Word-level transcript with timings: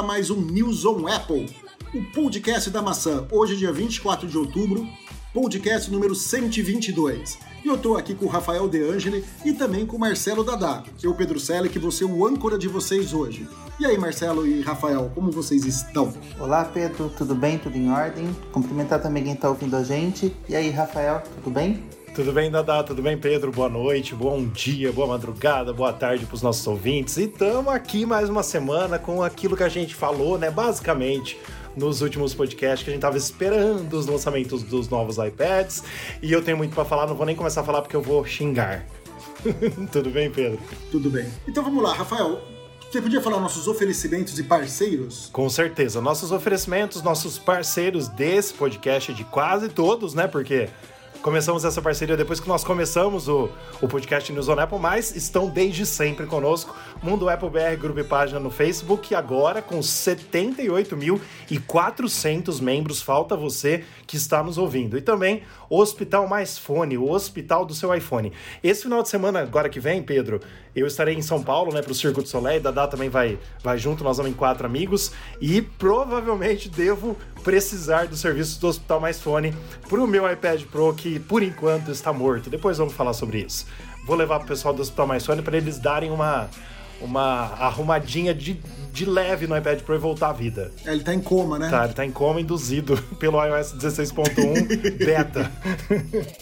a 0.00 0.02
mais 0.02 0.30
um 0.30 0.40
News 0.40 0.86
on 0.86 1.06
Apple, 1.06 1.46
o 1.94 2.02
podcast 2.14 2.70
da 2.70 2.80
maçã. 2.80 3.26
Hoje, 3.30 3.54
dia 3.54 3.70
24 3.70 4.26
de 4.26 4.38
outubro, 4.38 4.88
podcast 5.34 5.90
número 5.90 6.14
122. 6.14 7.38
E 7.62 7.68
eu 7.68 7.76
tô 7.76 7.98
aqui 7.98 8.14
com 8.14 8.24
o 8.24 8.28
Rafael 8.28 8.66
De 8.66 8.82
Angeli 8.82 9.22
e 9.44 9.52
também 9.52 9.84
com 9.84 9.98
o 9.98 10.00
Marcelo 10.00 10.42
Dadá. 10.42 10.82
Eu, 11.02 11.14
Pedro 11.14 11.38
Selic, 11.38 11.78
vou 11.78 11.90
ser 11.90 12.06
o 12.06 12.26
âncora 12.26 12.56
de 12.56 12.66
vocês 12.66 13.12
hoje. 13.12 13.46
E 13.78 13.84
aí, 13.84 13.98
Marcelo 13.98 14.46
e 14.46 14.62
Rafael, 14.62 15.12
como 15.14 15.30
vocês 15.30 15.66
estão? 15.66 16.14
Olá, 16.38 16.64
Pedro, 16.64 17.12
tudo 17.14 17.34
bem? 17.34 17.58
Tudo 17.58 17.76
em 17.76 17.90
ordem? 17.90 18.34
Cumprimentar 18.52 19.02
também 19.02 19.22
quem 19.22 19.34
está 19.34 19.50
ouvindo 19.50 19.76
a 19.76 19.84
gente. 19.84 20.34
E 20.48 20.56
aí, 20.56 20.70
Rafael, 20.70 21.22
tudo 21.36 21.50
bem? 21.52 21.84
Tudo 22.14 22.32
bem, 22.32 22.50
Dadá? 22.50 22.82
Tudo 22.82 23.00
bem, 23.00 23.16
Pedro? 23.16 23.52
Boa 23.52 23.68
noite, 23.68 24.16
bom 24.16 24.44
dia, 24.44 24.90
boa 24.90 25.06
madrugada, 25.06 25.72
boa 25.72 25.92
tarde 25.92 26.26
para 26.26 26.34
os 26.34 26.42
nossos 26.42 26.66
ouvintes. 26.66 27.16
E 27.16 27.24
estamos 27.24 27.72
aqui 27.72 28.04
mais 28.04 28.28
uma 28.28 28.42
semana 28.42 28.98
com 28.98 29.22
aquilo 29.22 29.56
que 29.56 29.62
a 29.62 29.68
gente 29.68 29.94
falou, 29.94 30.36
né? 30.36 30.50
Basicamente, 30.50 31.38
nos 31.76 32.02
últimos 32.02 32.34
podcasts 32.34 32.82
que 32.82 32.90
a 32.90 32.92
gente 32.92 33.00
tava 33.00 33.16
esperando 33.16 33.94
os 33.94 34.06
lançamentos 34.06 34.64
dos 34.64 34.88
novos 34.88 35.18
iPads. 35.18 35.84
E 36.20 36.32
eu 36.32 36.42
tenho 36.42 36.56
muito 36.56 36.74
para 36.74 36.84
falar, 36.84 37.06
não 37.06 37.14
vou 37.14 37.24
nem 37.24 37.36
começar 37.36 37.60
a 37.60 37.64
falar 37.64 37.80
porque 37.80 37.94
eu 37.94 38.02
vou 38.02 38.24
xingar. 38.24 38.84
Tudo 39.92 40.10
bem, 40.10 40.30
Pedro? 40.30 40.58
Tudo 40.90 41.08
bem. 41.10 41.30
Então 41.46 41.62
vamos 41.62 41.80
lá, 41.80 41.94
Rafael. 41.94 42.40
Você 42.90 43.00
podia 43.00 43.20
falar 43.22 43.38
nossos 43.38 43.68
oferecimentos 43.68 44.36
e 44.36 44.42
parceiros? 44.42 45.30
Com 45.32 45.48
certeza. 45.48 46.00
Nossos 46.00 46.32
oferecimentos, 46.32 47.02
nossos 47.02 47.38
parceiros 47.38 48.08
desse 48.08 48.52
podcast, 48.52 49.14
de 49.14 49.22
quase 49.22 49.68
todos, 49.68 50.12
né? 50.12 50.26
Porque 50.26 50.68
começamos 51.22 51.64
essa 51.64 51.80
parceria 51.82 52.16
depois 52.16 52.40
que 52.40 52.48
nós 52.48 52.64
começamos 52.64 53.28
o, 53.28 53.50
o 53.80 53.86
podcast 53.86 54.32
News 54.32 54.48
on 54.48 54.58
Apple, 54.58 54.78
mas 54.78 55.14
estão 55.14 55.48
desde 55.48 55.84
sempre 55.84 56.24
conosco. 56.26 56.74
Mundo 57.02 57.28
Apple 57.28 57.50
BR, 57.50 57.76
grupo 57.78 58.00
e 58.00 58.04
página 58.04 58.40
no 58.40 58.50
Facebook, 58.50 59.14
agora 59.14 59.60
com 59.60 59.80
78.400 59.80 62.62
membros. 62.62 63.02
Falta 63.02 63.36
você 63.36 63.84
que 64.06 64.16
está 64.16 64.42
nos 64.42 64.56
ouvindo. 64.58 64.96
E 64.96 65.02
também 65.02 65.42
Hospital 65.70 66.26
Mais 66.26 66.58
Fone, 66.58 66.98
o 66.98 67.08
hospital 67.08 67.64
do 67.64 67.72
seu 67.72 67.94
iPhone. 67.94 68.32
Esse 68.62 68.82
final 68.82 69.04
de 69.04 69.08
semana, 69.08 69.38
agora 69.38 69.68
que 69.68 69.78
vem, 69.78 70.02
Pedro, 70.02 70.40
eu 70.74 70.84
estarei 70.84 71.14
em 71.14 71.22
São 71.22 71.40
Paulo, 71.42 71.72
né, 71.72 71.80
para 71.80 71.92
o 71.92 71.94
Circo 71.94 72.20
do 72.20 72.28
Soleil. 72.28 72.60
Dadá 72.60 72.88
também 72.88 73.08
vai, 73.08 73.38
vai 73.62 73.78
junto, 73.78 74.02
nós 74.02 74.16
vamos 74.16 74.32
em 74.32 74.34
quatro 74.34 74.66
amigos. 74.66 75.12
E 75.40 75.62
provavelmente 75.62 76.68
devo 76.68 77.16
precisar 77.44 78.08
do 78.08 78.16
serviço 78.16 78.60
do 78.60 78.66
Hospital 78.66 79.00
Mais 79.00 79.20
Fone 79.20 79.54
para 79.88 80.02
o 80.02 80.06
meu 80.08 80.30
iPad 80.30 80.64
Pro, 80.64 80.92
que 80.92 81.20
por 81.20 81.40
enquanto 81.40 81.92
está 81.92 82.12
morto. 82.12 82.50
Depois 82.50 82.78
vamos 82.78 82.92
falar 82.92 83.12
sobre 83.12 83.38
isso. 83.38 83.64
Vou 84.04 84.16
levar 84.16 84.38
para 84.38 84.46
o 84.46 84.48
pessoal 84.48 84.74
do 84.74 84.82
Hospital 84.82 85.06
Mais 85.06 85.24
Fone 85.24 85.40
para 85.40 85.56
eles 85.56 85.78
darem 85.78 86.10
uma, 86.10 86.50
uma 87.00 87.22
arrumadinha 87.60 88.34
de, 88.34 88.60
de 88.92 89.04
leve 89.04 89.46
no 89.46 89.56
iPad 89.56 89.80
Pro 89.80 89.94
e 89.94 89.98
voltar 89.98 90.30
à 90.30 90.32
vida. 90.32 90.70
É, 90.84 90.92
Ele 90.92 91.02
tá 91.02 91.14
em 91.14 91.20
coma, 91.20 91.58
né? 91.58 91.68
Tá, 91.68 91.84
ele 91.84 91.94
tá 91.94 92.04
em 92.04 92.10
coma 92.10 92.40
induzido 92.40 92.96
pelo 93.18 93.42
iOS 93.44 93.74
16.1 93.74 94.96
beta. 95.04 95.50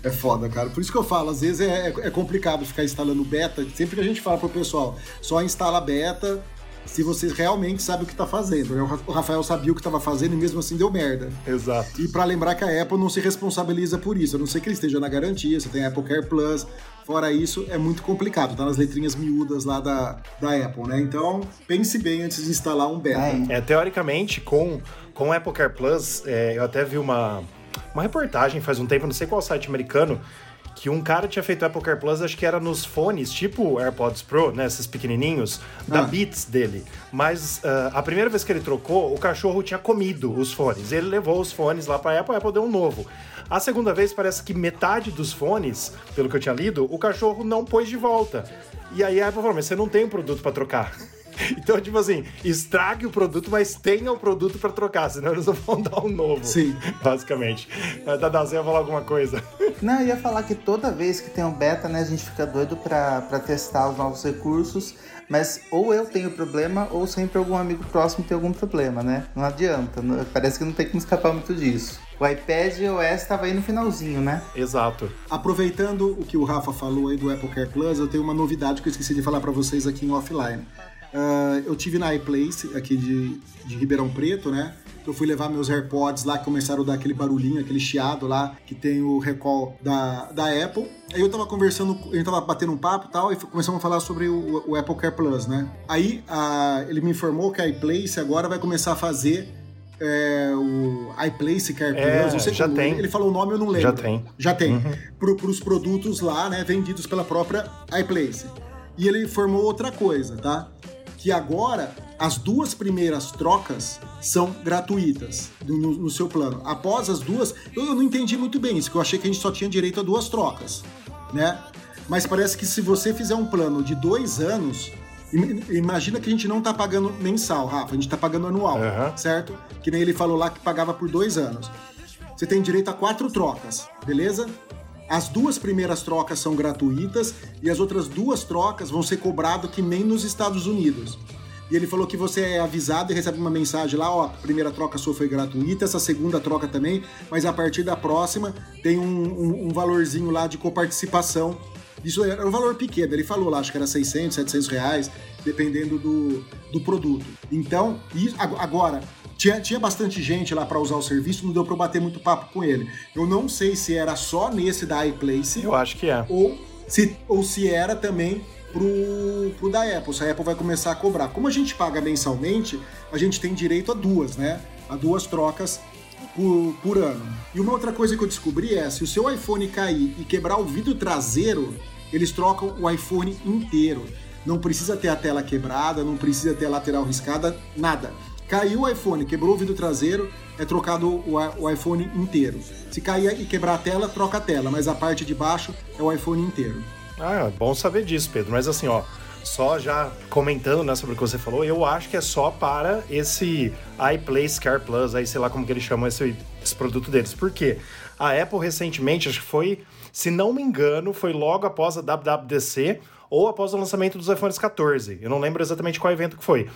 É 0.00 0.10
foda, 0.10 0.48
cara. 0.48 0.70
Por 0.70 0.80
isso 0.80 0.92
que 0.92 0.96
eu 0.96 1.02
falo, 1.02 1.30
às 1.30 1.40
vezes 1.40 1.60
é, 1.60 1.88
é 1.88 2.10
complicado 2.10 2.64
ficar 2.64 2.84
instalando 2.84 3.24
beta. 3.24 3.66
Sempre 3.74 3.96
que 3.96 4.00
a 4.00 4.04
gente 4.04 4.20
fala 4.20 4.38
pro 4.38 4.48
pessoal, 4.48 4.96
só 5.20 5.42
instala 5.42 5.80
beta 5.80 6.40
se 6.86 7.02
você 7.02 7.28
realmente 7.28 7.82
sabe 7.82 8.04
o 8.04 8.06
que 8.06 8.14
tá 8.14 8.24
fazendo. 8.26 8.74
né? 8.76 8.82
O 9.06 9.12
Rafael 9.12 9.42
sabia 9.42 9.72
o 9.72 9.74
que 9.74 9.82
tava 9.82 9.98
fazendo 10.00 10.34
e 10.34 10.36
mesmo 10.36 10.60
assim 10.60 10.76
deu 10.76 10.90
merda. 10.90 11.28
Exato. 11.46 12.00
E 12.00 12.06
pra 12.08 12.24
lembrar 12.24 12.54
que 12.54 12.62
a 12.64 12.80
Apple 12.82 12.96
não 12.96 13.10
se 13.10 13.20
responsabiliza 13.20 13.98
por 13.98 14.16
isso, 14.16 14.36
a 14.36 14.38
não 14.38 14.46
ser 14.46 14.60
que 14.60 14.68
ele 14.68 14.74
esteja 14.74 15.00
na 15.00 15.08
garantia, 15.08 15.58
você 15.60 15.68
tem 15.68 15.84
Apple 15.84 16.02
Care 16.04 16.26
Plus. 16.26 16.64
Fora 17.08 17.32
isso, 17.32 17.64
é 17.70 17.78
muito 17.78 18.02
complicado, 18.02 18.54
tá 18.54 18.66
nas 18.66 18.76
letrinhas 18.76 19.14
miúdas 19.14 19.64
lá 19.64 19.80
da, 19.80 20.18
da 20.38 20.54
Apple, 20.54 20.86
né? 20.86 21.00
Então, 21.00 21.40
pense 21.66 21.98
bem 21.98 22.22
antes 22.22 22.44
de 22.44 22.50
instalar 22.50 22.86
um 22.86 22.98
beta. 22.98 23.18
É. 23.18 23.56
É, 23.56 23.60
teoricamente, 23.62 24.42
com, 24.42 24.78
com 25.14 25.30
o 25.30 25.32
Apple 25.32 25.54
Care 25.54 25.72
Plus, 25.72 26.22
é, 26.26 26.58
eu 26.58 26.62
até 26.62 26.84
vi 26.84 26.98
uma, 26.98 27.42
uma 27.94 28.02
reportagem 28.02 28.60
faz 28.60 28.78
um 28.78 28.84
tempo, 28.84 29.06
não 29.06 29.14
sei 29.14 29.26
qual 29.26 29.40
site 29.40 29.68
americano, 29.68 30.20
que 30.76 30.90
um 30.90 31.00
cara 31.00 31.26
tinha 31.26 31.42
feito 31.42 31.62
o 31.62 31.64
Apple 31.64 31.80
Care 31.80 31.98
Plus, 31.98 32.20
acho 32.20 32.36
que 32.36 32.44
era 32.44 32.60
nos 32.60 32.84
fones, 32.84 33.32
tipo 33.32 33.62
o 33.64 33.80
AirPods 33.80 34.20
Pro, 34.20 34.52
né, 34.52 34.66
esses 34.66 34.86
pequenininhos, 34.86 35.62
da 35.88 36.00
Ah. 36.00 36.02
Beats 36.02 36.44
dele. 36.44 36.84
Mas 37.10 37.62
ah, 37.64 37.90
a 37.94 38.02
primeira 38.02 38.28
vez 38.28 38.44
que 38.44 38.52
ele 38.52 38.60
trocou, 38.60 39.14
o 39.14 39.18
cachorro 39.18 39.62
tinha 39.62 39.78
comido 39.78 40.30
os 40.38 40.52
fones. 40.52 40.92
Ele 40.92 41.08
levou 41.08 41.40
os 41.40 41.50
fones 41.50 41.86
lá 41.86 41.98
pra 41.98 42.20
Apple, 42.20 42.34
a 42.34 42.38
Apple 42.38 42.52
deu 42.52 42.62
um 42.64 42.70
novo. 42.70 43.06
A 43.50 43.58
segunda 43.58 43.94
vez, 43.94 44.12
parece 44.12 44.42
que 44.42 44.52
metade 44.52 45.10
dos 45.10 45.32
fones, 45.32 45.92
pelo 46.14 46.28
que 46.28 46.36
eu 46.36 46.40
tinha 46.40 46.54
lido, 46.54 46.86
o 46.92 46.98
cachorro 46.98 47.42
não 47.42 47.64
pôs 47.64 47.88
de 47.88 47.96
volta. 47.96 48.44
E 48.92 49.02
aí 49.02 49.20
a 49.22 49.28
Apple 49.28 49.40
falou, 49.40 49.54
mas 49.54 49.64
você 49.64 49.74
não 49.74 49.88
tem 49.88 50.04
um 50.04 50.08
produto 50.08 50.42
pra 50.42 50.52
trocar. 50.52 50.94
Então, 51.56 51.80
tipo 51.80 51.96
assim, 51.96 52.24
estrague 52.44 53.06
o 53.06 53.10
produto, 53.10 53.48
mas 53.48 53.76
tenha 53.76 54.10
o 54.10 54.18
produto 54.18 54.58
pra 54.58 54.70
trocar, 54.70 55.08
senão 55.08 55.30
eles 55.30 55.46
não 55.46 55.54
vão 55.54 55.80
dar 55.80 56.04
um 56.04 56.08
novo. 56.08 56.44
Sim. 56.44 56.76
Basicamente. 57.00 57.68
A 58.04 58.16
Dada, 58.16 58.40
você 58.44 58.56
ia 58.56 58.64
falar 58.64 58.80
alguma 58.80 59.02
coisa? 59.02 59.40
Não, 59.80 60.00
eu 60.00 60.08
ia 60.08 60.16
falar 60.16 60.42
que 60.42 60.56
toda 60.56 60.90
vez 60.90 61.20
que 61.20 61.30
tem 61.30 61.44
um 61.44 61.52
beta, 61.52 61.88
né, 61.88 62.00
a 62.00 62.04
gente 62.04 62.24
fica 62.24 62.44
doido 62.44 62.76
pra 62.76 63.20
testar 63.38 63.88
os 63.88 63.96
novos 63.96 64.24
recursos, 64.24 64.96
mas 65.28 65.60
ou 65.70 65.92
eu 65.92 66.06
tenho 66.06 66.30
problema, 66.30 66.88
ou 66.90 67.06
sempre 67.06 67.38
algum 67.38 67.56
amigo 67.56 67.84
próximo 67.84 68.24
tem 68.24 68.34
algum 68.34 68.52
problema, 68.52 69.02
né? 69.02 69.24
Não 69.34 69.44
adianta, 69.44 70.00
não- 70.02 70.24
parece 70.26 70.58
que 70.58 70.64
não 70.64 70.72
tem 70.72 70.86
como 70.86 70.98
escapar 70.98 71.32
muito 71.32 71.54
disso. 71.54 71.98
O 72.18 72.26
iPad 72.26 72.74
OS 72.80 73.24
tava 73.28 73.44
aí 73.46 73.54
no 73.54 73.62
finalzinho, 73.62 74.20
né? 74.20 74.42
Exato. 74.56 75.10
Aproveitando 75.30 76.16
o 76.18 76.24
que 76.24 76.36
o 76.36 76.44
Rafa 76.44 76.72
falou 76.72 77.08
aí 77.08 77.16
do 77.16 77.30
Apple 77.30 77.48
Care 77.48 77.68
Plus, 77.68 77.98
eu 77.98 78.08
tenho 78.08 78.24
uma 78.24 78.34
novidade 78.34 78.82
que 78.82 78.88
eu 78.88 78.90
esqueci 78.90 79.14
de 79.14 79.22
falar 79.22 79.40
pra 79.40 79.52
vocês 79.52 79.86
aqui 79.86 80.04
em 80.04 80.10
offline. 80.10 80.66
Ah, 81.12 81.60
eu 81.64 81.74
tive 81.74 81.98
na 81.98 82.14
iPlace 82.14 82.76
aqui 82.76 82.96
de, 82.96 83.40
de 83.66 83.76
Ribeirão 83.76 84.08
Preto, 84.08 84.50
né? 84.50 84.74
Eu 85.06 85.14
fui 85.14 85.26
levar 85.26 85.48
meus 85.48 85.70
AirPods 85.70 86.24
lá 86.24 86.36
que 86.36 86.44
começaram 86.44 86.82
a 86.82 86.86
dar 86.86 86.94
aquele 86.94 87.14
barulhinho, 87.14 87.58
aquele 87.60 87.80
chiado 87.80 88.26
lá, 88.26 88.54
que 88.66 88.74
tem 88.74 89.00
o 89.00 89.18
recall 89.18 89.74
da, 89.82 90.30
da 90.32 90.64
Apple. 90.64 90.86
Aí 91.14 91.20
eu 91.22 91.30
tava 91.30 91.46
conversando, 91.46 91.98
a 92.12 92.14
gente 92.14 92.24
tava 92.26 92.42
batendo 92.42 92.72
um 92.72 92.76
papo 92.76 93.06
e 93.08 93.10
tal, 93.10 93.32
e 93.32 93.36
começamos 93.36 93.78
a 93.78 93.80
falar 93.82 94.00
sobre 94.00 94.28
o, 94.28 94.64
o 94.66 94.76
Apple 94.76 94.94
Care 94.96 95.14
Plus, 95.16 95.46
né? 95.46 95.66
Aí 95.88 96.22
ele 96.90 97.00
me 97.00 97.12
informou 97.12 97.50
que 97.50 97.62
a 97.62 97.66
iPlace 97.66 98.20
agora 98.20 98.48
vai 98.50 98.58
começar 98.58 98.92
a 98.92 98.96
fazer 98.96 99.48
é, 99.98 100.52
o 100.54 101.10
iPlace 101.26 101.72
Care 101.72 101.94
Plus. 101.94 102.04
É, 102.04 102.30
não 102.32 102.38
sei 102.38 102.52
já 102.52 102.64
como- 102.64 102.76
tem. 102.76 102.98
Ele 102.98 103.08
falou 103.08 103.30
o 103.30 103.32
nome, 103.32 103.52
eu 103.52 103.58
não 103.58 103.66
lembro. 103.68 103.80
Já 103.80 103.92
tem. 103.94 104.24
Já 104.36 104.54
tem. 104.54 104.78
Para 105.18 105.30
os 105.30 105.58
produtos 105.58 106.20
lá, 106.20 106.50
né, 106.50 106.62
vendidos 106.64 107.06
pela 107.06 107.24
própria 107.24 107.64
iPlace. 107.98 108.44
E 108.98 109.08
ele 109.08 109.24
informou 109.24 109.62
outra 109.62 109.90
coisa, 109.90 110.36
tá? 110.36 110.68
Que 111.28 111.32
agora 111.32 111.94
as 112.18 112.38
duas 112.38 112.72
primeiras 112.72 113.30
trocas 113.30 114.00
são 114.18 114.50
gratuitas 114.64 115.50
no, 115.62 115.92
no 115.92 116.08
seu 116.08 116.26
plano. 116.26 116.62
Após 116.64 117.10
as 117.10 117.20
duas, 117.20 117.54
eu, 117.76 117.84
não 117.94 118.02
entendi 118.02 118.34
muito 118.34 118.58
bem 118.58 118.78
isso, 118.78 118.90
que 118.90 118.96
eu 118.96 119.00
achei 119.02 119.18
que 119.18 119.28
a 119.28 119.30
gente 119.30 119.42
só 119.42 119.52
tinha 119.52 119.68
direito 119.68 120.00
a 120.00 120.02
duas 120.02 120.30
trocas, 120.30 120.82
né? 121.34 121.58
Mas 122.08 122.26
parece 122.26 122.56
que 122.56 122.64
se 122.64 122.80
você 122.80 123.12
fizer 123.12 123.34
um 123.34 123.44
plano 123.44 123.82
de 123.82 123.94
dois 123.94 124.40
anos, 124.40 124.90
im- 125.30 125.62
imagina 125.68 126.18
que 126.18 126.28
a 126.30 126.32
gente 126.32 126.48
não 126.48 126.62
tá 126.62 126.72
pagando 126.72 127.12
mensal, 127.20 127.66
Rafa, 127.66 127.90
a 127.90 127.94
gente 127.94 128.08
tá 128.08 128.16
pagando 128.16 128.46
anual, 128.46 128.78
Aham. 128.82 129.14
certo? 129.14 129.54
Que 129.82 129.90
nem 129.90 130.00
ele 130.00 130.14
falou 130.14 130.38
lá 130.38 130.48
que 130.48 130.60
pagava 130.60 130.94
por 130.94 131.10
dois 131.10 131.36
anos. 131.36 131.70
Você 132.34 132.46
tem 132.46 132.62
direito 132.62 132.88
a 132.88 132.94
quatro 132.94 133.30
trocas, 133.30 133.86
beleza? 134.06 134.46
As 135.08 135.28
duas 135.28 135.58
primeiras 135.58 136.02
trocas 136.02 136.38
são 136.38 136.54
gratuitas 136.54 137.34
e 137.62 137.70
as 137.70 137.80
outras 137.80 138.06
duas 138.08 138.44
trocas 138.44 138.90
vão 138.90 139.02
ser 139.02 139.16
cobradas 139.18 139.70
que 139.70 139.80
nem 139.80 140.04
nos 140.04 140.22
Estados 140.24 140.66
Unidos. 140.66 141.18
E 141.70 141.76
ele 141.76 141.86
falou 141.86 142.06
que 142.06 142.16
você 142.16 142.40
é 142.42 142.60
avisado 142.60 143.12
e 143.12 143.14
recebe 143.14 143.38
uma 143.38 143.50
mensagem 143.50 143.98
lá, 143.98 144.10
ó, 144.14 144.24
a 144.24 144.28
primeira 144.28 144.70
troca 144.70 144.96
sua 144.96 145.12
foi 145.14 145.28
gratuita, 145.28 145.84
essa 145.84 145.98
segunda 145.98 146.40
troca 146.40 146.66
também, 146.66 147.02
mas 147.30 147.44
a 147.44 147.52
partir 147.52 147.82
da 147.82 147.94
próxima 147.96 148.54
tem 148.82 148.98
um, 148.98 149.02
um- 149.04 149.66
um 149.66 149.68
valorzinho 149.68 150.30
lá 150.30 150.46
de 150.46 150.56
coparticipação. 150.56 151.58
Isso 152.04 152.22
era 152.24 152.46
um 152.46 152.50
valor 152.50 152.74
pequeno, 152.76 153.12
ele 153.12 153.24
falou 153.24 153.50
lá, 153.50 153.58
acho 153.58 153.70
que 153.72 153.76
era 153.76 153.86
600, 153.86 154.34
700 154.36 154.68
reais, 154.68 155.10
dependendo 155.44 155.98
do, 155.98 156.42
do 156.72 156.80
produto. 156.80 157.26
Então, 157.52 158.00
ag- 158.38 158.56
agora, 158.58 159.00
tinha, 159.38 159.60
tinha 159.60 159.78
bastante 159.78 160.20
gente 160.20 160.52
lá 160.52 160.66
para 160.66 160.80
usar 160.80 160.96
o 160.96 161.02
serviço, 161.02 161.46
não 161.46 161.52
deu 161.52 161.64
para 161.64 161.72
eu 161.72 161.78
bater 161.78 162.00
muito 162.00 162.18
papo 162.18 162.52
com 162.52 162.64
ele. 162.64 162.90
Eu 163.14 163.24
não 163.24 163.48
sei 163.48 163.76
se 163.76 163.96
era 163.96 164.16
só 164.16 164.50
nesse 164.50 164.84
da 164.84 165.06
iPlace 165.06 165.62
Eu 165.62 165.74
acho 165.74 165.96
que 165.96 166.10
é. 166.10 166.26
ou 166.28 166.58
se, 166.88 167.16
ou 167.28 167.44
se 167.44 167.68
era 167.68 167.94
também 167.94 168.44
pro, 168.72 169.54
pro 169.56 169.70
da 169.70 169.96
Apple, 169.96 170.12
se 170.12 170.24
a 170.24 170.30
Apple 170.32 170.44
vai 170.44 170.56
começar 170.56 170.90
a 170.90 170.94
cobrar. 170.96 171.28
Como 171.28 171.46
a 171.46 171.50
gente 171.52 171.74
paga 171.76 172.00
mensalmente, 172.00 172.80
a 173.12 173.16
gente 173.16 173.40
tem 173.40 173.54
direito 173.54 173.92
a 173.92 173.94
duas, 173.94 174.36
né? 174.36 174.60
A 174.88 174.96
duas 174.96 175.24
trocas 175.24 175.80
por, 176.34 176.74
por 176.82 176.98
ano. 176.98 177.24
E 177.54 177.60
uma 177.60 177.72
outra 177.72 177.92
coisa 177.92 178.16
que 178.16 178.24
eu 178.24 178.28
descobri 178.28 178.74
é, 178.74 178.90
se 178.90 179.04
o 179.04 179.06
seu 179.06 179.30
iPhone 179.32 179.68
cair 179.68 180.16
e 180.18 180.24
quebrar 180.24 180.58
o 180.58 180.64
vidro 180.64 180.96
traseiro, 180.96 181.76
eles 182.12 182.32
trocam 182.32 182.74
o 182.80 182.90
iPhone 182.90 183.36
inteiro. 183.46 184.04
Não 184.44 184.58
precisa 184.58 184.96
ter 184.96 185.08
a 185.08 185.16
tela 185.16 185.44
quebrada, 185.44 186.02
não 186.02 186.16
precisa 186.16 186.54
ter 186.54 186.66
a 186.66 186.70
lateral 186.70 187.04
riscada, 187.04 187.56
nada. 187.76 188.12
Caiu 188.48 188.80
o 188.80 188.88
iPhone, 188.88 189.26
quebrou 189.26 189.54
o 189.54 189.58
vidro 189.58 189.74
traseiro, 189.74 190.32
é 190.58 190.64
trocado 190.64 191.22
o, 191.26 191.70
iPhone 191.70 192.10
inteiro. 192.16 192.58
Se 192.90 192.98
cair 192.98 193.38
e 193.38 193.44
quebrar 193.44 193.74
a 193.74 193.78
tela, 193.78 194.08
troca 194.08 194.38
a 194.38 194.40
tela, 194.40 194.70
mas 194.70 194.88
a 194.88 194.94
parte 194.94 195.22
de 195.22 195.34
baixo 195.34 195.74
é 195.98 196.02
o 196.02 196.10
iPhone 196.10 196.40
inteiro. 196.40 196.82
Ah, 197.20 197.46
é 197.46 197.50
bom 197.50 197.74
saber 197.74 198.06
disso, 198.06 198.30
Pedro. 198.32 198.52
Mas 198.52 198.66
assim, 198.66 198.88
ó, 198.88 199.02
só 199.44 199.78
já 199.78 200.10
comentando 200.30 200.82
né, 200.82 200.94
sobre 200.94 201.12
o 201.12 201.14
que 201.14 201.20
você 201.20 201.36
falou, 201.36 201.62
eu 201.62 201.84
acho 201.84 202.08
que 202.08 202.16
é 202.16 202.22
só 202.22 202.50
para 202.50 203.04
esse 203.10 203.70
iPlay 204.14 204.48
Care 204.58 204.80
Plus, 204.80 205.14
aí 205.14 205.26
sei 205.26 205.40
lá 205.40 205.50
como 205.50 205.66
que 205.66 205.72
eles 205.72 205.82
chamam 205.82 206.08
esse, 206.08 206.34
esse 206.62 206.74
produto 206.74 207.10
deles. 207.10 207.34
Por 207.34 207.50
quê? 207.50 207.76
A 208.18 208.32
Apple 208.32 208.60
recentemente, 208.60 209.28
acho 209.28 209.40
que 209.40 209.46
foi, 209.46 209.82
se 210.10 210.30
não 210.30 210.54
me 210.54 210.62
engano, 210.62 211.12
foi 211.12 211.34
logo 211.34 211.66
após 211.66 211.98
a 211.98 212.00
WWDC 212.00 212.98
ou 213.28 213.46
após 213.46 213.74
o 213.74 213.76
lançamento 213.76 214.16
dos 214.16 214.28
iPhones 214.28 214.58
14. 214.58 215.18
Eu 215.20 215.28
não 215.28 215.38
lembro 215.38 215.62
exatamente 215.62 216.00
qual 216.00 216.10
evento 216.10 216.38
que 216.38 216.44
foi 216.44 216.66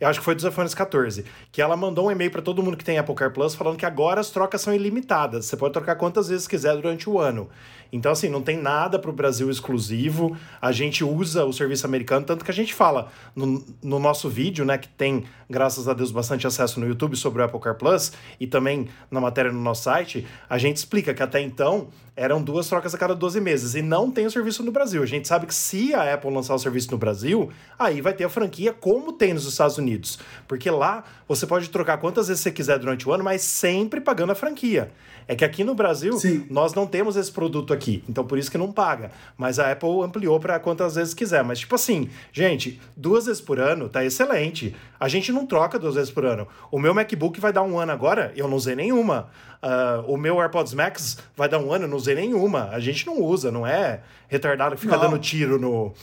eu 0.00 0.08
acho 0.08 0.18
que 0.18 0.24
foi 0.24 0.34
dos 0.34 0.44
iPhones 0.44 0.74
14, 0.74 1.24
que 1.52 1.62
ela 1.62 1.76
mandou 1.76 2.08
um 2.08 2.10
e-mail 2.10 2.30
para 2.30 2.42
todo 2.42 2.62
mundo 2.62 2.76
que 2.76 2.84
tem 2.84 2.98
Apple 2.98 3.14
Car 3.14 3.32
Plus 3.32 3.54
falando 3.54 3.76
que 3.76 3.86
agora 3.86 4.20
as 4.20 4.30
trocas 4.30 4.60
são 4.60 4.74
ilimitadas. 4.74 5.46
Você 5.46 5.56
pode 5.56 5.72
trocar 5.72 5.96
quantas 5.96 6.28
vezes 6.28 6.46
quiser 6.46 6.74
durante 6.74 7.08
o 7.08 7.18
ano. 7.18 7.48
Então, 7.94 8.10
assim, 8.10 8.28
não 8.28 8.42
tem 8.42 8.60
nada 8.60 8.98
para 8.98 9.08
o 9.08 9.12
Brasil 9.12 9.48
exclusivo. 9.48 10.36
A 10.60 10.72
gente 10.72 11.04
usa 11.04 11.44
o 11.44 11.52
serviço 11.52 11.86
americano, 11.86 12.26
tanto 12.26 12.44
que 12.44 12.50
a 12.50 12.54
gente 12.54 12.74
fala 12.74 13.08
no, 13.36 13.64
no, 13.80 14.00
nosso 14.00 14.28
vídeo, 14.28 14.64
né, 14.64 14.76
que 14.76 14.88
tem, 14.88 15.22
graças 15.48 15.86
a 15.86 15.94
Deus, 15.94 16.10
bastante 16.10 16.44
acesso 16.44 16.80
no 16.80 16.88
YouTube 16.88 17.14
sobre 17.14 17.40
o 17.40 17.44
Apple 17.44 17.60
Car 17.60 17.76
Plus 17.76 18.12
e 18.40 18.48
também 18.48 18.88
na 19.08 19.20
matéria 19.20 19.52
no 19.52 19.60
nosso 19.60 19.84
site, 19.84 20.26
a 20.50 20.58
gente 20.58 20.78
explica 20.78 21.14
que 21.14 21.22
até 21.22 21.40
então 21.40 21.86
eram 22.16 22.42
duas 22.42 22.68
trocas 22.68 22.94
a 22.94 22.98
cada 22.98 23.14
12 23.14 23.40
meses 23.40 23.76
e 23.76 23.82
não 23.82 24.10
tem 24.10 24.26
o 24.26 24.30
serviço 24.30 24.64
no 24.64 24.72
Brasil. 24.72 25.00
A 25.00 25.06
gente 25.06 25.28
sabe 25.28 25.46
que 25.46 25.54
se 25.54 25.94
a 25.94 26.14
Apple 26.14 26.32
lançar 26.32 26.54
o 26.54 26.58
serviço 26.58 26.90
no 26.90 26.98
Brasil, 26.98 27.50
aí 27.78 28.00
vai 28.00 28.12
ter 28.12 28.24
a 28.24 28.28
franquia 28.28 28.72
como 28.72 29.12
tem 29.12 29.34
nos 29.34 29.46
Estados 29.46 29.78
Unidos. 29.78 30.18
Porque 30.48 30.68
lá 30.68 31.04
você 31.28 31.46
pode 31.46 31.70
trocar 31.70 31.98
quantas 31.98 32.26
vezes 32.26 32.42
você 32.42 32.50
quiser 32.50 32.78
durante 32.78 33.08
o 33.08 33.12
ano, 33.12 33.22
mas 33.22 33.42
sempre 33.42 34.00
pagando 34.00 34.32
a 34.32 34.34
franquia. 34.34 34.92
É 35.26 35.34
que 35.34 35.44
aqui 35.44 35.64
no 35.64 35.74
Brasil 35.74 36.12
Sim. 36.18 36.46
nós 36.50 36.74
não 36.74 36.86
temos 36.86 37.16
esse 37.16 37.32
produto 37.32 37.72
aqui, 37.72 38.04
então 38.08 38.24
por 38.24 38.38
isso 38.38 38.50
que 38.50 38.58
não 38.58 38.70
paga. 38.70 39.10
Mas 39.36 39.58
a 39.58 39.72
Apple 39.72 40.02
ampliou 40.02 40.38
para 40.38 40.58
quantas 40.58 40.94
vezes 40.94 41.14
quiser. 41.14 41.42
Mas 41.42 41.60
tipo 41.60 41.74
assim, 41.74 42.10
gente, 42.32 42.80
duas 42.96 43.26
vezes 43.26 43.40
por 43.40 43.58
ano 43.58 43.88
tá 43.88 44.04
excelente. 44.04 44.74
A 44.98 45.08
gente 45.08 45.32
não 45.32 45.46
troca 45.46 45.78
duas 45.78 45.94
vezes 45.94 46.10
por 46.10 46.24
ano. 46.24 46.46
O 46.70 46.78
meu 46.78 46.94
MacBook 46.94 47.40
vai 47.40 47.52
dar 47.52 47.62
um 47.62 47.78
ano 47.78 47.92
agora, 47.92 48.32
eu 48.36 48.48
não 48.48 48.56
usei 48.56 48.74
nenhuma. 48.74 49.28
Uh, 49.62 50.12
o 50.12 50.16
meu 50.18 50.40
AirPods 50.40 50.74
Max 50.74 51.18
vai 51.34 51.48
dar 51.48 51.58
um 51.58 51.72
ano, 51.72 51.84
eu 51.84 51.88
não 51.88 51.96
usei 51.96 52.14
nenhuma. 52.14 52.68
A 52.70 52.80
gente 52.80 53.06
não 53.06 53.20
usa, 53.22 53.50
não 53.50 53.66
é 53.66 54.00
retardado 54.28 54.74
que 54.74 54.82
fica 54.82 54.96
não. 54.96 55.04
dando 55.04 55.18
tiro 55.18 55.58
no, 55.58 55.94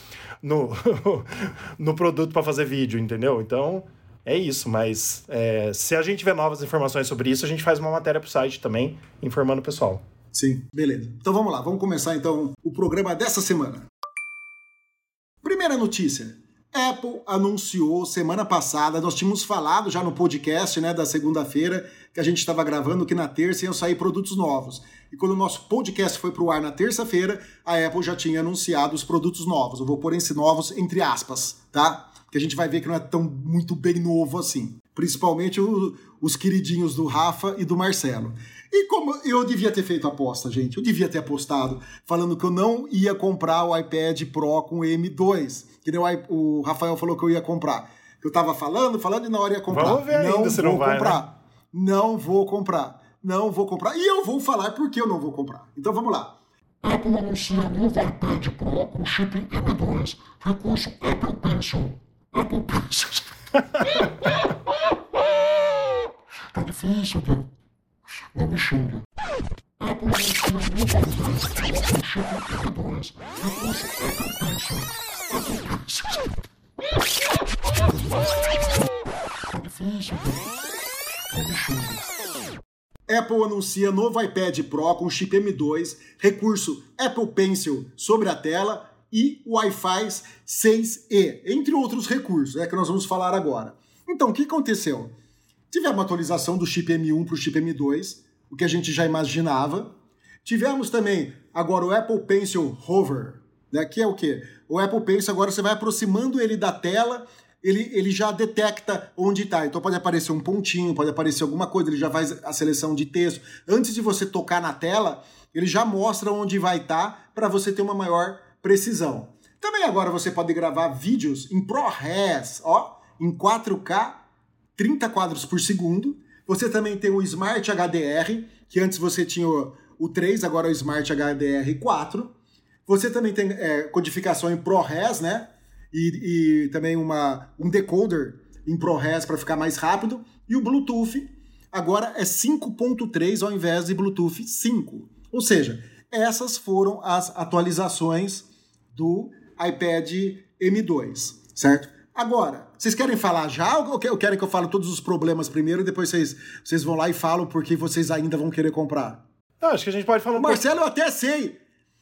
no, 0.41 0.75
no 1.77 1.93
produto 1.93 2.33
para 2.33 2.41
fazer 2.41 2.65
vídeo, 2.65 2.99
entendeu? 2.99 3.39
Então 3.39 3.83
é 4.25 4.37
isso, 4.37 4.69
mas 4.69 5.23
é, 5.27 5.71
se 5.73 5.95
a 5.95 6.01
gente 6.01 6.19
tiver 6.19 6.35
novas 6.35 6.61
informações 6.61 7.07
sobre 7.07 7.29
isso, 7.29 7.45
a 7.45 7.47
gente 7.47 7.63
faz 7.63 7.79
uma 7.79 7.91
matéria 7.91 8.19
para 8.19 8.27
o 8.27 8.31
site 8.31 8.59
também, 8.59 8.97
informando 9.21 9.61
o 9.61 9.63
pessoal. 9.63 10.01
Sim, 10.31 10.63
beleza. 10.73 11.11
Então 11.19 11.33
vamos 11.33 11.51
lá, 11.51 11.61
vamos 11.61 11.79
começar 11.79 12.15
então 12.15 12.51
o 12.63 12.71
programa 12.71 13.15
dessa 13.15 13.41
semana. 13.41 13.85
Primeira 15.41 15.75
notícia. 15.75 16.40
Apple 16.73 17.21
anunciou 17.27 18.05
semana 18.05 18.45
passada, 18.45 19.01
nós 19.01 19.13
tínhamos 19.13 19.43
falado 19.43 19.89
já 19.89 20.01
no 20.01 20.13
podcast 20.13 20.79
né, 20.79 20.93
da 20.93 21.05
segunda-feira, 21.05 21.89
que 22.13 22.19
a 22.19 22.23
gente 22.23 22.37
estava 22.37 22.63
gravando, 22.63 23.05
que 23.05 23.13
na 23.13 23.27
terça 23.27 23.65
iam 23.65 23.73
sair 23.73 23.95
produtos 23.95 24.37
novos. 24.37 24.81
E 25.11 25.17
quando 25.17 25.33
o 25.33 25.35
nosso 25.35 25.67
podcast 25.67 26.17
foi 26.17 26.31
para 26.31 26.43
o 26.43 26.49
ar 26.49 26.61
na 26.61 26.71
terça-feira, 26.71 27.41
a 27.65 27.75
Apple 27.85 28.01
já 28.01 28.15
tinha 28.15 28.39
anunciado 28.39 28.95
os 28.95 29.03
produtos 29.03 29.45
novos. 29.45 29.81
Eu 29.81 29.85
vou 29.85 29.97
pôr 29.97 30.13
esse 30.13 30.33
novos 30.33 30.71
entre 30.71 31.01
aspas, 31.01 31.57
tá? 31.71 32.11
que 32.31 32.37
a 32.37 32.41
gente 32.41 32.55
vai 32.55 32.69
ver 32.69 32.79
que 32.79 32.87
não 32.87 32.95
é 32.95 32.99
tão 32.99 33.21
muito 33.21 33.75
bem 33.75 33.99
novo 33.99 34.39
assim. 34.39 34.80
Principalmente 34.93 35.59
o, 35.59 35.95
os 36.21 36.35
queridinhos 36.35 36.95
do 36.95 37.05
Rafa 37.05 37.55
e 37.57 37.65
do 37.65 37.77
Marcelo. 37.77 38.33
E 38.71 38.87
como 38.87 39.15
eu 39.25 39.43
devia 39.43 39.71
ter 39.71 39.83
feito 39.83 40.07
aposta, 40.07 40.49
gente, 40.49 40.77
eu 40.77 40.83
devia 40.83 41.09
ter 41.09 41.17
apostado, 41.17 41.81
falando 42.05 42.37
que 42.37 42.45
eu 42.45 42.51
não 42.51 42.87
ia 42.89 43.13
comprar 43.13 43.65
o 43.65 43.77
iPad 43.77 44.23
Pro 44.31 44.63
com 44.63 44.79
M2. 44.79 45.65
Que 45.83 45.91
o, 45.97 46.59
o 46.59 46.61
Rafael 46.61 46.95
falou 46.95 47.17
que 47.17 47.23
eu 47.23 47.29
ia 47.29 47.41
comprar. 47.41 47.91
Eu 48.23 48.31
tava 48.31 48.53
falando, 48.53 48.99
falando 48.99 49.25
e 49.25 49.29
na 49.29 49.39
hora 49.39 49.55
ia 49.55 49.61
comprar. 49.61 49.83
Vamos 49.83 50.05
ver 50.05 50.23
não 50.23 50.37
ainda 50.37 50.49
se 50.49 50.61
não 50.61 50.77
vai, 50.77 50.93
comprar. 50.93 51.43
Né? 51.73 51.91
Não 51.91 52.17
vou 52.17 52.45
comprar. 52.45 53.01
Não 53.23 53.51
vou 53.51 53.65
comprar. 53.65 53.97
E 53.97 54.07
eu 54.07 54.23
vou 54.23 54.39
falar 54.39 54.71
por 54.71 54.89
que 54.89 55.01
eu 55.01 55.07
não 55.07 55.19
vou 55.19 55.31
comprar. 55.31 55.67
Então 55.77 55.91
vamos 55.91 56.11
lá. 56.11 56.37
Apple 56.83 57.17
anuncia 57.17 57.69
novo 57.69 57.99
iPad 57.99 58.47
Pro 58.57 58.87
com 58.87 59.05
chip 59.05 59.37
M2, 59.37 60.17
recurso 60.39 60.89
Apple 61.01 61.35
Pencil. 61.35 61.93
Apple 62.33 62.61
Pencil. 62.61 63.09
Tá 66.53 66.61
difícil, 66.65 67.21
Deus. 67.21 67.45
Não 68.33 68.47
me 68.47 68.57
xinga. 68.57 69.01
Apple 69.79 70.07
anuncia 70.07 70.61
novo 70.61 70.61
iPad 70.61 71.11
Pro 71.11 71.35
com 71.35 72.29
chip 72.29 72.53
M2, 72.61 73.13
recurso 73.41 73.85
Apple 73.87 74.33
Pencil. 74.39 74.77
Apple 75.37 75.59
Pencil. 75.69 76.11
Tá 79.51 79.59
difícil, 79.59 80.17
Deus. 80.23 80.61
Não 81.33 81.43
me. 81.47 82.61
Apple 83.09 83.43
anuncia 83.43 83.91
novo 83.91 84.21
iPad 84.21 84.59
Pro 84.63 84.95
com 84.95 85.09
chip 85.09 85.35
M2, 85.37 85.97
recurso 86.17 86.83
Apple 86.97 87.27
Pencil 87.27 87.91
sobre 87.97 88.29
a 88.29 88.35
tela 88.35 88.90
e 89.11 89.41
Wi-Fi 89.45 90.07
6E, 90.47 91.41
entre 91.45 91.73
outros 91.73 92.07
recursos, 92.07 92.55
é 92.61 92.67
que 92.67 92.75
nós 92.75 92.87
vamos 92.87 93.05
falar 93.05 93.33
agora. 93.33 93.75
Então, 94.07 94.29
o 94.29 94.33
que 94.33 94.43
aconteceu? 94.43 95.11
Tivemos 95.69 95.97
uma 95.97 96.03
atualização 96.03 96.57
do 96.57 96.65
chip 96.65 96.91
M1 96.91 97.25
para 97.25 97.33
o 97.33 97.37
chip 97.37 97.59
M2, 97.59 98.19
o 98.49 98.55
que 98.55 98.63
a 98.63 98.67
gente 98.67 98.91
já 98.91 99.05
imaginava. 99.05 99.95
Tivemos 100.43 100.89
também 100.89 101.33
agora 101.53 101.85
o 101.85 101.91
Apple 101.91 102.19
Pencil 102.21 102.77
Hover, 102.87 103.41
né, 103.71 103.85
que 103.85 104.01
é 104.01 104.07
o 104.07 104.13
quê? 104.13 104.43
O 104.67 104.79
Apple 104.79 105.01
Pencil 105.01 105.31
agora 105.31 105.51
você 105.51 105.61
vai 105.61 105.71
aproximando 105.71 106.41
ele 106.41 106.57
da 106.57 106.71
tela 106.71 107.27
ele, 107.63 107.89
ele 107.93 108.11
já 108.11 108.31
detecta 108.31 109.11
onde 109.15 109.43
está. 109.43 109.65
Então 109.65 109.81
pode 109.81 109.95
aparecer 109.95 110.31
um 110.31 110.39
pontinho, 110.39 110.95
pode 110.95 111.09
aparecer 111.09 111.43
alguma 111.43 111.67
coisa, 111.67 111.89
ele 111.89 111.97
já 111.97 112.09
faz 112.09 112.43
a 112.43 112.51
seleção 112.51 112.95
de 112.95 113.05
texto. 113.05 113.41
Antes 113.67 113.93
de 113.93 114.01
você 114.01 114.25
tocar 114.25 114.61
na 114.61 114.73
tela, 114.73 115.23
ele 115.53 115.67
já 115.67 115.85
mostra 115.85 116.31
onde 116.31 116.57
vai 116.57 116.77
estar 116.77 117.11
tá 117.11 117.31
para 117.35 117.47
você 117.47 117.71
ter 117.71 117.81
uma 117.81 117.93
maior 117.93 118.39
precisão. 118.61 119.29
Também 119.59 119.83
agora 119.83 120.09
você 120.09 120.31
pode 120.31 120.53
gravar 120.53 120.89
vídeos 120.89 121.51
em 121.51 121.61
ProRes, 121.61 122.61
ó, 122.63 122.99
em 123.19 123.31
4K, 123.31 124.15
30 124.75 125.09
quadros 125.09 125.45
por 125.45 125.59
segundo. 125.59 126.17
Você 126.47 126.69
também 126.69 126.97
tem 126.97 127.11
o 127.11 127.21
Smart 127.21 127.69
HDR, 127.71 128.45
que 128.67 128.79
antes 128.79 128.97
você 128.97 129.25
tinha 129.25 129.47
o, 129.47 129.73
o 129.99 130.09
3, 130.09 130.43
agora 130.43 130.67
é 130.67 130.71
o 130.71 130.73
Smart 130.73 131.11
HDR 131.11 131.79
4. 131.79 132.35
Você 132.87 133.09
também 133.09 133.33
tem 133.33 133.51
é, 133.51 133.83
codificação 133.83 134.51
em 134.51 134.57
ProRes, 134.57 135.21
né? 135.21 135.47
e, 135.93 136.65
e 136.65 136.69
também 136.69 136.95
uma, 136.95 137.49
um 137.59 137.69
decoder 137.69 138.39
em 138.65 138.77
ProRes 138.77 139.25
para 139.25 139.37
ficar 139.37 139.55
mais 139.55 139.77
rápido. 139.77 140.23
E 140.47 140.55
o 140.55 140.61
Bluetooth 140.61 141.29
agora 141.71 142.13
é 142.15 142.23
5.3 142.23 143.43
ao 143.43 143.51
invés 143.51 143.85
de 143.85 143.93
Bluetooth 143.93 144.43
5. 144.43 145.09
Ou 145.31 145.41
seja, 145.41 145.83
essas 146.11 146.57
foram 146.57 147.03
as 147.03 147.35
atualizações 147.35 148.45
do 149.01 149.31
iPad 149.59 150.11
M2, 150.61 151.35
certo? 151.55 151.89
Agora, 152.13 152.67
vocês 152.77 152.93
querem 152.93 153.17
falar 153.17 153.47
já 153.47 153.79
ou 153.79 153.97
querem 153.97 154.37
que 154.37 154.43
eu 154.43 154.47
fale 154.47 154.67
todos 154.67 154.87
os 154.89 154.99
problemas 154.99 155.49
primeiro 155.49 155.81
e 155.81 155.83
depois 155.83 156.09
vocês, 156.09 156.35
vocês 156.63 156.83
vão 156.83 156.95
lá 156.95 157.09
e 157.09 157.13
falam 157.13 157.47
porque 157.47 157.75
vocês 157.75 158.11
ainda 158.11 158.37
vão 158.37 158.51
querer 158.51 158.69
comprar? 158.69 159.27
Não, 159.59 159.69
acho 159.69 159.85
que 159.85 159.89
a 159.89 159.93
gente 159.93 160.05
pode 160.05 160.23
falar 160.23 160.37
um 160.37 160.41
Marcelo, 160.41 160.81
pouco... 160.81 160.99
eu 160.99 161.03
até 161.03 161.09
sei. 161.09 161.59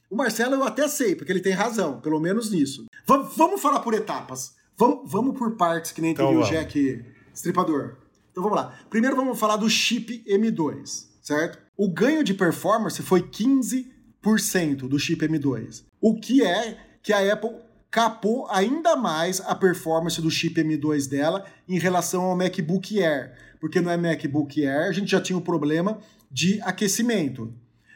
O 0.09 0.15
Marcelo 0.17 0.55
eu 0.55 0.63
até 0.65 0.89
sei, 0.89 1.15
porque 1.15 1.31
ele 1.31 1.39
tem 1.39 1.53
razão, 1.53 2.01
pelo 2.01 2.19
menos 2.19 2.51
nisso. 2.51 2.85
V 3.07 3.17
vamos 3.37 3.61
falar 3.61 3.79
por 3.79 3.93
etapas. 3.93 4.55
Vamos, 4.77 5.09
vamos 5.09 5.37
por 5.37 5.55
partes, 5.55 5.93
que 5.93 6.01
nem 6.01 6.11
então, 6.11 6.35
o 6.35 6.43
Jack 6.43 7.05
Stripador. 7.33 7.95
Então 8.31 8.43
vamos 8.43 8.57
lá. 8.57 8.77
Primeiro 8.89 9.15
vamos 9.15 9.39
falar 9.39 9.55
do 9.55 9.69
chip 9.69 10.21
M2, 10.27 11.05
certo? 11.21 11.59
O 11.77 11.89
ganho 11.93 12.25
de 12.25 12.33
performance 12.33 13.01
foi 13.01 13.21
15% 13.21 14.87
do 14.87 14.99
chip 14.99 15.25
M2. 15.25 15.85
O 16.01 16.19
que 16.19 16.43
é 16.43 16.88
que 17.01 17.13
a 17.13 17.33
Apple 17.33 17.55
capou 17.91 18.47
ainda 18.49 18.95
mais 18.95 19.41
a 19.41 19.55
performance 19.55 20.21
do 20.21 20.29
chip 20.29 20.61
M2 20.61 21.09
dela 21.09 21.45
em 21.67 21.79
relação 21.79 22.23
ao 22.23 22.35
MacBook 22.35 23.01
Air. 23.01 23.33
Porque 23.59 23.81
no 23.81 23.89
MacBook 23.97 24.65
Air 24.65 24.89
a 24.89 24.91
gente 24.91 25.11
já 25.11 25.19
tinha 25.19 25.37
o 25.37 25.41
problema 25.41 25.99
de 26.31 26.61
aquecimento 26.61 27.53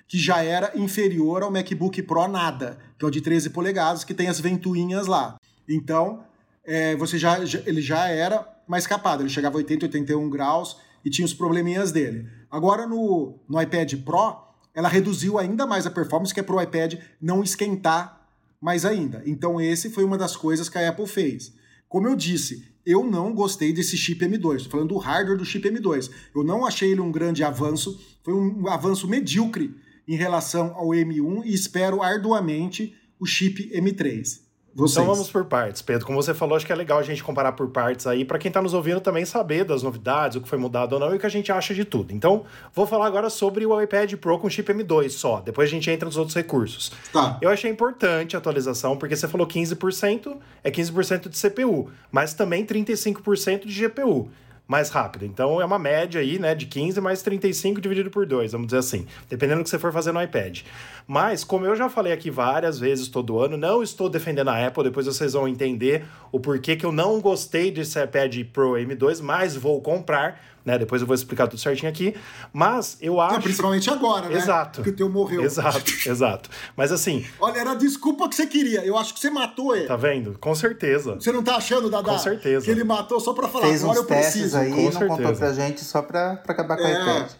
que 0.07 0.17
já 0.17 0.43
era 0.43 0.71
inferior 0.75 1.43
ao 1.43 1.51
MacBook 1.51 2.01
Pro 2.03 2.27
nada, 2.27 2.77
que 2.97 3.05
é 3.05 3.07
o 3.07 3.11
de 3.11 3.21
13 3.21 3.49
polegadas, 3.51 4.03
que 4.03 4.13
tem 4.13 4.27
as 4.27 4.39
ventoinhas 4.39 5.07
lá. 5.07 5.37
Então, 5.67 6.23
é, 6.63 6.95
você 6.95 7.17
já, 7.17 7.43
já, 7.45 7.59
ele 7.65 7.81
já 7.81 8.07
era 8.09 8.47
mais 8.67 8.85
capado, 8.85 9.23
ele 9.23 9.29
chegava 9.29 9.55
a 9.55 9.57
80, 9.57 9.85
81 9.85 10.29
graus 10.29 10.77
e 11.03 11.09
tinha 11.09 11.25
os 11.25 11.33
probleminhas 11.33 11.91
dele. 11.91 12.27
Agora 12.49 12.85
no, 12.85 13.39
no 13.47 13.61
iPad 13.61 13.93
Pro, 14.03 14.37
ela 14.73 14.87
reduziu 14.87 15.37
ainda 15.37 15.65
mais 15.65 15.85
a 15.85 15.91
performance, 15.91 16.33
que 16.33 16.39
é 16.39 16.43
para 16.43 16.55
o 16.55 16.61
iPad 16.61 16.95
não 17.21 17.43
esquentar 17.43 18.22
mais 18.63 18.85
ainda. 18.85 19.21
Então, 19.25 19.59
esse 19.59 19.89
foi 19.89 20.05
uma 20.05 20.17
das 20.17 20.37
coisas 20.37 20.69
que 20.69 20.77
a 20.77 20.87
Apple 20.87 21.05
fez. 21.05 21.53
Como 21.89 22.07
eu 22.07 22.15
disse, 22.15 22.65
eu 22.85 23.03
não 23.05 23.35
gostei 23.35 23.73
desse 23.73 23.97
chip 23.97 24.25
M2. 24.25 24.55
Estou 24.55 24.71
falando 24.71 24.87
do 24.87 24.97
hardware 24.97 25.37
do 25.37 25.43
chip 25.43 25.67
M2. 25.69 26.09
Eu 26.33 26.45
não 26.45 26.65
achei 26.65 26.89
ele 26.89 27.01
um 27.01 27.11
grande 27.11 27.43
avanço. 27.43 28.01
Foi 28.23 28.33
um 28.33 28.65
avanço 28.69 29.05
medíocre 29.05 29.75
em 30.07 30.15
relação 30.15 30.73
ao 30.77 30.87
M1 30.87 31.43
e 31.43 31.53
espero 31.53 32.01
arduamente 32.01 32.95
o 33.19 33.25
chip 33.25 33.69
M3. 33.75 34.42
Vocês. 34.75 34.97
Então 34.97 35.13
vamos 35.13 35.29
por 35.29 35.45
partes, 35.45 35.81
Pedro. 35.81 36.05
Como 36.05 36.21
você 36.21 36.33
falou, 36.33 36.55
acho 36.55 36.65
que 36.65 36.71
é 36.71 36.75
legal 36.75 36.97
a 36.97 37.03
gente 37.03 37.23
comparar 37.23 37.51
por 37.51 37.67
partes 37.69 38.07
aí, 38.07 38.25
para 38.25 38.39
quem 38.39 38.49
está 38.49 38.61
nos 38.61 38.73
ouvindo 38.73 38.99
também 38.99 39.23
saber 39.23 39.63
das 39.63 39.83
novidades, 39.83 40.37
o 40.37 40.41
que 40.41 40.49
foi 40.49 40.57
mudado 40.57 40.93
ou 40.93 40.99
não 40.99 41.13
e 41.13 41.17
o 41.17 41.19
que 41.19 41.25
a 41.25 41.29
gente 41.29 41.51
acha 41.51 41.73
de 41.73 41.85
tudo. 41.85 42.13
Então, 42.13 42.43
vou 42.73 42.87
falar 42.87 43.05
agora 43.05 43.29
sobre 43.29 43.65
o 43.65 43.79
iPad 43.79 44.13
Pro 44.15 44.39
com 44.39 44.49
chip 44.49 44.73
M2 44.73 45.09
só. 45.11 45.41
Depois 45.41 45.69
a 45.69 45.71
gente 45.71 45.89
entra 45.91 46.05
nos 46.05 46.17
outros 46.17 46.35
recursos. 46.35 46.91
Tá. 47.11 47.37
Eu 47.41 47.49
achei 47.49 47.69
importante 47.69 48.35
a 48.35 48.39
atualização, 48.39 48.97
porque 48.97 49.15
você 49.15 49.27
falou 49.27 49.45
15%, 49.45 50.37
é 50.63 50.71
15% 50.71 51.29
de 51.29 51.39
CPU, 51.39 51.91
mas 52.11 52.33
também 52.33 52.65
35% 52.65 53.65
de 53.65 53.87
GPU 53.87 54.29
mais 54.67 54.89
rápido. 54.89 55.25
Então 55.25 55.61
é 55.61 55.65
uma 55.65 55.77
média 55.77 56.21
aí, 56.21 56.39
né, 56.39 56.55
de 56.55 56.65
15 56.65 56.99
mais 57.01 57.21
35 57.21 57.81
dividido 57.81 58.09
por 58.09 58.25
2, 58.25 58.51
vamos 58.53 58.67
dizer 58.67 58.79
assim, 58.79 59.05
dependendo 59.29 59.61
do 59.61 59.63
que 59.63 59.69
você 59.69 59.79
for 59.79 59.91
fazer 59.91 60.11
no 60.11 60.21
iPad. 60.21 60.61
Mas, 61.05 61.43
como 61.43 61.65
eu 61.65 61.75
já 61.75 61.89
falei 61.89 62.13
aqui 62.13 62.31
várias 62.31 62.79
vezes 62.79 63.07
todo 63.07 63.39
ano, 63.39 63.57
não 63.57 63.83
estou 63.83 64.09
defendendo 64.09 64.49
a 64.49 64.67
Apple, 64.67 64.83
depois 64.83 65.05
vocês 65.05 65.33
vão 65.33 65.47
entender 65.47 66.05
o 66.31 66.39
porquê 66.39 66.75
que 66.75 66.85
eu 66.85 66.91
não 66.91 67.19
gostei 67.19 67.71
desse 67.71 68.01
iPad 68.01 68.35
Pro 68.53 68.73
M2, 68.73 69.21
mas 69.21 69.55
vou 69.55 69.81
comprar, 69.81 70.41
né? 70.65 70.77
Depois 70.77 71.01
eu 71.01 71.07
vou 71.07 71.13
explicar 71.15 71.47
tudo 71.47 71.59
certinho 71.59 71.89
aqui. 71.91 72.15
Mas 72.51 72.97
eu 73.01 73.19
acho. 73.19 73.33
Não, 73.35 73.41
principalmente 73.41 73.89
agora, 73.89 74.29
né? 74.29 74.35
Exato. 74.35 74.81
Que 74.81 74.89
o 74.89 74.95
teu 74.95 75.09
morreu. 75.09 75.43
Exato, 75.43 75.91
exato. 76.07 76.49
Mas 76.75 76.91
assim. 76.91 77.25
Olha, 77.39 77.59
era 77.59 77.71
a 77.71 77.75
desculpa 77.75 78.27
que 78.29 78.35
você 78.35 78.45
queria. 78.47 78.85
Eu 78.85 78.97
acho 78.97 79.13
que 79.13 79.19
você 79.19 79.29
matou 79.29 79.75
ele. 79.75 79.87
Tá 79.87 79.95
vendo? 79.95 80.37
Com 80.39 80.53
certeza. 80.55 81.15
Você 81.15 81.31
não 81.31 81.43
tá 81.43 81.55
achando, 81.55 81.89
Dadá? 81.89 82.11
Com 82.13 82.19
certeza. 82.19 82.65
Que 82.65 82.71
ele 82.71 82.83
matou 82.83 83.19
só 83.19 83.33
pra 83.33 83.47
falar, 83.47 83.67
Fez 83.67 83.83
agora 83.83 83.99
uns 83.99 84.01
eu 84.03 84.07
testes 84.07 84.31
preciso. 84.33 84.57
aí 84.57 84.69
com 84.71 84.79
e 84.79 84.83
não 84.85 84.91
certeza. 84.91 85.15
contou 85.17 85.35
pra 85.35 85.53
gente 85.53 85.81
só 85.83 86.01
pra, 86.01 86.35
pra 86.37 86.53
acabar 86.53 86.77
com 86.77 86.83
É. 86.83 86.87
o 86.97 87.01
iPad. 87.01 87.31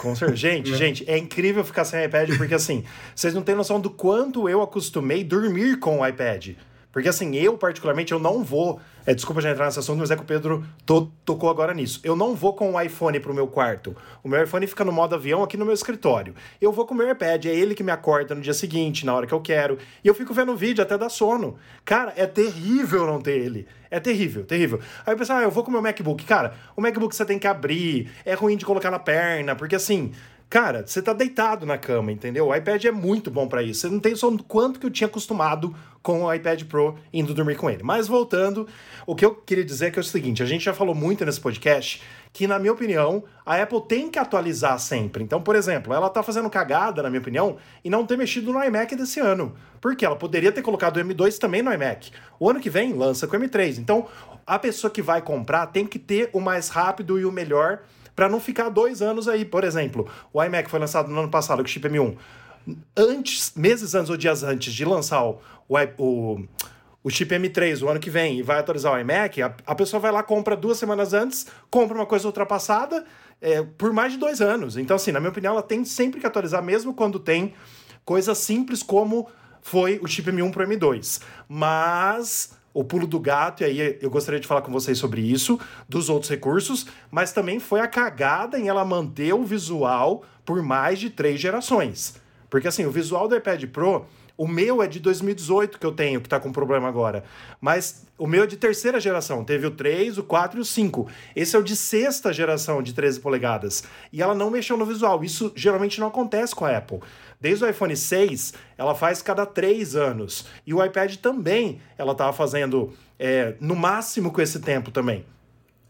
Com 0.00 0.14
certeza. 0.16 0.36
Gente, 0.36 0.74
gente, 0.74 1.04
é 1.08 1.16
incrível 1.16 1.62
ficar 1.64 1.84
sem 1.84 2.04
iPad, 2.04 2.36
porque 2.36 2.54
assim, 2.54 2.84
vocês 3.14 3.32
não 3.32 3.42
têm 3.42 3.54
noção 3.54 3.80
do 3.80 3.88
quanto 3.88 4.48
eu 4.48 4.60
acostumei 4.60 5.22
dormir 5.22 5.78
com 5.78 6.00
o 6.00 6.06
iPad. 6.06 6.56
Porque 6.92 7.08
assim, 7.08 7.34
eu 7.36 7.56
particularmente, 7.56 8.12
eu 8.12 8.18
não 8.18 8.44
vou. 8.44 8.78
É, 9.06 9.14
desculpa 9.14 9.40
já 9.40 9.50
entrar 9.50 9.64
nesse 9.64 9.78
assunto, 9.78 9.98
mas 9.98 10.10
é 10.10 10.16
que 10.16 10.22
o 10.22 10.26
Pedro 10.26 10.64
to- 10.86 11.10
tocou 11.24 11.48
agora 11.50 11.72
nisso. 11.74 12.00
Eu 12.04 12.14
não 12.14 12.34
vou 12.34 12.52
com 12.52 12.72
o 12.74 12.80
iPhone 12.80 13.18
pro 13.18 13.34
meu 13.34 13.48
quarto. 13.48 13.96
O 14.22 14.28
meu 14.28 14.44
iPhone 14.44 14.64
fica 14.66 14.84
no 14.84 14.92
modo 14.92 15.14
avião 15.14 15.42
aqui 15.42 15.56
no 15.56 15.64
meu 15.64 15.74
escritório. 15.74 16.34
Eu 16.60 16.70
vou 16.70 16.86
com 16.86 16.94
o 16.94 16.96
meu 16.96 17.10
iPad, 17.10 17.46
é 17.46 17.48
ele 17.48 17.74
que 17.74 17.82
me 17.82 17.90
acorda 17.90 18.34
no 18.34 18.40
dia 18.42 18.54
seguinte, 18.54 19.04
na 19.06 19.14
hora 19.14 19.26
que 19.26 19.32
eu 19.34 19.40
quero. 19.40 19.78
E 20.04 20.06
eu 20.08 20.14
fico 20.14 20.32
vendo 20.34 20.54
vídeo 20.54 20.82
até 20.82 20.96
dar 20.98 21.08
sono. 21.08 21.56
Cara, 21.84 22.12
é 22.14 22.26
terrível 22.26 23.06
não 23.06 23.20
ter 23.20 23.38
ele. 23.38 23.66
É 23.90 23.98
terrível, 23.98 24.44
terrível. 24.44 24.78
Aí 25.04 25.14
eu 25.14 25.18
penso, 25.18 25.32
ah, 25.32 25.42
eu 25.42 25.50
vou 25.50 25.64
com 25.64 25.70
o 25.70 25.72
meu 25.72 25.82
MacBook. 25.82 26.24
Cara, 26.24 26.54
o 26.76 26.80
MacBook 26.80 27.16
você 27.16 27.24
tem 27.24 27.38
que 27.38 27.46
abrir, 27.46 28.10
é 28.24 28.34
ruim 28.34 28.56
de 28.56 28.64
colocar 28.64 28.90
na 28.90 28.98
perna, 28.98 29.56
porque 29.56 29.74
assim. 29.74 30.12
Cara, 30.52 30.86
você 30.86 31.00
tá 31.00 31.14
deitado 31.14 31.64
na 31.64 31.78
cama, 31.78 32.12
entendeu? 32.12 32.48
O 32.48 32.54
iPad 32.54 32.84
é 32.84 32.90
muito 32.90 33.30
bom 33.30 33.48
pra 33.48 33.62
isso. 33.62 33.80
Você 33.80 33.88
não 33.88 33.98
tem 33.98 34.12
do 34.12 34.44
quanto 34.44 34.78
que 34.78 34.84
eu 34.84 34.90
tinha 34.90 35.06
acostumado 35.06 35.74
com 36.02 36.24
o 36.24 36.34
iPad 36.34 36.64
Pro 36.64 36.98
indo 37.10 37.32
dormir 37.32 37.56
com 37.56 37.70
ele. 37.70 37.82
Mas 37.82 38.06
voltando, 38.06 38.68
o 39.06 39.16
que 39.16 39.24
eu 39.24 39.34
queria 39.34 39.64
dizer 39.64 39.86
é 39.86 39.90
que 39.90 39.98
é 39.98 40.02
o 40.02 40.04
seguinte: 40.04 40.42
a 40.42 40.46
gente 40.46 40.62
já 40.62 40.74
falou 40.74 40.94
muito 40.94 41.24
nesse 41.24 41.40
podcast 41.40 42.02
que, 42.34 42.46
na 42.46 42.58
minha 42.58 42.74
opinião, 42.74 43.24
a 43.46 43.62
Apple 43.62 43.80
tem 43.88 44.10
que 44.10 44.18
atualizar 44.18 44.78
sempre. 44.78 45.24
Então, 45.24 45.40
por 45.40 45.56
exemplo, 45.56 45.94
ela 45.94 46.10
tá 46.10 46.22
fazendo 46.22 46.50
cagada, 46.50 47.02
na 47.02 47.08
minha 47.08 47.22
opinião, 47.22 47.56
e 47.82 47.88
não 47.88 48.04
ter 48.04 48.18
mexido 48.18 48.52
no 48.52 48.62
iMac 48.62 48.94
desse 48.94 49.20
ano. 49.20 49.54
Porque 49.80 50.04
ela 50.04 50.16
poderia 50.16 50.52
ter 50.52 50.60
colocado 50.60 50.98
o 50.98 51.00
M2 51.00 51.38
também 51.38 51.62
no 51.62 51.72
iMac. 51.72 52.12
O 52.38 52.50
ano 52.50 52.60
que 52.60 52.68
vem 52.68 52.92
lança 52.92 53.26
com 53.26 53.38
o 53.38 53.40
M3. 53.40 53.78
Então, 53.78 54.06
a 54.46 54.58
pessoa 54.58 54.90
que 54.90 55.00
vai 55.00 55.22
comprar 55.22 55.68
tem 55.68 55.86
que 55.86 55.98
ter 55.98 56.28
o 56.30 56.40
mais 56.40 56.68
rápido 56.68 57.18
e 57.18 57.24
o 57.24 57.32
melhor 57.32 57.80
para 58.14 58.28
não 58.28 58.40
ficar 58.40 58.68
dois 58.68 59.02
anos 59.02 59.28
aí. 59.28 59.44
Por 59.44 59.64
exemplo, 59.64 60.08
o 60.32 60.42
iMac 60.42 60.70
foi 60.70 60.78
lançado 60.80 61.10
no 61.10 61.18
ano 61.20 61.30
passado 61.30 61.58
com 61.58 61.64
o 61.64 61.68
chip 61.68 61.88
M1. 61.88 62.16
Antes, 62.96 63.52
meses 63.56 63.94
antes 63.94 64.10
ou 64.10 64.16
dias 64.16 64.42
antes 64.42 64.72
de 64.72 64.84
lançar 64.84 65.24
o, 65.24 65.40
o, 65.68 65.76
o, 65.98 66.48
o 67.02 67.10
chip 67.10 67.34
M3 67.34 67.82
o 67.82 67.88
ano 67.88 67.98
que 67.98 68.10
vem 68.10 68.38
e 68.38 68.42
vai 68.42 68.58
atualizar 68.58 68.92
o 68.92 68.98
iMac, 68.98 69.42
a, 69.42 69.54
a 69.66 69.74
pessoa 69.74 70.00
vai 70.00 70.12
lá, 70.12 70.22
compra 70.22 70.56
duas 70.56 70.78
semanas 70.78 71.12
antes, 71.12 71.46
compra 71.70 71.96
uma 71.96 72.06
coisa 72.06 72.26
ultrapassada 72.26 73.04
é, 73.40 73.62
por 73.62 73.92
mais 73.92 74.12
de 74.12 74.18
dois 74.18 74.40
anos. 74.40 74.76
Então, 74.76 74.94
assim, 74.94 75.10
na 75.10 75.18
minha 75.18 75.30
opinião, 75.30 75.52
ela 75.54 75.62
tem 75.62 75.84
sempre 75.84 76.20
que 76.20 76.26
atualizar, 76.26 76.62
mesmo 76.62 76.94
quando 76.94 77.18
tem 77.18 77.54
coisas 78.04 78.38
simples 78.38 78.82
como 78.82 79.28
foi 79.60 79.98
o 80.02 80.06
chip 80.06 80.30
M1 80.30 80.52
pro 80.52 80.66
M2. 80.66 81.20
Mas 81.48 82.56
o 82.74 82.82
pulo 82.82 83.06
do 83.06 83.20
gato, 83.20 83.62
e 83.62 83.64
aí 83.64 83.98
eu 84.00 84.10
gostaria 84.10 84.40
de 84.40 84.46
falar 84.46 84.62
com 84.62 84.72
vocês 84.72 84.98
sobre 84.98 85.20
isso, 85.20 85.60
dos 85.88 86.08
outros 86.08 86.30
recursos, 86.30 86.86
mas 87.10 87.32
também 87.32 87.60
foi 87.60 87.80
a 87.80 87.88
cagada 87.88 88.58
em 88.58 88.68
ela 88.68 88.84
manter 88.84 89.34
o 89.34 89.44
visual 89.44 90.24
por 90.44 90.62
mais 90.62 90.98
de 90.98 91.10
três 91.10 91.40
gerações. 91.40 92.14
Porque 92.48 92.68
assim, 92.68 92.84
o 92.84 92.90
visual 92.90 93.28
do 93.28 93.36
iPad 93.36 93.64
Pro, 93.66 94.06
o 94.42 94.48
meu 94.48 94.82
é 94.82 94.88
de 94.88 94.98
2018 94.98 95.78
que 95.78 95.86
eu 95.86 95.92
tenho, 95.92 96.20
que 96.20 96.28
tá 96.28 96.40
com 96.40 96.50
problema 96.50 96.88
agora. 96.88 97.22
Mas 97.60 98.04
o 98.18 98.26
meu 98.26 98.42
é 98.42 98.46
de 98.48 98.56
terceira 98.56 98.98
geração. 98.98 99.44
Teve 99.44 99.68
o 99.68 99.70
3, 99.70 100.18
o 100.18 100.24
4 100.24 100.58
e 100.58 100.60
o 100.60 100.64
5. 100.64 101.06
Esse 101.36 101.54
é 101.54 101.58
o 101.60 101.62
de 101.62 101.76
sexta 101.76 102.32
geração 102.32 102.82
de 102.82 102.92
13 102.92 103.20
polegadas. 103.20 103.84
E 104.12 104.20
ela 104.20 104.34
não 104.34 104.50
mexeu 104.50 104.76
no 104.76 104.84
visual. 104.84 105.22
Isso 105.22 105.52
geralmente 105.54 106.00
não 106.00 106.08
acontece 106.08 106.56
com 106.56 106.64
a 106.64 106.76
Apple. 106.76 106.98
Desde 107.40 107.64
o 107.64 107.70
iPhone 107.70 107.96
6, 107.96 108.54
ela 108.76 108.96
faz 108.96 109.22
cada 109.22 109.46
três 109.46 109.94
anos. 109.94 110.44
E 110.66 110.74
o 110.74 110.84
iPad 110.84 111.14
também, 111.18 111.80
ela 111.96 112.10
estava 112.10 112.32
fazendo 112.32 112.92
é, 113.20 113.54
no 113.60 113.76
máximo 113.76 114.32
com 114.32 114.42
esse 114.42 114.58
tempo 114.58 114.90
também. 114.90 115.24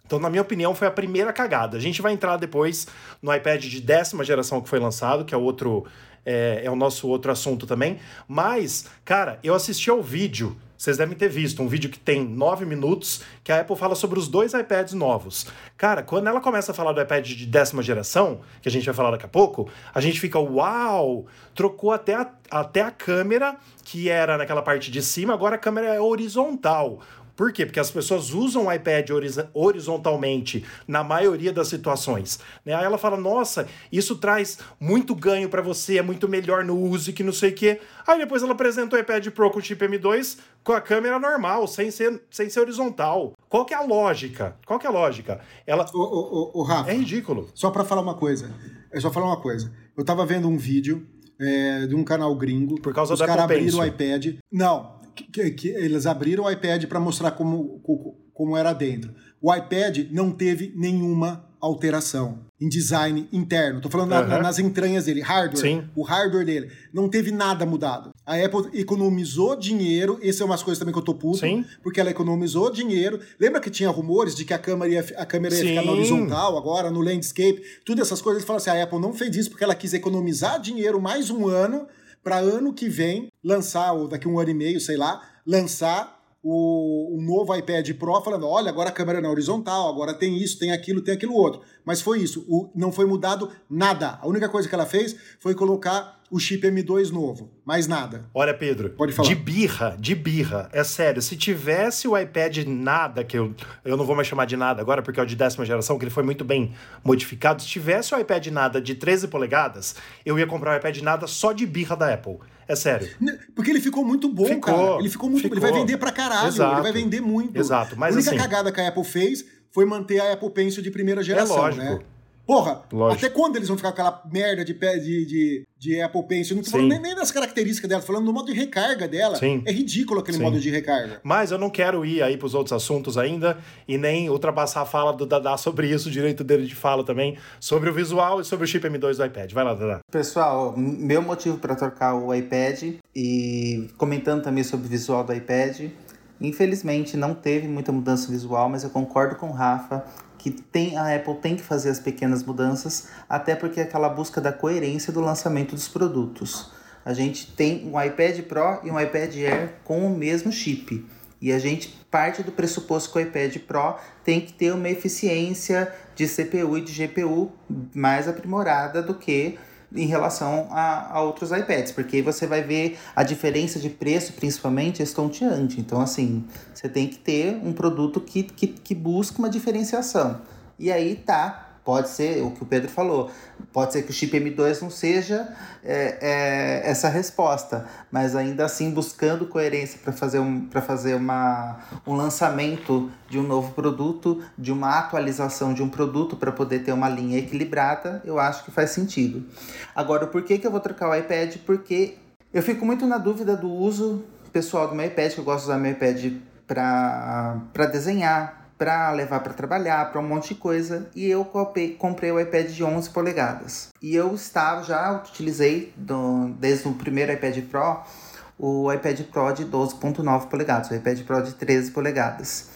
Então, 0.05 0.21
na 0.21 0.29
minha 0.29 0.43
opinião, 0.43 0.75
foi 0.75 0.89
a 0.89 0.91
primeira 0.91 1.33
cagada. 1.33 1.79
A 1.79 1.81
gente 1.81 2.03
vai 2.03 2.13
entrar 2.13 2.37
depois 2.37 2.87
no 3.23 3.35
iPad 3.35 3.65
de 3.65 3.81
décima 3.81 4.23
geração 4.23 4.61
que 4.61 4.69
foi 4.69 4.79
lançado, 4.79 5.25
que 5.25 5.35
é 5.35 5.39
outro. 5.39 5.87
É, 6.25 6.63
é 6.65 6.71
o 6.71 6.77
nosso 6.77 7.09
outro 7.09 7.33
assunto 7.33 7.67
também. 7.67 7.99
Mas, 8.29 8.87
cara, 9.05 9.39
eu 9.43 9.55
assisti 9.55 9.91
ao 9.91 10.03
vídeo. 10.03 10.57
Vocês 10.83 10.97
devem 10.97 11.17
ter 11.17 11.29
visto 11.29 11.63
um 11.63 11.69
vídeo 11.69 11.89
que 11.89 11.99
tem 11.99 12.25
nove 12.25 12.65
minutos, 12.65 13.23
que 13.45 13.53
a 13.53 13.61
Apple 13.61 13.77
fala 13.77 13.95
sobre 13.95 14.19
os 14.19 14.27
dois 14.27 14.53
iPads 14.53 14.95
novos. 14.95 15.47
Cara, 15.77 16.03
quando 16.03 16.27
ela 16.27 16.41
começa 16.41 16.73
a 16.73 16.75
falar 16.75 16.93
do 16.93 17.01
iPad 17.01 17.25
de 17.25 17.47
décima 17.47 17.85
geração, 17.85 18.41
que 18.61 18.69
a 18.69 18.73
gente 18.73 18.85
vai 18.87 18.95
falar 18.95 19.13
daqui 19.13 19.25
a 19.25 19.29
pouco, 19.29 19.71
a 19.95 20.01
gente 20.01 20.19
fica, 20.19 20.41
uau! 20.41 21.27
Trocou 21.55 21.93
até 21.93 22.15
a, 22.15 22.29
até 22.51 22.83
a 22.83 22.91
câmera, 22.91 23.57
que 23.85 24.09
era 24.09 24.37
naquela 24.37 24.61
parte 24.61 24.91
de 24.91 25.01
cima, 25.03 25.33
agora 25.35 25.55
a 25.55 25.59
câmera 25.59 25.87
é 25.95 26.01
horizontal. 26.01 27.01
Por 27.43 27.53
quê? 27.53 27.67
Porque 27.67 27.81
as 27.81 27.91
pessoas 27.91 28.31
usam 28.33 28.67
o 28.69 28.73
iPad 28.73 29.11
horiz- 29.11 29.37
horizontalmente 29.53 30.65
na 30.87 31.03
maioria 31.03 31.53
das 31.53 31.67
situações. 31.67 32.39
Né? 32.65 32.73
Aí 32.73 32.85
ela 32.85 32.97
fala: 32.97 33.17
nossa, 33.17 33.67
isso 33.91 34.15
traz 34.17 34.59
muito 34.79 35.13
ganho 35.13 35.49
para 35.49 35.61
você, 35.61 35.99
é 35.99 36.03
muito 36.03 36.29
melhor 36.29 36.65
no 36.65 36.79
uso 36.79 37.11
e 37.11 37.13
que 37.13 37.25
não 37.25 37.33
sei 37.33 37.51
o 37.51 37.55
quê. 37.55 37.81
Aí 38.07 38.17
depois 38.19 38.45
ela 38.45 38.53
apresenta 38.53 38.95
o 38.95 38.99
iPad 38.99 39.27
Pro 39.31 39.51
com 39.51 39.61
chip 39.61 39.85
M2 39.85 40.39
com 40.63 40.73
a 40.73 40.81
câmera 40.81 41.19
normal, 41.19 41.67
sem 41.67 41.91
ser, 41.91 42.23
sem 42.31 42.49
ser 42.49 42.61
horizontal. 42.61 43.33
Qual 43.49 43.65
que 43.65 43.75
é 43.75 43.77
a 43.77 43.83
lógica? 43.83 44.57
Qual 44.65 44.79
que 44.79 44.87
é 44.87 44.91
a 44.91 44.93
lógica? 44.93 45.41
Ela. 45.67 45.85
Ô, 45.93 45.99
ô, 45.99 46.51
ô, 46.55 46.61
ô, 46.61 46.63
Rafa, 46.63 46.93
É 46.93 46.95
ridículo. 46.95 47.51
só 47.55 47.73
pra 47.73 47.83
falar 47.85 48.03
uma 48.03 48.15
coisa. 48.15 48.53
É 48.93 49.01
só 49.01 49.11
falar 49.11 49.27
uma 49.27 49.41
coisa. 49.41 49.73
Eu 49.97 50.05
tava 50.05 50.25
vendo 50.25 50.47
um 50.49 50.57
vídeo 50.57 51.05
é, 51.41 51.87
de 51.89 51.95
um 51.97 52.05
canal 52.05 52.33
gringo. 52.37 52.81
Por 52.81 52.95
causa 52.95 53.15
os 53.15 53.19
do 53.19 53.27
caras 53.27 53.43
Apple 53.45 53.57
abriram 53.57 53.81
o 53.81 53.85
iPad. 53.85 54.37
Não, 54.53 55.02
que, 55.15 55.51
que- 55.51 55.69
eles 55.69 56.07
abriram 56.07 56.45
o 56.45 56.51
iPad 56.51 56.85
para 56.87 57.01
mostrar 57.01 57.33
como, 57.33 57.81
co- 57.81 58.17
como 58.33 58.57
era 58.57 58.73
dentro. 58.73 59.15
O 59.41 59.55
iPad 59.55 60.07
não 60.11 60.31
teve 60.31 60.73
nenhuma 60.77 61.49
alteração 61.61 62.41
em 62.61 62.69
design 62.69 63.29
interno. 63.33 63.81
Tô 63.81 63.89
falando 63.89 64.11
na- 64.11 64.21
Aham. 64.21 64.41
nas 64.43 64.59
entranhas 64.59 65.05
dele, 65.05 65.21
hardware. 65.21 65.61
Sim. 65.61 65.85
O 65.97 66.03
hardware 66.03 66.45
dele. 66.45 66.71
Não 66.93 67.09
teve 67.09 67.31
nada 67.33 67.65
mudado. 67.67 68.11
A 68.27 68.37
Apple 68.37 68.69
economizou 68.79 69.57
dinheiro. 69.57 70.19
Esse 70.23 70.43
é 70.43 70.45
umas 70.45 70.63
coisas 70.63 70.79
também 70.79 70.93
que 70.93 70.99
eu 70.99 71.05
tô 71.05 71.15
puto. 71.15 71.39
Sim. 71.39 71.65
Porque 71.83 72.01
ela 72.01 72.11
economizou 72.11 72.71
dinheiro. 72.71 73.19
Lembra 73.39 73.61
que 73.61 73.71
tinha 73.71 73.91
rumores 73.91 74.35
de 74.35 74.45
que 74.45 74.55
a 74.55 74.59
câmera 74.59 74.93
ia, 74.93 75.05
a 75.17 75.27
câmera 75.27 75.55
ia 75.55 75.65
ficar 75.65 75.85
na 75.85 75.93
horizontal 75.93 76.57
agora, 76.59 76.91
no 76.91 77.01
landscape? 77.01 77.63
Tudo 77.85 78.03
essas 78.03 78.21
coisas. 78.23 78.41
Eles 78.43 78.47
falam 78.47 78.59
assim, 78.59 78.71
a 78.71 78.83
Apple 78.83 79.01
não 79.01 79.13
fez 79.13 79.35
isso 79.37 79.51
porque 79.51 79.65
ela 79.65 79.75
quis 79.75 79.93
economizar 79.95 80.61
dinheiro 80.61 81.01
mais 81.01 81.31
um 81.31 81.47
ano 81.49 81.87
para 82.23 82.37
ano 82.39 82.73
que 82.73 82.89
vem 82.89 83.31
lançar, 83.43 83.93
ou 83.93 84.07
daqui 84.09 84.29
um 84.29 84.39
ano 84.39 84.51
e 84.51 84.55
meio, 84.55 84.81
sei 84.81 84.97
lá, 84.97 85.21
lançar 85.47 86.21
o, 86.43 87.17
um 87.17 87.23
novo 87.25 87.55
iPad 87.55 87.89
Pro 87.95 88.21
falando, 88.21 88.47
olha, 88.49 88.69
agora 88.69 88.89
a 88.89 88.93
câmera 88.93 89.21
na 89.21 89.31
horizontal, 89.31 89.89
agora 89.89 90.13
tem 90.15 90.37
isso, 90.37 90.59
tem 90.59 90.73
aquilo, 90.73 91.01
tem 91.03 91.15
aquilo 91.15 91.35
outro. 91.35 91.61
Mas 91.85 92.01
foi 92.01 92.21
isso, 92.21 92.45
o- 92.49 92.71
não 92.75 92.91
foi 92.91 93.07
mudado 93.07 93.51
nada. 93.71 94.19
A 94.21 94.27
única 94.27 94.49
coisa 94.49 94.69
que 94.69 94.75
ela 94.75 94.87
fez 94.87 95.15
foi 95.39 95.55
colocar 95.55 96.21
o 96.33 96.39
chip 96.41 96.67
M2 96.67 97.11
novo. 97.11 97.53
Mais 97.65 97.87
nada. 97.87 98.25
Olha, 98.33 98.55
Pedro, 98.55 98.91
Pode 98.91 99.13
falar. 99.13 99.29
de 99.29 99.35
birra, 99.35 99.97
de 100.01 100.15
birra, 100.15 100.69
é 100.73 100.83
sério, 100.83 101.21
se 101.21 101.37
tivesse 101.37 102.09
o 102.09 102.17
iPad 102.19 102.57
nada, 102.67 103.23
que 103.23 103.37
eu, 103.39 103.55
eu 103.85 103.97
não 103.97 104.05
vou 104.07 104.17
mais 104.17 104.27
chamar 104.27 104.47
de 104.47 104.57
nada 104.57 104.81
agora, 104.81 105.03
porque 105.03 105.21
é 105.21 105.23
o 105.23 105.27
de 105.27 105.37
décima 105.37 105.65
geração, 105.67 105.99
que 105.99 106.05
ele 106.05 106.11
foi 106.11 106.23
muito 106.23 106.43
bem 106.45 106.73
modificado, 107.05 107.61
se 107.63 107.69
tivesse 107.69 108.15
o 108.15 108.19
iPad 108.19 108.47
nada 108.47 108.81
de 108.81 108.95
13 108.95 109.29
polegadas, 109.29 109.95
eu 110.25 110.39
ia 110.39 110.47
comprar 110.47 110.73
o 110.75 110.77
iPad 110.79 110.97
nada 111.03 111.27
só 111.27 111.53
de 111.53 111.67
birra 111.67 111.95
da 111.97 112.13
Apple. 112.15 112.39
É 112.67 112.75
sério. 112.75 113.09
Porque 113.55 113.71
ele 113.71 113.81
ficou 113.81 114.05
muito 114.05 114.29
bom, 114.29 114.47
Ficou, 114.47 114.61
cara. 114.75 114.99
Ele 115.01 115.11
ficou 115.11 115.29
muito 115.29 115.43
ficou. 115.43 115.59
Ele 115.59 115.61
vai 115.61 115.73
vender 115.73 115.99
pra 115.99 116.11
caralho. 116.11 116.49
Exato. 116.49 116.75
Ele 116.77 116.83
vai 116.83 116.93
vender 116.93 117.21
muito. 117.21 117.59
Exato, 117.59 117.95
mas 117.99 118.15
a 118.15 118.19
única 118.19 118.31
assim- 118.31 118.41
cagada 118.41 118.73
que 118.73 118.81
a 118.81 118.89
Apple 118.89 119.05
fez 119.05 119.45
foi 119.71 119.85
manter 119.85 120.21
a 120.21 120.33
Apple 120.33 120.51
Pencil 120.51 120.83
de 120.83 120.91
primeira 120.91 121.23
geração, 121.23 121.57
lógico. 121.57 121.83
né? 121.85 121.99
Porra, 122.47 122.83
Lógico. 122.93 123.25
até 123.25 123.33
quando 123.35 123.57
eles 123.57 123.69
vão 123.69 123.77
ficar 123.77 123.93
com 123.93 124.01
aquela 124.03 124.23
merda 124.31 124.65
de, 124.65 124.75
pé- 124.75 124.99
de, 124.99 125.25
de, 125.25 125.67
de 125.79 126.01
Apple 126.01 126.25
Pencil? 126.27 126.57
Não 126.57 126.63
tô 126.63 126.71
falando 126.71 126.89
nem, 126.89 127.01
nem 127.01 127.15
das 127.15 127.31
características 127.31 127.89
dela, 127.89 128.01
tô 128.01 128.07
falando 128.09 128.25
do 128.27 128.33
modo 128.33 128.53
de 128.53 128.59
recarga 128.59 129.07
dela. 129.07 129.37
Sim. 129.37 129.63
É 129.65 129.71
ridículo 129.73 130.21
aquele 130.21 130.39
Sim. 130.39 130.43
modo 130.43 130.59
de 130.61 130.69
recarga. 130.71 131.21
Mas 131.23 131.51
eu 131.53 131.59
não 131.59 131.71
quero 131.71 132.05
ir 132.05 132.23
aí 132.23 132.37
pros 132.37 132.55
outros 132.55 132.73
assuntos 132.73 133.17
ainda 133.17 133.59
e 133.87 133.97
nem 133.97 134.29
ultrapassar 134.29 134.83
a 134.83 134.85
fala 134.87 135.13
do 135.13 135.25
Dadá 135.25 135.57
sobre 135.57 135.89
isso, 135.89 136.09
o 136.09 136.13
direito 136.13 136.43
dele 136.43 136.67
de 136.67 136.75
fala 136.75 137.05
também, 137.05 137.39
sobre 137.61 137.89
o 137.89 137.93
visual 137.95 138.41
e 138.41 138.45
sobre 138.45 138.65
o 138.65 138.69
chip 138.69 138.87
M2 138.89 139.17
do 139.17 139.25
iPad. 139.25 139.53
Vai 139.53 139.65
lá, 139.65 139.75
Dadá. 139.75 140.01
Pessoal, 140.11 140.75
meu 140.77 141.23
motivo 141.23 141.59
para 141.59 141.77
trocar 141.77 142.15
o 142.17 142.35
iPad 142.35 142.95
e 143.15 143.89
comentando 143.97 144.43
também 144.43 144.65
sobre 144.65 144.87
o 144.87 144.91
visual 144.91 145.23
do 145.23 145.33
iPad, 145.33 145.91
infelizmente 146.41 147.17
não 147.17 147.35
teve 147.35 147.69
muita 147.69 147.93
mudança 147.93 148.31
visual, 148.31 148.69
mas 148.69 148.83
eu 148.85 148.91
concordo 148.91 149.37
com 149.37 149.47
o 149.49 149.53
Rafa 149.53 150.05
que 150.43 150.51
tem, 150.51 150.97
a 150.97 151.15
Apple 151.15 151.37
tem 151.37 151.55
que 151.55 151.63
fazer 151.63 151.89
as 151.89 152.01
pequenas 152.01 152.43
mudanças, 152.43 153.09
até 153.29 153.55
porque 153.55 153.79
é 153.79 153.85
aquela 153.85 154.09
busca 154.09 154.41
da 154.41 154.53
coerência 154.53 155.13
do 155.13 155.21
lançamento 155.21 155.77
dos 155.77 155.87
produtos. 155.87 156.73
A 157.05 157.13
gente 157.13 157.53
tem 157.53 157.89
um 157.89 158.01
iPad 158.01 158.41
Pro 158.41 158.81
e 158.83 158.91
um 158.91 159.01
iPad 159.01 159.33
Air 159.37 159.75
com 159.85 160.05
o 160.05 160.11
mesmo 160.11 160.51
chip. 160.51 161.07
E 161.41 161.53
a 161.53 161.61
gente 161.61 161.97
parte 162.11 162.43
do 162.43 162.51
pressuposto 162.51 163.13
que 163.13 163.19
o 163.19 163.21
iPad 163.21 163.57
Pro 163.59 163.95
tem 164.25 164.41
que 164.41 164.53
ter 164.53 164.73
uma 164.73 164.89
eficiência 164.89 165.93
de 166.17 166.27
CPU 166.27 166.77
e 166.77 166.81
de 166.81 167.07
GPU 167.07 167.53
mais 167.95 168.27
aprimorada 168.27 169.01
do 169.01 169.15
que 169.15 169.57
em 169.95 170.07
relação 170.07 170.69
a, 170.71 171.17
a 171.17 171.23
outros 171.23 171.51
iPads, 171.51 171.93
porque 171.93 172.17
aí 172.17 172.23
você 172.23 172.47
vai 172.47 172.63
ver 172.63 172.99
a 173.15 173.23
diferença 173.23 173.79
de 173.79 173.91
preço, 173.91 174.33
principalmente, 174.33 175.03
estonteante. 175.03 175.81
Então, 175.81 176.01
assim, 176.01 176.45
você 176.73 176.89
tem 176.89 177.07
que 177.07 177.19
ter 177.19 177.61
um 177.63 177.73
produto 177.73 178.21
que, 178.21 178.43
que, 178.43 178.67
que 178.67 178.95
busca 178.95 179.39
uma 179.39 179.51
diferenciação. 179.51 180.41
E 180.79 180.91
aí 180.91 181.15
tá, 181.15 181.72
pode 181.85 182.09
ser 182.09 182.43
o 182.43 182.51
que 182.51 182.63
o 182.63 182.67
Pedro 182.67 182.89
falou, 182.89 183.31
pode 183.73 183.93
ser 183.93 184.03
que 184.03 184.11
o 184.11 184.13
chip 184.13 184.39
M2 184.39 184.83
não 184.83 184.91
seja 184.91 185.49
é, 185.85 186.19
é, 186.21 186.91
essa 186.91 187.09
resposta, 187.09 187.87
mas 188.11 188.37
ainda 188.37 188.65
assim 188.65 188.91
buscando 188.91 189.47
coerência 189.47 189.99
para 190.03 190.13
fazer, 190.13 190.39
um, 190.39 190.69
fazer 190.71 191.15
uma, 191.15 191.79
um 192.07 192.15
lançamento 192.15 193.11
de 193.29 193.39
um 193.39 193.43
novo 193.43 193.73
produto, 193.73 194.43
de 194.57 194.71
uma 194.71 194.99
atualização 194.99 195.75
de 195.75 195.83
um 195.83 195.89
produto 195.89 196.37
para 196.37 196.53
poder 196.53 196.85
ter 196.85 196.93
uma 196.93 197.09
linha 197.09 197.39
equilibrada, 197.39 198.23
eu 198.25 198.39
acho 198.39 198.65
que 198.65 198.71
faz 198.71 198.91
sentido. 198.91 199.45
Agora, 199.95 200.27
por 200.27 200.43
que, 200.43 200.59
que 200.59 200.67
eu 200.67 200.71
vou 200.71 200.81
trocar 200.81 201.09
o 201.09 201.15
iPad? 201.15 201.57
Porque 201.67 202.17
eu 202.53 202.63
fico 202.63 202.85
muito 202.85 203.07
na 203.07 203.19
dúvida 203.19 203.57
do 203.57 203.69
uso 203.69 204.25
pessoal 204.53 204.87
do 204.87 204.95
meu 204.95 205.07
iPad, 205.07 205.33
que 205.33 205.39
eu 205.39 205.45
gosto 205.45 205.65
de 205.65 205.71
usar 205.71 205.79
meu 205.79 205.93
iPad 205.93 206.33
para 206.67 207.87
desenhar, 207.91 208.62
para 208.83 209.13
levar 209.13 209.39
para 209.39 209.53
trabalhar, 209.53 210.11
para 210.11 210.21
um 210.21 210.27
monte 210.27 210.49
de 210.49 210.55
coisa. 210.57 211.09
E 211.15 211.25
eu 211.31 211.45
comprei, 211.45 212.33
o 212.33 212.41
iPad 212.41 212.69
de 212.69 212.83
11 212.83 213.11
polegadas. 213.11 213.91
E 214.03 214.13
eu 214.13 214.35
estava, 214.35 214.83
já 214.83 215.13
utilizei 215.13 215.93
do, 215.97 216.49
desde 216.59 216.89
o 216.89 216.95
primeiro 216.95 217.33
iPad 217.33 217.63
Pro, 217.67 218.01
o 218.59 218.93
iPad 218.93 219.21
Pro 219.27 219.53
de 219.53 219.65
12.9 219.67 220.49
polegadas, 220.49 220.91
o 220.91 220.97
iPad 220.97 221.21
Pro 221.23 221.43
de 221.45 221.55
13 221.55 221.93
polegadas. 221.93 222.71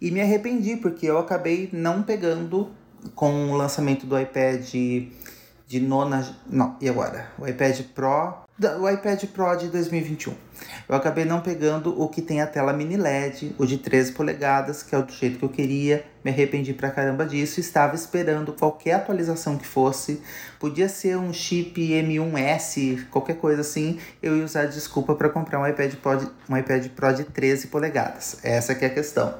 E 0.00 0.10
me 0.10 0.22
arrependi, 0.22 0.76
porque 0.76 1.04
eu 1.04 1.18
acabei 1.18 1.68
não 1.74 2.02
pegando 2.02 2.70
com 3.14 3.50
o 3.50 3.54
lançamento 3.54 4.06
do 4.06 4.18
iPad 4.18 4.64
de 4.64 5.78
nona. 5.78 6.26
Não, 6.46 6.74
e 6.80 6.88
agora? 6.88 7.32
O 7.38 7.46
iPad 7.46 7.82
Pro. 7.94 8.48
O 8.78 8.90
iPad 8.90 9.24
Pro 9.24 9.56
de 9.56 9.68
2021. 9.68 10.34
Eu 10.86 10.94
acabei 10.94 11.24
não 11.24 11.40
pegando 11.40 11.98
o 11.98 12.06
que 12.10 12.20
tem 12.20 12.42
a 12.42 12.46
tela 12.46 12.74
mini 12.74 12.94
LED, 12.94 13.54
o 13.56 13.64
de 13.64 13.78
13 13.78 14.12
polegadas, 14.12 14.82
que 14.82 14.94
é 14.94 14.98
o 14.98 15.02
do 15.02 15.10
jeito 15.10 15.38
que 15.38 15.44
eu 15.46 15.48
queria. 15.48 16.04
Me 16.22 16.30
arrependi 16.30 16.74
pra 16.74 16.90
caramba 16.90 17.24
disso. 17.24 17.58
Estava 17.58 17.94
esperando 17.94 18.52
qualquer 18.52 18.92
atualização 18.92 19.56
que 19.56 19.66
fosse. 19.66 20.20
Podia 20.58 20.90
ser 20.90 21.16
um 21.16 21.32
chip 21.32 21.80
M1S, 21.80 23.08
qualquer 23.08 23.36
coisa 23.36 23.62
assim. 23.62 23.98
Eu 24.22 24.36
ia 24.36 24.44
usar 24.44 24.66
desculpa 24.66 25.14
para 25.14 25.30
comprar 25.30 25.58
um 25.58 25.66
iPad, 25.66 25.94
Pro 25.94 26.16
de, 26.18 26.28
um 26.46 26.54
iPad 26.54 26.86
Pro 26.88 27.14
de 27.14 27.24
13 27.24 27.68
polegadas. 27.68 28.40
Essa 28.42 28.74
que 28.74 28.84
é 28.84 28.88
a 28.88 28.92
questão. 28.92 29.38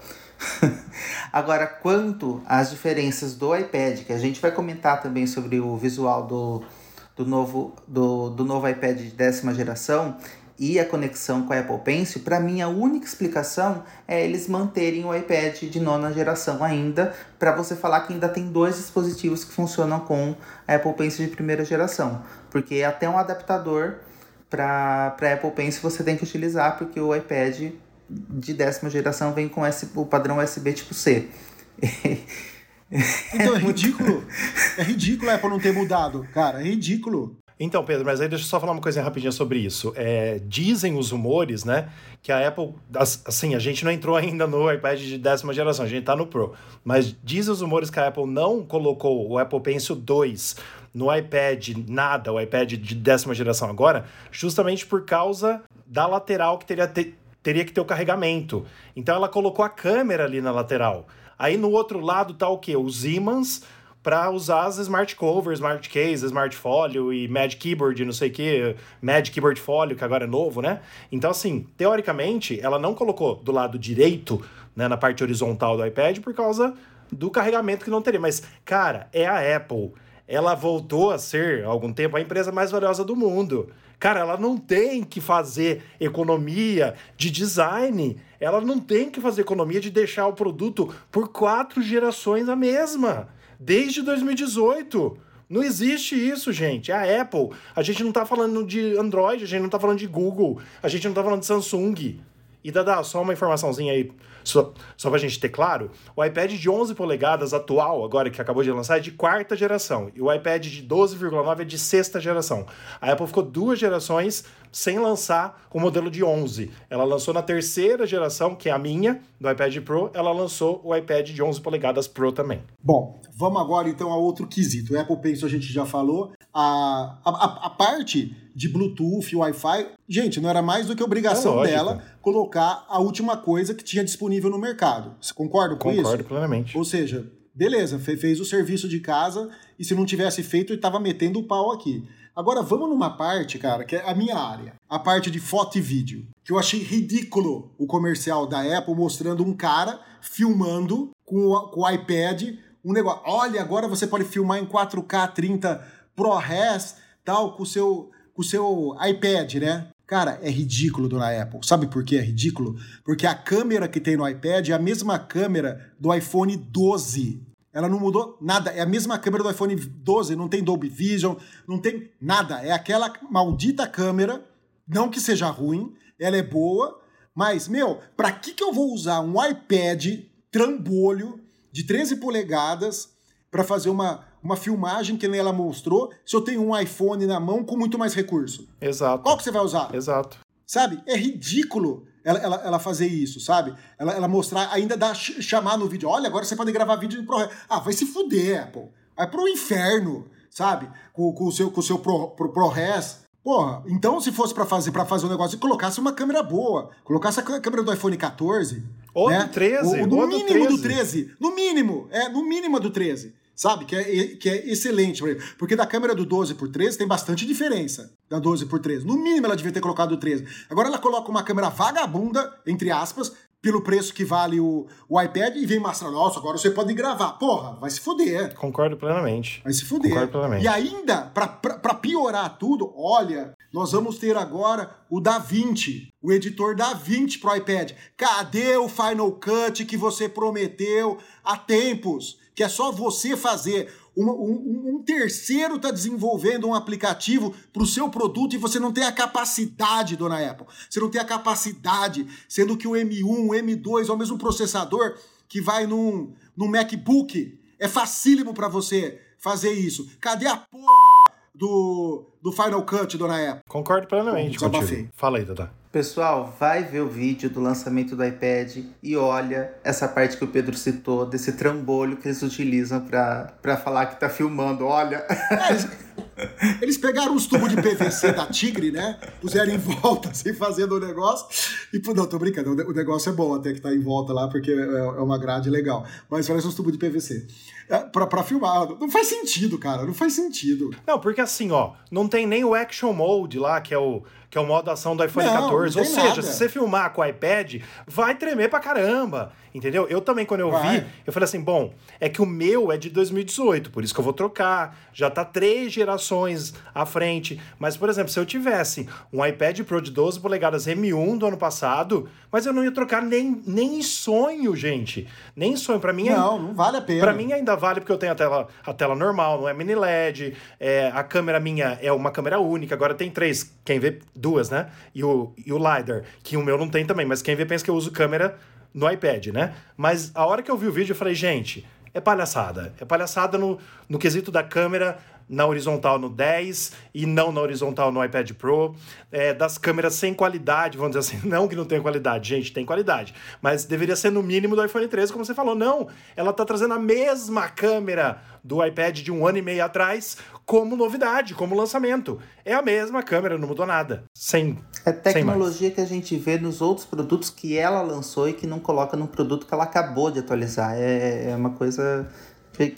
Agora, 1.30 1.66
quanto 1.66 2.42
às 2.46 2.70
diferenças 2.70 3.34
do 3.34 3.54
iPad, 3.54 4.00
que 4.00 4.14
a 4.14 4.18
gente 4.18 4.40
vai 4.40 4.50
comentar 4.50 5.02
também 5.02 5.26
sobre 5.26 5.60
o 5.60 5.76
visual 5.76 6.26
do, 6.26 6.64
do, 7.20 7.26
novo, 7.26 7.74
do, 7.86 8.30
do 8.30 8.44
novo 8.44 8.66
iPad 8.66 8.96
de 8.96 9.10
décima 9.10 9.52
geração 9.52 10.16
e 10.58 10.78
a 10.78 10.84
conexão 10.84 11.42
com 11.42 11.52
a 11.52 11.58
Apple 11.58 11.78
Pencil, 11.78 12.22
para 12.22 12.40
mim 12.40 12.60
a 12.60 12.68
única 12.68 13.06
explicação 13.06 13.82
é 14.06 14.24
eles 14.24 14.48
manterem 14.48 15.04
o 15.04 15.14
iPad 15.14 15.56
de 15.62 15.80
nona 15.80 16.12
geração 16.12 16.62
ainda, 16.64 17.14
para 17.38 17.54
você 17.54 17.76
falar 17.76 18.02
que 18.02 18.12
ainda 18.12 18.28
tem 18.28 18.46
dois 18.50 18.76
dispositivos 18.76 19.44
que 19.44 19.52
funcionam 19.52 20.00
com 20.00 20.34
a 20.66 20.74
Apple 20.74 20.92
Pencil 20.94 21.26
de 21.26 21.32
primeira 21.32 21.64
geração, 21.64 22.22
porque 22.50 22.82
até 22.82 23.08
um 23.08 23.18
adaptador 23.18 23.96
para 24.48 25.14
Apple 25.34 25.50
Pencil 25.52 25.82
você 25.82 26.02
tem 26.02 26.16
que 26.16 26.24
utilizar, 26.24 26.76
porque 26.78 27.00
o 27.00 27.14
iPad 27.14 27.72
de 28.08 28.54
décima 28.54 28.90
geração 28.90 29.32
vem 29.32 29.48
com 29.48 29.66
esse, 29.66 29.88
o 29.94 30.04
padrão 30.04 30.38
USB 30.38 30.72
tipo 30.72 30.94
C. 30.94 31.28
Então 33.34 33.54
é 33.56 33.58
ridículo. 33.58 34.24
É 34.78 34.82
ridículo 34.82 35.30
a 35.30 35.34
Apple 35.34 35.48
não 35.50 35.58
ter 35.60 35.72
mudado, 35.72 36.26
cara. 36.32 36.60
É 36.60 36.64
ridículo. 36.64 37.36
Então, 37.62 37.84
Pedro, 37.84 38.06
mas 38.06 38.22
aí 38.22 38.28
deixa 38.28 38.42
eu 38.44 38.48
só 38.48 38.58
falar 38.58 38.72
uma 38.72 38.80
coisinha 38.80 39.04
rapidinha 39.04 39.30
sobre 39.30 39.58
isso. 39.58 39.92
É, 39.94 40.40
dizem 40.46 40.96
os 40.96 41.10
rumores, 41.10 41.62
né, 41.62 41.90
que 42.22 42.32
a 42.32 42.48
Apple, 42.48 42.72
as- 42.94 43.22
assim, 43.26 43.54
a 43.54 43.58
gente 43.58 43.84
não 43.84 43.92
entrou 43.92 44.16
ainda 44.16 44.46
no 44.46 44.72
iPad 44.72 44.98
de 44.98 45.18
décima 45.18 45.52
geração, 45.52 45.84
a 45.84 45.88
gente 45.88 46.04
tá 46.04 46.16
no 46.16 46.26
Pro, 46.26 46.54
mas 46.82 47.14
dizem 47.22 47.52
os 47.52 47.60
rumores 47.60 47.90
que 47.90 48.00
a 48.00 48.08
Apple 48.08 48.24
não 48.26 48.64
colocou 48.64 49.28
o 49.28 49.36
Apple 49.38 49.60
Pencil 49.60 49.94
2 49.94 50.56
no 50.94 51.14
iPad 51.14 51.68
nada, 51.86 52.32
o 52.32 52.40
iPad 52.40 52.72
de 52.72 52.94
décima 52.94 53.34
geração 53.34 53.68
agora, 53.68 54.06
justamente 54.32 54.86
por 54.86 55.04
causa 55.04 55.60
da 55.86 56.06
lateral 56.06 56.56
que 56.56 56.64
teria, 56.64 56.86
te- 56.88 57.14
teria 57.42 57.64
que 57.66 57.72
ter 57.72 57.80
o 57.82 57.84
carregamento. 57.84 58.64
Então 58.96 59.14
ela 59.14 59.28
colocou 59.28 59.62
a 59.62 59.68
câmera 59.68 60.24
ali 60.24 60.40
na 60.40 60.50
lateral. 60.50 61.06
Aí 61.40 61.56
no 61.56 61.70
outro 61.70 61.98
lado 62.00 62.34
tá 62.34 62.46
o 62.50 62.58
quê? 62.58 62.76
Os 62.76 63.02
ímãs 63.02 63.62
para 64.02 64.30
usar 64.30 64.66
as 64.66 64.76
Smart 64.76 65.16
Cover, 65.16 65.54
Smart 65.54 65.88
Case, 65.88 66.26
Smart 66.26 66.54
Folio 66.54 67.10
e 67.10 67.26
Magic 67.28 67.56
Keyboard, 67.56 68.04
não 68.04 68.12
sei 68.12 68.28
o 68.28 68.32
que, 68.32 68.76
Magic 69.00 69.30
Keyboard 69.30 69.58
Folio, 69.58 69.96
que 69.96 70.04
agora 70.04 70.24
é 70.24 70.26
novo, 70.26 70.60
né? 70.60 70.80
Então, 71.10 71.30
assim, 71.30 71.66
teoricamente, 71.78 72.60
ela 72.60 72.78
não 72.78 72.94
colocou 72.94 73.36
do 73.36 73.52
lado 73.52 73.78
direito, 73.78 74.44
né, 74.76 74.86
na 74.86 74.98
parte 74.98 75.22
horizontal 75.22 75.78
do 75.78 75.86
iPad, 75.86 76.18
por 76.18 76.34
causa 76.34 76.74
do 77.10 77.30
carregamento 77.30 77.86
que 77.86 77.90
não 77.90 78.02
teria. 78.02 78.20
Mas, 78.20 78.42
cara, 78.62 79.08
é 79.10 79.26
a 79.26 79.56
Apple. 79.56 79.92
Ela 80.28 80.54
voltou 80.54 81.10
a 81.10 81.18
ser, 81.18 81.64
há 81.64 81.68
algum 81.68 81.90
tempo, 81.90 82.18
a 82.18 82.20
empresa 82.20 82.52
mais 82.52 82.70
valiosa 82.70 83.02
do 83.02 83.16
mundo. 83.16 83.70
Cara, 84.00 84.20
ela 84.20 84.38
não 84.38 84.56
tem 84.56 85.04
que 85.04 85.20
fazer 85.20 85.82
economia 86.00 86.94
de 87.18 87.30
design. 87.30 88.16
Ela 88.40 88.62
não 88.62 88.80
tem 88.80 89.10
que 89.10 89.20
fazer 89.20 89.42
economia 89.42 89.78
de 89.78 89.90
deixar 89.90 90.26
o 90.26 90.32
produto 90.32 90.92
por 91.12 91.28
quatro 91.28 91.82
gerações 91.82 92.48
a 92.48 92.56
mesma. 92.56 93.28
Desde 93.60 94.00
2018. 94.00 95.18
Não 95.50 95.62
existe 95.62 96.14
isso, 96.14 96.50
gente. 96.50 96.90
É 96.90 96.94
a 96.94 97.20
Apple. 97.20 97.50
A 97.76 97.82
gente 97.82 98.02
não 98.02 98.10
tá 98.10 98.24
falando 98.24 98.64
de 98.64 98.96
Android, 98.96 99.44
a 99.44 99.46
gente 99.46 99.60
não 99.60 99.68
tá 99.68 99.78
falando 99.78 99.98
de 99.98 100.06
Google, 100.06 100.60
a 100.82 100.88
gente 100.88 101.06
não 101.06 101.12
tá 101.12 101.22
falando 101.22 101.40
de 101.40 101.46
Samsung. 101.46 102.20
E 102.62 102.70
Dada, 102.70 103.02
só 103.02 103.22
uma 103.22 103.32
informaçãozinha 103.32 103.92
aí, 103.92 104.10
só, 104.44 104.72
só 104.96 105.08
pra 105.10 105.18
gente 105.18 105.38
ter 105.40 105.48
claro. 105.48 105.90
O 106.14 106.24
iPad 106.24 106.52
de 106.52 106.68
11 106.68 106.94
polegadas 106.94 107.52
atual, 107.54 108.04
agora 108.04 108.30
que 108.30 108.40
acabou 108.40 108.62
de 108.62 108.70
lançar, 108.70 108.98
é 108.98 109.00
de 109.00 109.10
quarta 109.12 109.56
geração. 109.56 110.10
E 110.14 110.20
o 110.20 110.32
iPad 110.32 110.64
de 110.66 110.82
12,9 110.86 111.60
é 111.60 111.64
de 111.64 111.78
sexta 111.78 112.20
geração. 112.20 112.66
A 113.00 113.12
Apple 113.12 113.26
ficou 113.26 113.42
duas 113.42 113.78
gerações 113.78 114.44
sem 114.72 114.98
lançar 114.98 115.62
o 115.72 115.80
modelo 115.80 116.10
de 116.10 116.22
11. 116.22 116.70
Ela 116.88 117.04
lançou 117.04 117.34
na 117.34 117.42
terceira 117.42 118.06
geração, 118.06 118.54
que 118.54 118.68
é 118.68 118.72
a 118.72 118.78
minha, 118.78 119.20
do 119.40 119.50
iPad 119.50 119.76
Pro, 119.78 120.10
ela 120.14 120.30
lançou 120.32 120.80
o 120.84 120.94
iPad 120.94 121.28
de 121.30 121.42
11 121.42 121.60
polegadas 121.60 122.06
Pro 122.06 122.30
também. 122.30 122.62
Bom, 122.82 123.20
vamos 123.34 123.60
agora 123.60 123.88
então 123.88 124.12
a 124.12 124.16
outro 124.16 124.46
quesito. 124.46 124.94
O 124.94 125.00
Apple 125.00 125.16
Pencil 125.16 125.46
a 125.46 125.50
gente 125.50 125.72
já 125.72 125.84
falou. 125.84 126.32
A, 126.54 127.16
a, 127.24 127.30
a- 127.30 127.66
a 127.66 127.70
parte 127.70 128.36
de 128.60 128.68
Bluetooth, 128.68 129.34
Wi-Fi, 129.34 129.86
gente, 130.08 130.38
não 130.40 130.50
era 130.50 130.60
mais 130.60 130.86
do 130.86 130.94
que 130.94 131.02
obrigação 131.02 131.64
É 131.64 131.68
dela 131.68 132.02
colocar 132.20 132.84
a 132.88 132.98
última 133.00 133.36
coisa 133.36 133.74
que 133.74 133.82
tinha 133.82 134.04
disponível 134.04 134.50
no 134.50 134.58
mercado. 134.58 135.14
Você 135.20 135.32
concorda 135.32 135.76
com 135.76 135.90
isso? 135.90 136.02
Concordo 136.02 136.24
plenamente. 136.24 136.76
Ou 136.76 136.84
seja, 136.84 137.30
beleza, 137.54 137.98
fe- 137.98 138.16
fez 138.18 138.38
o 138.38 138.44
serviço 138.44 138.86
de 138.86 139.00
casa 139.00 139.48
e 139.78 139.84
se 139.84 139.94
não 139.94 140.04
tivesse 140.04 140.42
feito, 140.42 140.74
estava 140.74 141.00
metendo 141.00 141.38
o 141.38 141.44
pau 141.44 141.72
aqui. 141.72 142.04
Agora 142.36 142.62
vamos 142.62 142.88
numa 142.90 143.16
parte, 143.16 143.58
cara, 143.58 143.82
que 143.84 143.96
é 143.96 144.08
a 144.08 144.14
minha 144.14 144.36
área, 144.36 144.74
a 144.88 144.98
parte 144.98 145.30
de 145.30 145.40
foto 145.40 145.78
e 145.78 145.80
vídeo. 145.80 146.26
Que 146.44 146.52
eu 146.52 146.58
achei 146.58 146.80
ridículo 146.82 147.72
o 147.78 147.86
comercial 147.86 148.46
da 148.46 148.60
Apple 148.78 148.94
mostrando 148.94 149.42
um 149.42 149.54
cara 149.54 150.00
filmando 150.20 151.10
com 151.24 151.46
o, 151.48 151.68
com 151.70 151.80
o 151.80 151.90
iPad 151.90 152.42
um 152.84 152.92
negócio. 152.92 153.20
Olha, 153.24 153.60
agora 153.60 153.88
você 153.88 154.06
pode 154.06 154.24
filmar 154.24 154.58
em 154.58 154.66
4K 154.66 155.32
30 155.32 155.82
ProRes, 156.14 156.96
tal, 157.24 157.54
com 157.56 157.62
o 157.62 157.66
seu, 157.66 158.10
com 158.34 158.42
o 158.42 158.44
seu 158.44 158.96
iPad, 159.08 159.54
né? 159.54 159.88
Cara, 160.06 160.40
é 160.42 160.50
ridículo, 160.50 161.08
dona 161.08 161.40
Apple. 161.40 161.60
Sabe 161.62 161.86
por 161.86 162.04
que 162.04 162.16
é 162.16 162.20
ridículo? 162.20 162.76
Porque 163.04 163.26
a 163.26 163.34
câmera 163.34 163.86
que 163.86 164.00
tem 164.00 164.16
no 164.16 164.28
iPad 164.28 164.68
é 164.68 164.72
a 164.72 164.78
mesma 164.78 165.18
câmera 165.18 165.92
do 166.00 166.12
iPhone 166.12 166.56
12. 166.56 167.40
Ela 167.72 167.88
não 167.88 168.00
mudou 168.00 168.36
nada. 168.40 168.70
É 168.70 168.80
a 168.80 168.86
mesma 168.86 169.18
câmera 169.18 169.44
do 169.44 169.50
iPhone 169.50 169.76
12, 169.76 170.34
não 170.34 170.48
tem 170.48 170.64
Dolby 170.64 170.88
Vision, 170.88 171.36
não 171.66 171.78
tem 171.78 172.10
nada. 172.20 172.60
É 172.60 172.72
aquela 172.72 173.12
maldita 173.30 173.86
câmera, 173.86 174.44
não 174.86 175.08
que 175.08 175.20
seja 175.20 175.48
ruim, 175.48 175.94
ela 176.18 176.36
é 176.36 176.42
boa, 176.42 177.00
mas, 177.34 177.68
meu, 177.68 178.00
pra 178.16 178.32
que, 178.32 178.52
que 178.52 178.62
eu 178.62 178.72
vou 178.72 178.92
usar 178.92 179.20
um 179.20 179.34
iPad 179.42 180.24
trambolho 180.50 181.40
de 181.70 181.84
13 181.84 182.16
polegadas 182.16 183.10
para 183.50 183.64
fazer 183.64 183.88
uma, 183.88 184.24
uma 184.42 184.56
filmagem 184.56 185.16
que 185.16 185.28
nem 185.28 185.40
ela 185.40 185.52
mostrou 185.52 186.10
se 186.24 186.34
eu 186.34 186.40
tenho 186.40 186.62
um 186.62 186.78
iPhone 186.78 187.26
na 187.26 187.38
mão 187.40 187.62
com 187.64 187.76
muito 187.76 187.98
mais 187.98 188.14
recurso? 188.14 188.68
Exato. 188.80 189.22
Qual 189.22 189.36
que 189.36 189.42
você 189.44 189.50
vai 189.50 189.62
usar? 189.62 189.94
Exato. 189.94 190.38
Sabe? 190.66 191.02
É 191.06 191.16
ridículo 191.16 192.06
ela, 192.22 192.38
ela, 192.38 192.56
ela 192.64 192.78
fazer 192.78 193.06
isso, 193.06 193.40
sabe? 193.40 193.74
Ela, 193.98 194.12
ela 194.12 194.28
mostrar, 194.28 194.68
ainda 194.72 195.14
ch- 195.14 195.40
chamar 195.42 195.78
no 195.78 195.86
vídeo. 195.88 196.08
Olha, 196.08 196.26
agora 196.28 196.44
você 196.44 196.54
pode 196.54 196.70
gravar 196.70 196.96
vídeo 196.96 197.24
ProRes. 197.24 197.50
Ah, 197.68 197.80
vai 197.80 197.92
se 197.94 198.04
fuder, 198.04 198.62
Apple. 198.64 198.88
Vai 199.16 199.28
pro 199.30 199.48
inferno, 199.48 200.26
sabe? 200.50 200.88
Com, 201.14 201.32
com 201.32 201.46
o 201.46 201.52
seu, 201.52 201.70
com 201.70 201.80
o 201.80 201.82
seu 201.82 201.98
Pro, 201.98 202.28
Pro, 202.32 202.52
ProRes. 202.52 203.20
Porra, 203.42 203.82
então 203.88 204.20
se 204.20 204.30
fosse 204.32 204.52
pra 204.52 204.66
fazer 204.66 204.92
para 204.92 205.06
fazer 205.06 205.24
um 205.24 205.30
negócio, 205.30 205.58
colocasse 205.58 205.98
uma 205.98 206.12
câmera 206.12 206.42
boa, 206.42 206.90
colocasse 207.04 207.40
a 207.40 207.42
câ- 207.42 207.58
câmera 207.58 207.82
do 207.82 207.90
iPhone 207.92 208.14
14, 208.18 208.84
Ou 209.14 209.30
né? 209.30 209.44
do 209.44 209.48
13, 209.48 210.02
O- 210.02 210.06
no 210.06 210.16
ou 210.18 210.28
do 210.28 210.36
mínimo 210.36 210.68
do 210.68 210.78
13. 210.78 210.82
13, 210.82 211.34
no 211.40 211.54
mínimo, 211.54 212.06
é, 212.10 212.28
no 212.28 212.44
mínimo 212.44 212.78
do 212.78 212.90
13, 212.90 213.34
sabe? 213.60 213.84
Que 213.84 213.94
é, 213.94 214.26
que 214.36 214.48
é 214.48 214.70
excelente, 214.70 215.22
ele. 215.22 215.38
porque 215.58 215.76
da 215.76 215.86
câmera 215.86 216.14
do 216.14 216.24
12 216.24 216.54
por 216.54 216.70
13 216.70 216.96
tem 216.96 217.06
bastante 217.06 217.44
diferença 217.46 218.10
da 218.26 218.38
12 218.38 218.64
por 218.64 218.80
13. 218.80 219.06
No 219.06 219.18
mínimo 219.18 219.44
ela 219.44 219.54
devia 219.54 219.70
ter 219.70 219.82
colocado 219.82 220.12
o 220.12 220.16
13. 220.16 220.46
Agora 220.70 220.88
ela 220.88 220.98
coloca 220.98 221.30
uma 221.30 221.42
câmera 221.42 221.68
vagabunda, 221.68 222.58
entre 222.66 222.90
aspas, 222.90 223.30
pelo 223.60 223.82
preço 223.82 224.14
que 224.14 224.24
vale 224.24 224.58
o, 224.58 224.86
o 225.06 225.20
iPad 225.20 225.56
e 225.56 225.66
vem 225.66 225.78
mostrar, 225.78 226.10
nossa, 226.10 226.38
agora 226.38 226.56
você 226.56 226.70
pode 226.70 226.94
gravar. 226.94 227.32
Porra, 227.32 227.76
vai 227.78 227.90
se 227.90 228.00
fuder. 228.00 228.54
Concordo 228.54 228.96
plenamente. 228.96 229.60
Vai 229.62 229.74
se 229.74 229.84
fuder. 229.84 230.10
Concordo 230.10 230.32
plenamente. 230.32 230.64
E 230.64 230.68
ainda, 230.68 231.26
pra 231.26 231.94
piorar 231.94 232.56
tudo, 232.56 232.90
olha, 232.96 233.52
nós 233.70 233.92
vamos 233.92 234.16
ter 234.16 234.38
agora 234.38 234.90
o 235.10 235.20
DaVinci, 235.20 236.08
o 236.22 236.32
editor 236.32 236.74
DaVinci 236.74 237.38
pro 237.38 237.54
iPad. 237.54 237.92
Cadê 238.16 238.78
o 238.78 238.88
Final 238.88 239.32
Cut 239.32 239.84
que 239.84 239.98
você 239.98 240.30
prometeu 240.30 241.18
há 241.44 241.58
tempos? 241.58 242.39
Que 242.60 242.64
é 242.64 242.68
só 242.68 242.92
você 242.92 243.38
fazer. 243.38 243.90
Um, 244.14 244.28
um- 244.28 244.96
um 244.96 245.02
terceiro 245.02 245.76
está 245.76 245.90
desenvolvendo 245.90 246.66
um 246.68 246.74
aplicativo 246.74 247.54
para 247.72 247.82
o 247.82 247.86
seu 247.86 248.10
produto 248.10 248.52
e 248.54 248.58
você 248.58 248.78
não 248.78 248.92
tem 248.92 249.02
a 249.02 249.10
capacidade, 249.12 250.14
dona 250.14 250.46
Apple. 250.46 250.66
Você 250.90 251.00
não 251.00 251.08
tem 251.08 251.18
a 251.18 251.24
capacidade, 251.24 252.26
sendo 252.46 252.76
que 252.76 252.86
o 252.86 252.90
M1, 252.90 253.24
o 253.24 253.54
M2 253.54 254.10
é 254.10 254.12
o 254.12 254.16
mesmo 254.18 254.36
processador 254.36 255.16
que 255.48 255.58
vai 255.62 255.86
num, 255.86 256.34
num 256.54 256.68
MacBook. 256.68 257.58
É 257.78 257.88
facílimo 257.88 258.52
para 258.52 258.68
você 258.68 259.18
fazer 259.38 259.72
isso. 259.72 260.06
Cadê 260.20 260.46
a 260.46 260.58
porra 260.58 261.32
do, 261.54 262.26
do 262.42 262.52
Final 262.52 262.82
Cut, 262.84 263.16
dona 263.16 263.52
Apple? 263.52 263.62
Concordo 263.68 264.06
plenamente 264.06 264.58
Desabafei. 264.58 264.88
contigo. 264.98 265.12
Fala 265.16 265.38
aí, 265.38 265.46
Dada. 265.46 265.72
Pessoal, 265.92 266.54
vai 266.58 266.84
ver 266.84 267.00
o 267.00 267.08
vídeo 267.08 267.50
do 267.50 267.58
lançamento 267.60 268.14
do 268.14 268.24
iPad 268.24 268.76
e 269.02 269.16
olha 269.16 269.72
essa 269.82 270.06
parte 270.06 270.36
que 270.36 270.44
o 270.44 270.46
Pedro 270.46 270.76
citou, 270.76 271.26
desse 271.26 271.50
trambolho 271.54 272.16
que 272.16 272.28
eles 272.28 272.40
utilizam 272.42 273.00
pra 273.00 273.76
falar 273.82 274.06
que 274.06 274.20
tá 274.20 274.28
filmando. 274.28 274.84
Olha, 274.86 275.26
Eles 276.80 276.96
pegaram 276.96 277.34
os 277.34 277.46
tubos 277.46 277.70
de 277.70 277.76
PVC 277.82 278.32
da 278.32 278.46
Tigre, 278.46 278.92
né? 278.92 279.18
Puseram 279.40 279.72
em 279.72 279.78
volta, 279.78 280.28
assim, 280.30 280.54
fazendo 280.54 280.94
o 280.96 281.00
negócio. 281.00 281.46
E, 281.92 282.00
não, 282.14 282.24
tô 282.26 282.38
brincando, 282.38 282.70
o 282.70 282.74
ne- 282.76 282.84
o 282.84 282.92
negócio 282.92 283.30
é 283.30 283.32
bom 283.32 283.52
até 283.54 283.72
que 283.72 283.80
tá 283.80 283.92
em 283.92 284.00
volta 284.00 284.32
lá, 284.32 284.46
porque 284.48 284.70
é 284.70 284.74
é 284.76 285.02
uma 285.22 285.38
grade 285.38 285.68
legal. 285.68 286.06
Mas 286.30 286.46
parece 286.46 286.68
uns 286.68 286.74
tubos 286.74 286.92
de 286.92 286.98
PVC. 286.98 287.46
É, 287.90 287.98
pra, 287.98 288.26
pra 288.26 288.42
filmar, 288.44 288.88
não 289.00 289.10
faz 289.10 289.26
sentido, 289.26 289.78
cara, 289.78 290.04
não 290.04 290.14
faz 290.14 290.32
sentido. 290.34 290.90
Não, 291.06 291.18
porque 291.18 291.40
assim, 291.40 291.70
ó, 291.72 291.92
não 292.10 292.28
tem 292.28 292.46
nem 292.46 292.64
o 292.64 292.74
Action 292.74 293.12
Mode 293.12 293.58
lá, 293.58 293.80
que 293.80 293.92
é 293.92 293.98
o, 293.98 294.22
que 294.48 294.56
é 294.56 294.60
o 294.60 294.66
modo 294.66 294.90
ação 294.90 295.16
do 295.16 295.24
iPhone 295.24 295.46
Não, 295.46 295.54
14. 295.62 295.96
não 295.96 296.02
Ou 296.04 296.08
seja, 296.08 296.28
nada. 296.28 296.42
se 296.42 296.52
você 296.54 296.68
filmar 296.68 297.12
com 297.12 297.20
o 297.20 297.24
iPad, 297.24 297.82
vai 298.06 298.34
tremer 298.36 298.70
pra 298.70 298.80
caramba. 298.80 299.52
Entendeu? 299.72 300.08
Eu 300.08 300.20
também, 300.20 300.44
quando 300.44 300.62
eu 300.62 300.70
Vai. 300.72 300.98
vi, 301.00 301.06
eu 301.24 301.32
falei 301.32 301.44
assim: 301.44 301.60
bom, 301.60 301.94
é 302.18 302.28
que 302.28 302.42
o 302.42 302.46
meu 302.46 302.90
é 302.90 302.96
de 302.96 303.08
2018, 303.08 303.92
por 303.92 304.02
isso 304.02 304.12
que 304.12 304.18
eu 304.18 304.24
vou 304.24 304.32
trocar. 304.32 304.98
Já 305.12 305.30
tá 305.30 305.44
três 305.44 305.92
gerações 305.92 306.74
à 306.92 307.06
frente. 307.06 307.60
Mas, 307.78 307.96
por 307.96 308.08
exemplo, 308.08 308.32
se 308.32 308.40
eu 308.40 308.44
tivesse 308.44 309.08
um 309.32 309.46
iPad 309.46 309.80
Pro 309.82 310.02
de 310.02 310.10
12 310.10 310.40
polegadas 310.40 310.86
M1 310.88 311.38
do 311.38 311.46
ano 311.46 311.56
passado, 311.56 312.28
mas 312.50 312.66
eu 312.66 312.72
não 312.72 312.82
ia 312.82 312.90
trocar 312.90 313.22
nem, 313.22 313.62
nem 313.64 314.00
em 314.00 314.02
sonho, 314.02 314.74
gente. 314.74 315.28
Nem 315.54 315.74
em 315.74 315.76
sonho. 315.76 316.00
Pra 316.00 316.12
mim 316.12 316.28
é 316.28 316.34
Não, 316.36 316.60
não 316.60 316.74
vale 316.74 316.96
a 316.96 317.00
pena. 317.00 317.20
Pra 317.20 317.32
mim 317.32 317.52
ainda 317.52 317.76
vale 317.80 318.00
porque 318.00 318.12
eu 318.12 318.18
tenho 318.18 318.32
a 318.32 318.34
tela, 318.34 318.68
a 318.86 318.92
tela 318.92 319.16
normal, 319.16 319.62
não 319.62 319.68
é 319.68 319.74
mini 319.74 319.94
LED. 319.94 320.56
é, 320.78 321.10
a 321.12 321.24
câmera 321.24 321.58
minha 321.58 321.98
é 322.00 322.12
uma 322.12 322.30
câmera 322.30 322.60
única, 322.60 322.94
agora 322.94 323.14
tem 323.14 323.30
três. 323.30 323.74
Quem 323.84 323.98
vê, 323.98 324.20
duas, 324.36 324.70
né? 324.70 324.90
E 325.14 325.24
o, 325.24 325.52
e 325.66 325.72
o 325.72 325.78
LiDAR, 325.78 326.22
que 326.44 326.56
o 326.56 326.62
meu 326.62 326.78
não 326.78 326.88
tem 326.88 327.04
também, 327.04 327.26
mas 327.26 327.42
quem 327.42 327.56
vê 327.56 327.66
pensa 327.66 327.82
que 327.82 327.90
eu 327.90 327.94
uso 327.96 328.12
câmera 328.12 328.56
no 328.92 329.10
iPad, 329.10 329.48
né? 329.48 329.74
Mas 329.96 330.30
a 330.34 330.44
hora 330.46 330.62
que 330.62 330.70
eu 330.70 330.76
vi 330.76 330.86
o 330.86 330.92
vídeo, 330.92 331.12
eu 331.12 331.16
falei, 331.16 331.34
gente, 331.34 331.86
é 332.12 332.20
palhaçada. 332.20 332.92
É 333.00 333.04
palhaçada 333.04 333.56
no, 333.56 333.78
no 334.08 334.18
quesito 334.18 334.50
da 334.50 334.62
câmera 334.62 335.18
na 335.50 335.66
horizontal 335.66 336.16
no 336.16 336.28
10 336.28 336.92
e 337.12 337.26
não 337.26 337.50
na 337.50 337.60
horizontal 337.60 338.12
no 338.12 338.24
iPad 338.24 338.52
Pro, 338.52 338.94
é, 339.32 339.52
das 339.52 339.76
câmeras 339.76 340.14
sem 340.14 340.32
qualidade, 340.32 340.96
vamos 340.96 341.16
dizer 341.16 341.36
assim, 341.36 341.44
não 341.48 341.66
que 341.66 341.74
não 341.74 341.84
tenha 341.84 342.00
qualidade, 342.00 342.48
gente, 342.48 342.72
tem 342.72 342.86
qualidade, 342.86 343.34
mas 343.60 343.84
deveria 343.84 344.14
ser 344.14 344.30
no 344.30 344.44
mínimo 344.44 344.76
do 344.76 344.84
iPhone 344.84 345.08
13, 345.08 345.32
como 345.32 345.44
você 345.44 345.52
falou, 345.52 345.74
não, 345.74 346.06
ela 346.36 346.52
tá 346.52 346.64
trazendo 346.64 346.94
a 346.94 346.98
mesma 346.98 347.68
câmera 347.68 348.40
do 348.62 348.84
iPad 348.84 349.18
de 349.18 349.32
um 349.32 349.46
ano 349.46 349.58
e 349.58 349.62
meio 349.62 349.84
atrás 349.84 350.36
como 350.64 350.94
novidade, 350.94 351.54
como 351.54 351.74
lançamento. 351.74 352.38
É 352.64 352.74
a 352.74 352.82
mesma 352.82 353.22
câmera, 353.22 353.58
não 353.58 353.66
mudou 353.66 353.86
nada. 353.86 354.22
Sem, 354.32 354.78
é 355.04 355.12
sem 355.12 355.20
tecnologia 355.20 355.90
que 355.90 356.00
a 356.00 356.04
gente 356.04 356.36
vê 356.36 356.58
nos 356.58 356.80
outros 356.80 357.06
produtos 357.06 357.50
que 357.50 357.76
ela 357.76 358.00
lançou 358.02 358.48
e 358.48 358.52
que 358.52 358.66
não 358.66 358.78
coloca 358.78 359.16
no 359.16 359.26
produto 359.26 359.66
que 359.66 359.74
ela 359.74 359.84
acabou 359.84 360.30
de 360.30 360.38
atualizar. 360.38 360.94
É, 360.94 361.50
é 361.50 361.56
uma 361.56 361.70
coisa 361.70 362.28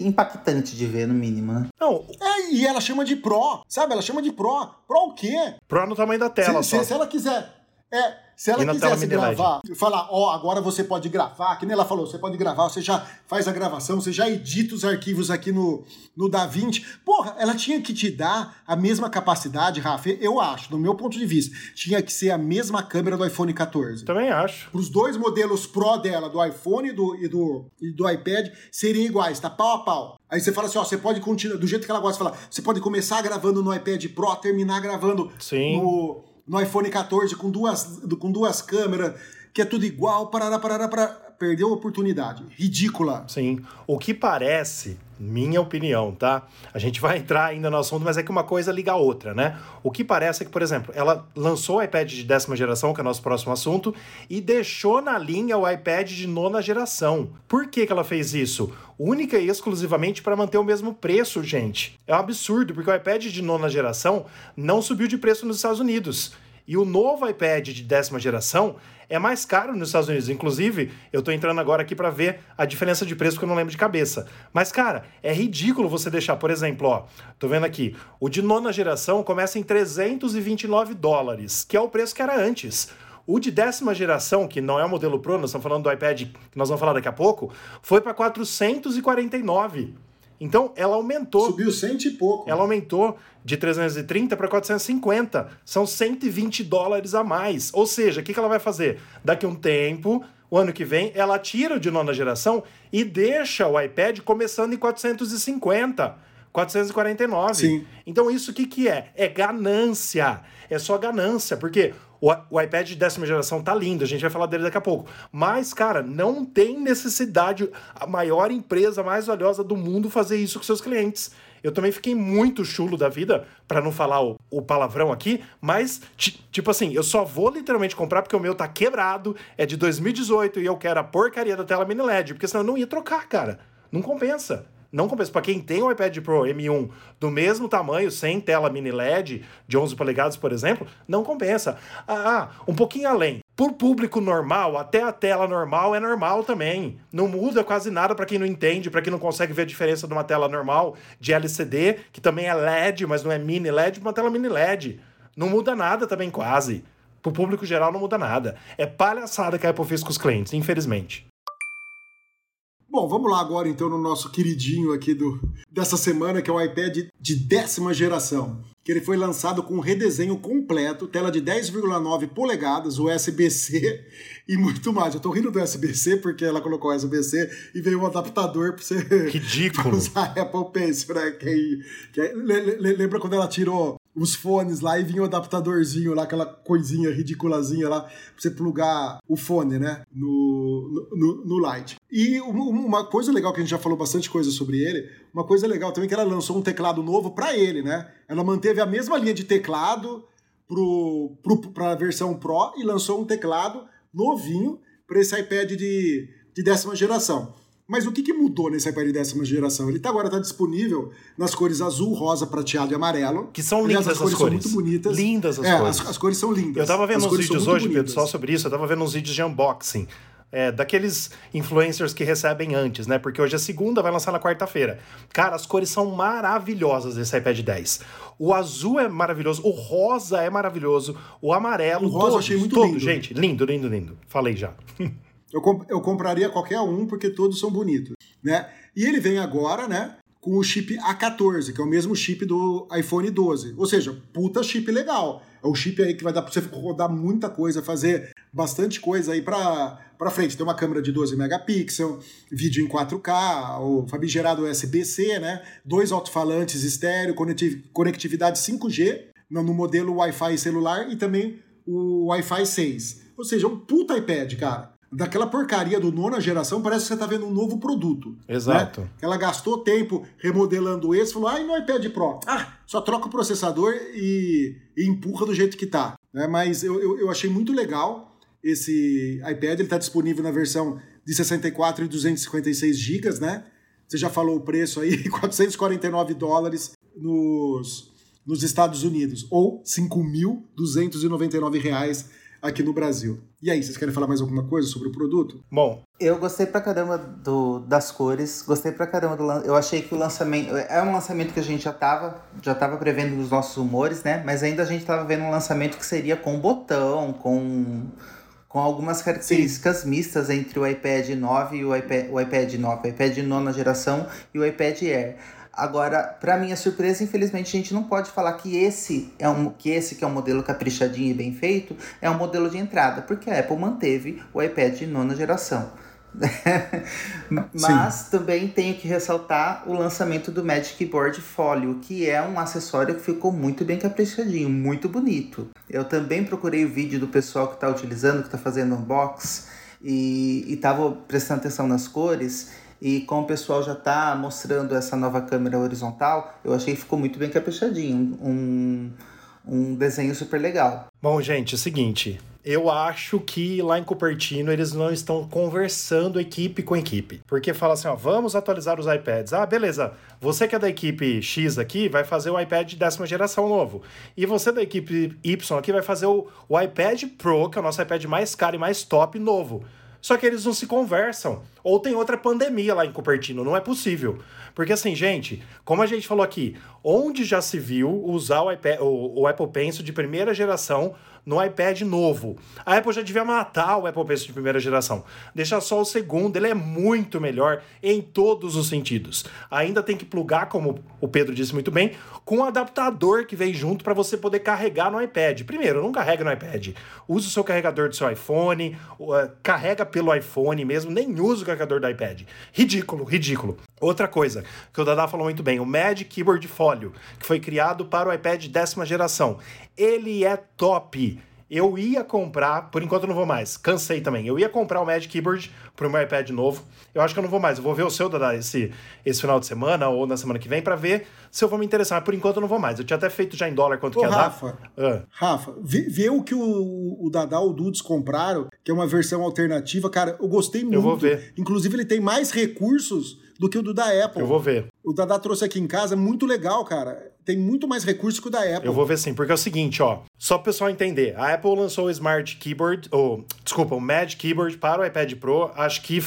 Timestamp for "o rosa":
229.67-230.41, 232.07-232.31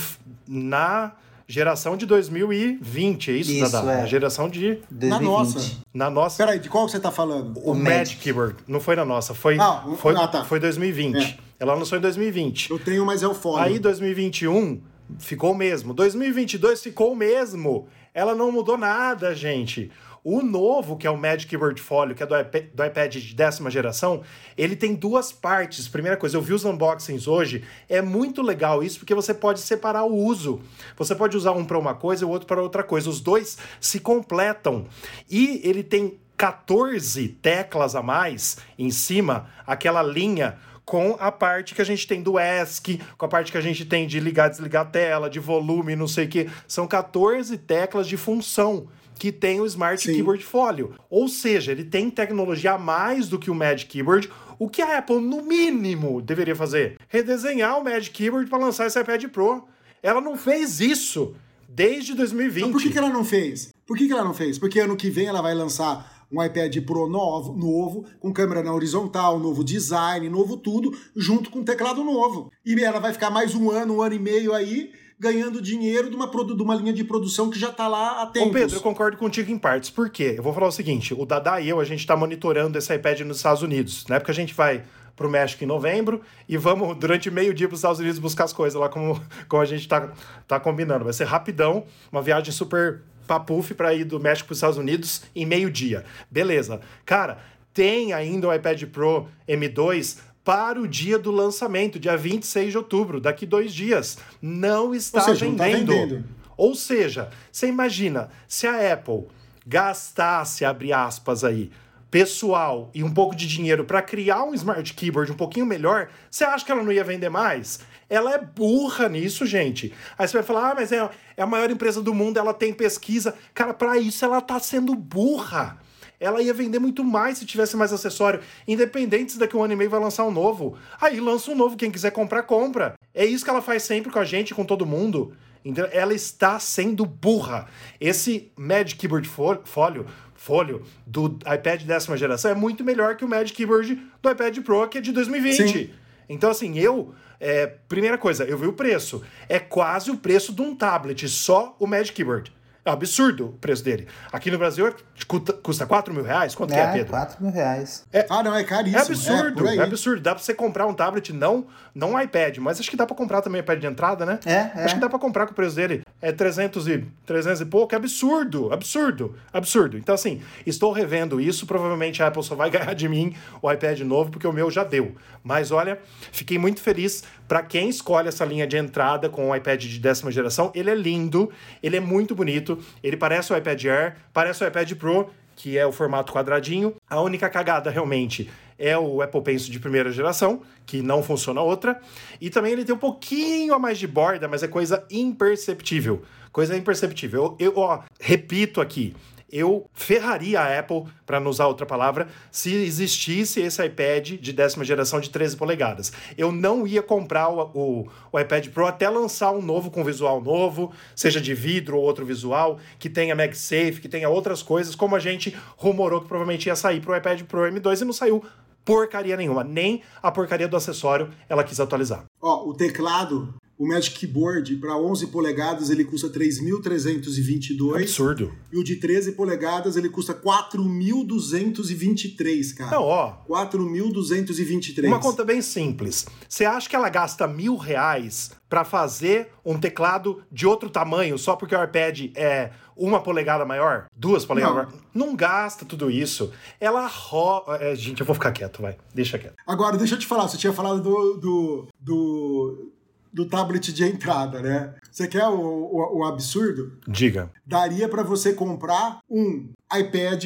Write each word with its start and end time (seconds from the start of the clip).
na 0.45 1.13
geração 1.47 1.95
de 1.95 2.05
2020, 2.05 3.31
é 3.31 3.33
isso, 3.35 3.51
Isso, 3.51 3.71
Dada? 3.71 3.91
é. 3.93 3.97
Na 4.01 4.05
geração 4.07 4.49
de... 4.49 4.79
Na 4.91 5.19
2020. 5.19 5.23
nossa. 5.23 5.71
Na 5.93 6.09
nossa... 6.09 6.37
Peraí, 6.43 6.59
de 6.59 6.67
qual 6.67 6.89
você 6.89 6.99
tá 6.99 7.11
falando? 7.11 7.57
O, 7.59 7.71
O 7.71 7.75
Magic. 7.75 7.97
Magic. 7.99 8.21
Keyboard. 8.21 8.55
Não 8.67 8.79
foi 8.81 8.95
na 8.97 9.05
nossa, 9.05 9.33
foi, 9.33 9.57
Ah, 9.59 9.85
o- 9.87 9.95
foi, 9.95 10.15
ah, 10.17 10.27
tá. 10.27 10.43
foi 10.43 10.59
2020. 10.59 11.15
É. 11.17 11.37
Ela 11.59 11.73
lançou 11.75 11.97
em 11.97 12.01
2020. 12.01 12.71
Eu 12.71 12.79
tenho, 12.79 13.05
mas 13.05 13.23
é 13.23 13.27
o 13.27 13.33
fone. 13.33 13.63
Aí 13.63 13.79
2021 13.79 14.81
ficou 15.19 15.51
o 15.53 15.55
mesmo. 15.55 15.93
2022 15.93 16.81
ficou 16.83 17.13
o 17.13 17.15
mesmo. 17.15 17.87
Ela 18.15 18.33
não 18.33 18.49
mudou 18.49 18.77
nada, 18.77 19.35
gente. 19.35 19.91
O 20.23 20.41
novo, 20.41 20.97
que 20.97 21.05
é 21.05 21.09
o 21.11 21.17
Magic 21.17 21.47
Keyboard 21.47 21.79
Folio, 21.79 22.15
que 22.15 22.23
é 22.23 22.25
do 22.25 22.35
iPad, 22.35 22.65
do 22.73 22.83
iPad 22.83 23.15
de 23.15 23.35
décima 23.35 23.69
geração, 23.69 24.23
ele 24.57 24.75
tem 24.75 24.95
duas 24.95 25.31
partes. 25.31 25.87
Primeira 25.87 26.17
coisa, 26.17 26.35
eu 26.35 26.41
vi 26.41 26.53
os 26.53 26.65
unboxings 26.65 27.27
hoje, 27.27 27.63
é 27.87 28.01
muito 28.01 28.41
legal 28.41 28.81
isso, 28.81 28.97
porque 28.97 29.13
você 29.13 29.33
pode 29.35 29.59
separar 29.59 30.05
o 30.05 30.15
uso. 30.15 30.61
Você 30.97 31.13
pode 31.13 31.37
usar 31.37 31.51
um 31.51 31.63
para 31.63 31.77
uma 31.77 31.93
coisa 31.93 32.23
e 32.23 32.25
o 32.25 32.29
outro 32.29 32.47
para 32.47 32.59
outra 32.59 32.83
coisa. 32.83 33.07
Os 33.07 33.19
dois 33.19 33.57
se 33.79 33.99
completam. 33.99 34.87
E 35.29 35.61
ele 35.63 35.83
tem 35.83 36.17
14 36.37 37.27
teclas 37.27 37.95
a 37.95 38.01
mais 38.01 38.57
em 38.79 38.89
cima, 38.89 39.47
aquela 39.67 40.01
linha 40.01 40.57
com 40.85 41.17
a 41.19 41.31
parte 41.31 41.73
que 41.73 41.81
a 41.81 41.85
gente 41.85 42.07
tem 42.07 42.21
do 42.21 42.35
ESC, 42.39 42.99
com 43.17 43.25
a 43.25 43.27
parte 43.27 43.51
que 43.51 43.57
a 43.57 43.61
gente 43.61 43.83
tem 43.83 44.05
de 44.05 44.19
ligar, 44.19 44.49
desligar 44.49 44.83
a 44.83 44.89
tela, 44.89 45.29
de 45.29 45.39
volume, 45.39 45.95
não 45.95 46.07
sei 46.07 46.25
o 46.25 46.29
que. 46.29 46.49
São 46.67 46.87
14 46.87 47.57
teclas 47.57 48.07
de 48.07 48.15
função 48.15 48.87
que 49.17 49.31
tem 49.31 49.59
o 49.59 49.65
Smart 49.65 50.01
Sim. 50.01 50.13
Keyboard 50.13 50.43
Folio. 50.43 50.93
Ou 51.09 51.27
seja, 51.27 51.71
ele 51.71 51.83
tem 51.83 52.09
tecnologia 52.09 52.73
a 52.73 52.77
mais 52.77 53.27
do 53.27 53.39
que 53.39 53.49
o 53.49 53.55
Magic 53.55 53.89
Keyboard, 53.89 54.29
o 54.59 54.69
que 54.69 54.81
a 54.81 54.97
Apple, 54.97 55.19
no 55.19 55.41
mínimo, 55.41 56.21
deveria 56.21 56.55
fazer? 56.55 56.97
Redesenhar 57.09 57.79
o 57.79 57.83
Magic 57.83 58.11
Keyboard 58.11 58.49
para 58.49 58.59
lançar 58.59 58.87
esse 58.87 58.99
iPad 58.99 59.25
Pro. 59.25 59.67
Ela 60.03 60.21
não 60.21 60.37
fez 60.37 60.79
isso 60.79 61.35
desde 61.67 62.13
2020. 62.13 62.61
Então, 62.61 62.71
por 62.71 62.81
que, 62.81 62.89
que 62.89 62.97
ela 62.97 63.09
não 63.09 63.25
fez? 63.25 63.73
Por 63.85 63.97
que, 63.97 64.07
que 64.07 64.13
ela 64.13 64.23
não 64.23 64.33
fez? 64.33 64.57
Porque 64.57 64.79
ano 64.79 64.95
que 64.95 65.09
vem 65.09 65.27
ela 65.27 65.41
vai 65.41 65.53
lançar 65.53 66.14
um 66.35 66.43
iPad 66.43 66.75
Pro 66.85 67.07
novo, 67.07 67.53
novo, 67.53 68.05
com 68.19 68.33
câmera 68.33 68.61
na 68.61 68.73
horizontal, 68.73 69.39
novo 69.39 69.63
design, 69.63 70.27
novo 70.29 70.57
tudo, 70.57 70.91
junto 71.15 71.49
com 71.49 71.63
teclado 71.63 72.03
novo. 72.03 72.51
E 72.65 72.77
ela 72.83 72.99
vai 72.99 73.13
ficar 73.13 73.29
mais 73.29 73.55
um 73.55 73.71
ano, 73.71 73.95
um 73.95 74.01
ano 74.01 74.15
e 74.15 74.19
meio 74.19 74.53
aí, 74.53 74.91
ganhando 75.17 75.61
dinheiro 75.61 76.09
de 76.09 76.15
uma, 76.15 76.27
de 76.27 76.61
uma 76.61 76.75
linha 76.75 76.91
de 76.91 77.03
produção 77.03 77.49
que 77.49 77.57
já 77.57 77.71
tá 77.71 77.87
lá 77.87 78.21
há 78.21 78.25
tempos. 78.27 78.49
Ô 78.49 78.53
Pedro, 78.53 78.75
eu 78.75 78.81
concordo 78.81 79.17
contigo 79.17 79.49
em 79.51 79.57
partes. 79.57 79.89
Por 79.89 80.09
quê? 80.09 80.35
Eu 80.37 80.43
vou 80.43 80.53
falar 80.53 80.67
o 80.67 80.71
seguinte: 80.71 81.13
o 81.13 81.25
Dada 81.25 81.61
e 81.61 81.69
eu, 81.69 81.79
a 81.79 81.85
gente 81.85 82.05
tá 82.05 82.15
monitorando 82.17 82.77
esse 82.77 82.93
iPad 82.93 83.21
nos 83.21 83.37
Estados 83.37 83.61
Unidos. 83.61 84.05
Na 84.09 84.17
época 84.17 84.31
a 84.31 84.35
gente 84.35 84.53
vai 84.53 84.83
pro 85.15 85.29
México 85.29 85.63
em 85.63 85.67
novembro 85.67 86.21
e 86.47 86.57
vamos 86.57 86.97
durante 86.97 87.31
meio 87.31 87.53
dia 87.53 87.69
pros 87.69 87.79
Estados 87.79 87.99
Unidos 87.99 88.19
buscar 88.19 88.43
as 88.43 88.51
coisas 88.51 88.79
lá 88.79 88.89
como, 88.89 89.21
como 89.47 89.61
a 89.61 89.65
gente 89.65 89.87
tá, 89.87 90.11
tá 90.45 90.59
combinando. 90.59 91.05
Vai 91.05 91.13
ser 91.13 91.23
rapidão, 91.23 91.85
uma 92.11 92.21
viagem 92.21 92.51
super 92.51 93.01
papuf 93.25 93.73
para 93.73 93.93
ir 93.93 94.03
do 94.03 94.19
México 94.19 94.47
pros 94.47 94.59
Estados 94.59 94.77
Unidos 94.77 95.23
em 95.35 95.45
meio 95.45 95.69
dia. 95.69 96.05
Beleza. 96.29 96.79
Cara, 97.05 97.39
tem 97.73 98.13
ainda 98.13 98.47
o 98.47 98.53
iPad 98.53 98.83
Pro 98.85 99.27
M2 99.47 100.17
para 100.43 100.79
o 100.79 100.87
dia 100.87 101.17
do 101.17 101.31
lançamento, 101.31 101.99
dia 101.99 102.15
26 102.15 102.71
de 102.71 102.77
outubro, 102.77 103.19
daqui 103.19 103.45
dois 103.45 103.73
dias. 103.73 104.17
Não 104.41 104.93
está 104.93 105.21
seja, 105.21 105.45
não 105.45 105.55
tá 105.55 105.65
vendendo. 105.65 105.91
vendendo. 105.91 106.25
Ou 106.55 106.75
seja, 106.75 107.29
você 107.51 107.67
imagina, 107.67 108.29
se 108.47 108.67
a 108.67 108.93
Apple 108.93 109.25
gastasse, 109.65 110.63
abre 110.63 110.93
aspas 110.93 111.43
aí, 111.43 111.71
pessoal 112.11 112.89
e 112.93 113.03
um 113.03 113.11
pouco 113.11 113.35
de 113.35 113.47
dinheiro 113.47 113.83
para 113.83 114.01
criar 114.01 114.43
um 114.43 114.53
smart 114.53 114.93
keyboard 114.93 115.31
um 115.31 115.35
pouquinho 115.35 115.65
melhor, 115.65 116.09
você 116.29 116.45
acha 116.45 116.63
que 116.63 116.71
ela 116.71 116.83
não 116.83 116.91
ia 116.91 117.03
vender 117.03 117.29
mais? 117.29 117.79
Ela 118.09 118.33
é 118.35 118.37
burra 118.37 119.09
nisso, 119.09 119.45
gente. 119.45 119.93
Aí 120.17 120.27
você 120.27 120.33
vai 120.37 120.43
falar, 120.43 120.71
ah, 120.71 120.75
mas 120.75 120.91
é, 120.91 121.09
é 121.35 121.41
a 121.41 121.47
maior 121.47 121.69
empresa 121.71 122.01
do 122.01 122.13
mundo, 122.13 122.37
ela 122.37 122.53
tem 122.53 122.73
pesquisa. 122.73 123.35
Cara, 123.53 123.73
para 123.73 123.97
isso 123.97 124.23
ela 124.23 124.39
tá 124.41 124.59
sendo 124.59 124.93
burra. 124.95 125.77
Ela 126.19 126.41
ia 126.41 126.53
vender 126.53 126.79
muito 126.79 127.03
mais 127.03 127.37
se 127.39 127.45
tivesse 127.45 127.75
mais 127.75 127.91
acessório. 127.91 128.39
Independente 128.67 129.33
se 129.33 129.39
daqui 129.39 129.57
um 129.57 129.63
ano 129.63 129.73
e 129.73 129.75
meio 129.75 129.89
vai 129.89 129.99
lançar 129.99 130.23
um 130.23 130.31
novo. 130.31 130.77
Aí 131.01 131.19
lança 131.19 131.51
um 131.51 131.55
novo, 131.55 131.75
quem 131.75 131.91
quiser 131.91 132.11
comprar, 132.11 132.43
compra. 132.43 132.93
É 133.13 133.25
isso 133.25 133.43
que 133.43 133.49
ela 133.49 133.61
faz 133.61 133.83
sempre 133.83 134.11
com 134.11 134.19
a 134.19 134.23
gente, 134.23 134.53
com 134.53 134.63
todo 134.63 134.85
mundo. 134.85 135.33
Então, 135.63 135.87
ela 135.91 136.13
está 136.13 136.59
sendo 136.59 137.05
burra. 137.05 137.67
Esse 137.99 138.51
Magic 138.55 138.97
Keyboard 138.99 139.27
Fo- 139.27 139.61
Folio, 139.65 140.05
Folio 140.35 140.83
do 141.07 141.37
iPad 141.53 141.81
décima 141.83 142.15
geração 142.15 142.51
é 142.51 142.55
muito 142.55 142.83
melhor 142.83 143.17
que 143.17 143.25
o 143.25 143.27
Magic 143.27 143.57
Keyboard 143.57 143.99
do 144.21 144.29
iPad 144.29 144.59
Pro, 144.59 144.87
que 144.87 144.99
é 144.99 145.01
de 145.01 145.11
2020. 145.11 145.67
Sim. 145.71 145.89
Então, 146.29 146.49
assim, 146.51 146.77
eu. 146.77 147.13
É, 147.39 147.67
primeira 147.67 148.17
coisa, 148.17 148.43
eu 148.43 148.57
vi 148.57 148.67
o 148.67 148.73
preço. 148.73 149.23
É 149.47 149.59
quase 149.59 150.11
o 150.11 150.17
preço 150.17 150.53
de 150.53 150.61
um 150.61 150.75
tablet, 150.75 151.27
só 151.27 151.75
o 151.79 151.87
Magic 151.87 152.15
Keyboard. 152.15 152.53
É 152.85 152.91
um 152.91 152.93
absurdo 152.93 153.47
o 153.47 153.51
preço 153.53 153.83
dele. 153.83 154.07
Aqui 154.31 154.51
no 154.51 154.59
Brasil 154.59 154.85
é- 154.85 154.93
custa, 155.27 155.53
custa 155.53 155.87
4 155.87 156.13
mil 156.13 156.23
reais? 156.23 156.53
Quanto 156.53 156.71
que 156.71 156.79
é, 156.79 156.83
É, 156.83 156.91
Pedro? 156.91 157.07
4 157.09 157.43
mil 157.43 157.51
reais. 157.51 158.05
Ah, 158.29 158.43
não, 158.43 158.55
é 158.55 158.63
caríssimo. 158.63 158.99
É 158.99 159.01
absurdo, 159.01 159.67
aí. 159.67 159.79
é, 159.79 159.81
absurdo. 159.81 160.21
Dá 160.21 160.35
pra 160.35 160.43
você 160.43 160.53
comprar 160.53 160.85
um 160.85 160.93
tablet, 160.93 161.33
não, 161.33 161.65
não 161.95 162.11
um 162.11 162.21
iPad, 162.21 162.59
mas 162.59 162.79
acho 162.79 162.87
que 162.87 162.95
dá 162.95 163.07
pra 163.07 163.15
comprar 163.15 163.41
também 163.41 163.59
iPad 163.61 163.79
de 163.79 163.87
entrada, 163.87 164.23
né? 164.23 164.39
É, 164.45 164.51
é. 164.81 164.83
Acho 164.83 164.93
que 164.93 165.01
dá 165.01 165.09
pra 165.09 165.17
comprar 165.17 165.47
com 165.47 165.53
o 165.53 165.55
preço 165.55 165.75
dele. 165.75 166.03
É 166.21 166.31
300 166.31 166.87
e, 166.87 167.03
300 167.25 167.61
e 167.61 167.65
pouco. 167.65 167.95
É 167.95 167.97
absurdo, 167.97 168.71
absurdo, 168.71 169.35
absurdo. 169.51 169.97
Então, 169.97 170.13
assim, 170.13 170.43
estou 170.63 170.91
revendo 170.91 171.41
isso. 171.41 171.65
Provavelmente 171.65 172.21
a 172.21 172.27
Apple 172.27 172.43
só 172.43 172.53
vai 172.53 172.69
ganhar 172.69 172.93
de 172.93 173.09
mim 173.09 173.35
o 173.63 173.71
iPad 173.71 173.99
novo, 174.01 174.29
porque 174.29 174.45
o 174.45 174.53
meu 174.53 174.69
já 174.69 174.83
deu. 174.83 175.15
Mas 175.43 175.71
olha, 175.71 175.97
fiquei 176.31 176.59
muito 176.59 176.81
feliz 176.81 177.23
para 177.47 177.61
quem 177.63 177.89
escolhe 177.89 178.27
essa 178.27 178.45
linha 178.45 178.65
de 178.65 178.77
entrada 178.77 179.29
com 179.29 179.49
o 179.49 179.55
iPad 179.55 179.81
de 179.83 179.99
décima 179.99 180.31
geração. 180.31 180.71
Ele 180.73 180.89
é 180.89 180.95
lindo, 180.95 181.51
ele 181.81 181.97
é 181.97 181.99
muito 181.99 182.35
bonito, 182.35 182.79
ele 183.03 183.17
parece 183.17 183.53
o 183.53 183.57
iPad 183.57 183.85
Air, 183.85 184.15
parece 184.33 184.63
o 184.63 184.67
iPad 184.67 184.91
Pro, 184.93 185.29
que 185.55 185.77
é 185.77 185.85
o 185.85 185.91
formato 185.91 186.33
quadradinho. 186.33 186.95
A 187.09 187.21
única 187.21 187.49
cagada 187.49 187.89
realmente 187.89 188.49
é 188.77 188.97
o 188.97 189.21
Apple 189.21 189.41
Pencil 189.41 189.71
de 189.71 189.79
primeira 189.79 190.11
geração, 190.11 190.61
que 190.85 191.01
não 191.01 191.23
funciona 191.23 191.61
outra. 191.61 191.99
E 192.41 192.49
também 192.49 192.73
ele 192.73 192.83
tem 192.83 192.93
um 192.93 192.99
pouquinho 192.99 193.73
a 193.73 193.79
mais 193.79 193.97
de 193.97 194.07
borda, 194.07 194.47
mas 194.47 194.63
é 194.63 194.67
coisa 194.67 195.05
imperceptível. 195.09 196.23
Coisa 196.51 196.75
imperceptível. 196.75 197.55
Eu, 197.59 197.73
eu 197.73 197.77
ó, 197.77 198.01
repito 198.19 198.81
aqui, 198.81 199.15
eu 199.51 199.89
ferraria 199.93 200.59
a 200.59 200.79
Apple, 200.79 201.03
para 201.25 201.39
não 201.39 201.49
usar 201.49 201.67
outra 201.67 201.85
palavra, 201.85 202.27
se 202.51 202.73
existisse 202.73 203.61
esse 203.61 203.83
iPad 203.85 204.33
de 204.39 204.53
décima 204.53 204.83
geração 204.83 205.19
de 205.19 205.29
13 205.29 205.55
polegadas. 205.57 206.11
Eu 206.37 206.51
não 206.51 206.85
ia 206.85 207.01
comprar 207.01 207.49
o, 207.49 207.61
o, 207.73 208.07
o 208.31 208.39
iPad 208.39 208.67
Pro 208.69 208.85
até 208.85 209.09
lançar 209.09 209.51
um 209.51 209.61
novo 209.61 209.89
com 209.91 210.03
visual 210.03 210.41
novo, 210.41 210.91
seja 211.15 211.39
de 211.39 211.53
vidro 211.53 211.97
ou 211.97 212.03
outro 212.03 212.25
visual, 212.25 212.79
que 212.99 213.09
tenha 213.09 213.35
MagSafe, 213.35 214.01
que 214.01 214.09
tenha 214.09 214.29
outras 214.29 214.61
coisas, 214.61 214.95
como 214.95 215.15
a 215.15 215.19
gente 215.19 215.55
rumorou 215.77 216.21
que 216.21 216.27
provavelmente 216.27 216.67
ia 216.67 216.75
sair 216.75 217.01
pro 217.01 217.15
iPad 217.15 217.41
Pro 217.43 217.61
M2 217.61 218.01
e 218.01 218.05
não 218.05 218.13
saiu 218.13 218.43
porcaria 218.85 219.35
nenhuma. 219.35 219.63
Nem 219.63 220.03
a 220.21 220.31
porcaria 220.31 220.67
do 220.67 220.77
acessório 220.77 221.29
ela 221.49 221.63
quis 221.63 221.79
atualizar. 221.79 222.23
Ó, 222.39 222.69
o 222.69 222.73
teclado, 222.73 223.55
o 223.77 223.85
Magic 223.87 224.17
Keyboard 224.17 224.77
para 224.77 224.97
11 224.97 225.27
polegadas 225.27 225.89
ele 225.89 226.05
custa 226.05 226.29
3.322. 226.29 228.01
Absurdo. 228.01 228.53
E 228.71 228.77
o 228.77 228.83
de 228.83 228.95
13 228.95 229.33
polegadas 229.33 229.97
ele 229.97 230.07
custa 230.09 230.33
4.223, 230.33 232.73
cara. 232.75 232.91
Não, 232.91 233.03
ó. 233.03 233.33
4.223. 233.47 235.07
Uma 235.07 235.19
conta 235.19 235.43
bem 235.43 235.61
simples. 235.61 236.25
Você 236.47 236.63
acha 236.63 236.87
que 236.89 236.95
ela 236.95 237.09
gasta 237.09 237.45
mil 237.47 237.75
reais 237.75 238.51
para 238.69 238.85
fazer 238.85 239.49
um 239.63 239.77
teclado 239.77 240.41
de 240.51 240.65
outro 240.65 240.89
tamanho 240.89 241.37
só 241.37 241.55
porque 241.55 241.75
o 241.75 241.83
iPad 241.83 242.31
é 242.35 242.71
uma 242.95 243.21
polegada 243.21 243.63
maior? 243.65 244.05
Duas 244.15 244.45
polegadas 244.45 244.77
Não. 244.77 244.85
maior? 244.85 244.99
Não 245.13 245.35
gasta 245.35 245.83
tudo 245.85 246.09
isso. 246.09 246.51
Ela 246.79 247.05
ro... 247.07 247.65
é, 247.79 247.93
gente, 247.95 248.21
eu 248.21 248.25
vou 248.25 248.33
ficar 248.33 248.53
quieto, 248.53 248.81
vai. 248.81 248.95
Deixa 249.13 249.37
quieto. 249.37 249.55
Agora, 249.67 249.97
deixa 249.97 250.15
eu 250.15 250.19
te 250.19 250.25
falar, 250.25 250.47
você 250.47 250.55
tinha 250.57 250.71
falado 250.71 251.01
do, 251.01 251.33
do, 251.35 251.87
do, 251.99 252.93
do 253.35 253.45
tablet 253.45 253.91
de 253.91 254.05
entrada, 254.05 254.61
né? 254.61 254.95
Você 255.11 255.27
quer 255.27 255.45
o, 255.47 255.59
o, 255.59 256.19
o 256.19 256.23
absurdo? 256.23 256.93
Diga. 257.05 257.51
Daria 257.65 258.07
para 258.07 258.23
você 258.23 258.53
comprar 258.53 259.19
um 259.29 259.67
iPad 259.93 260.45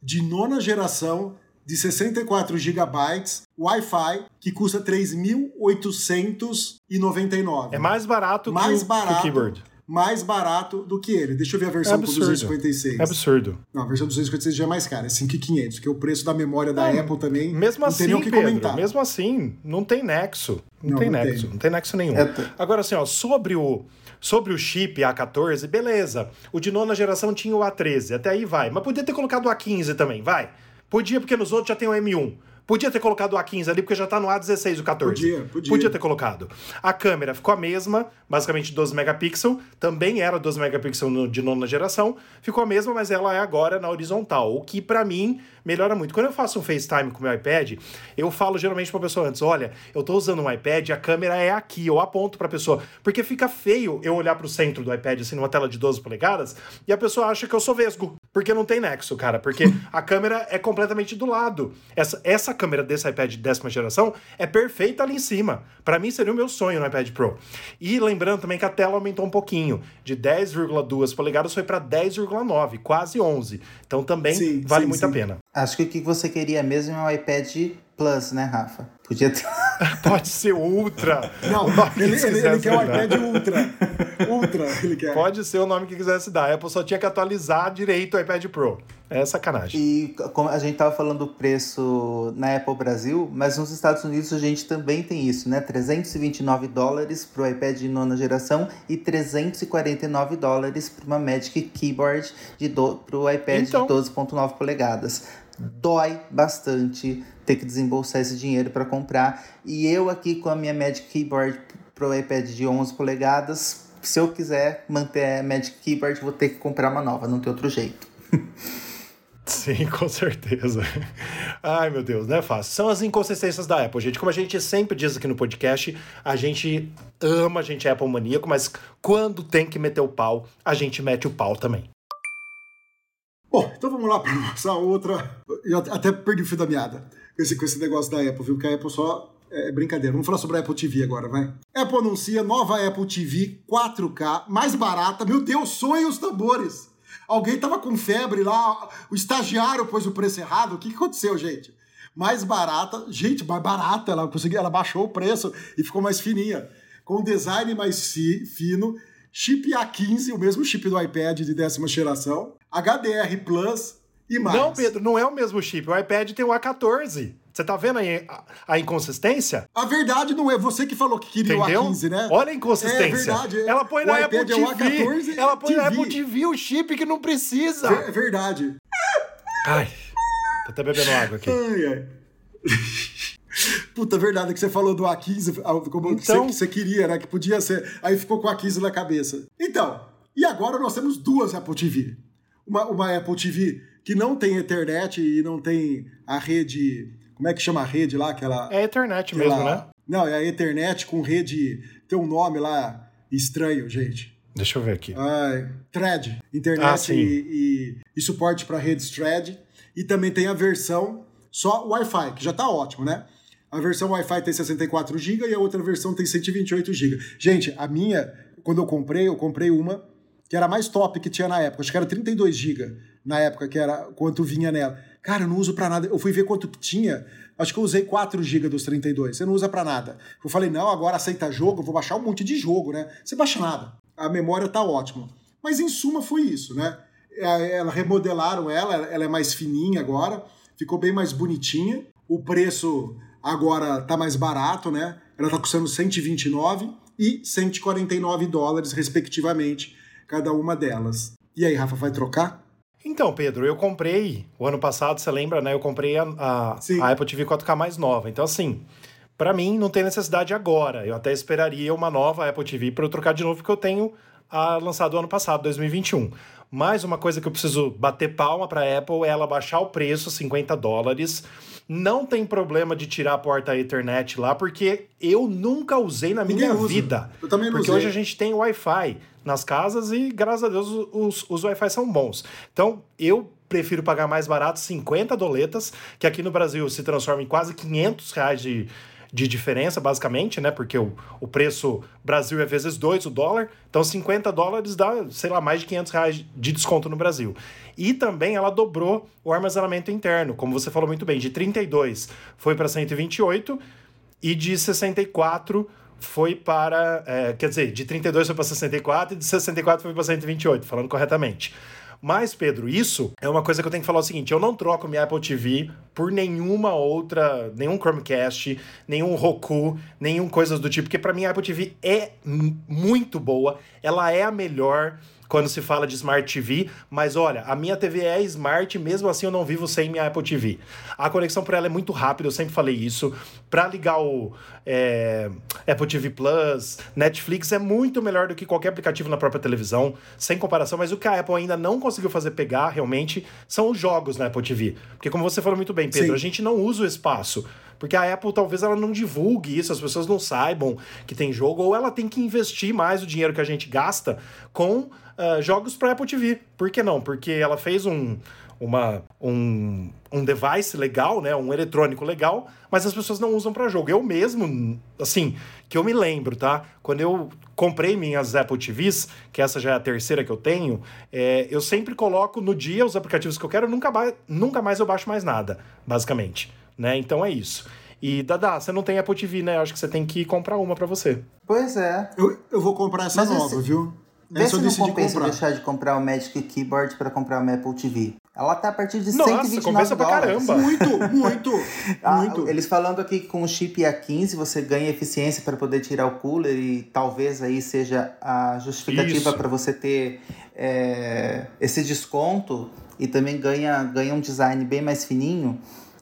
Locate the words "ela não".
348.82-349.10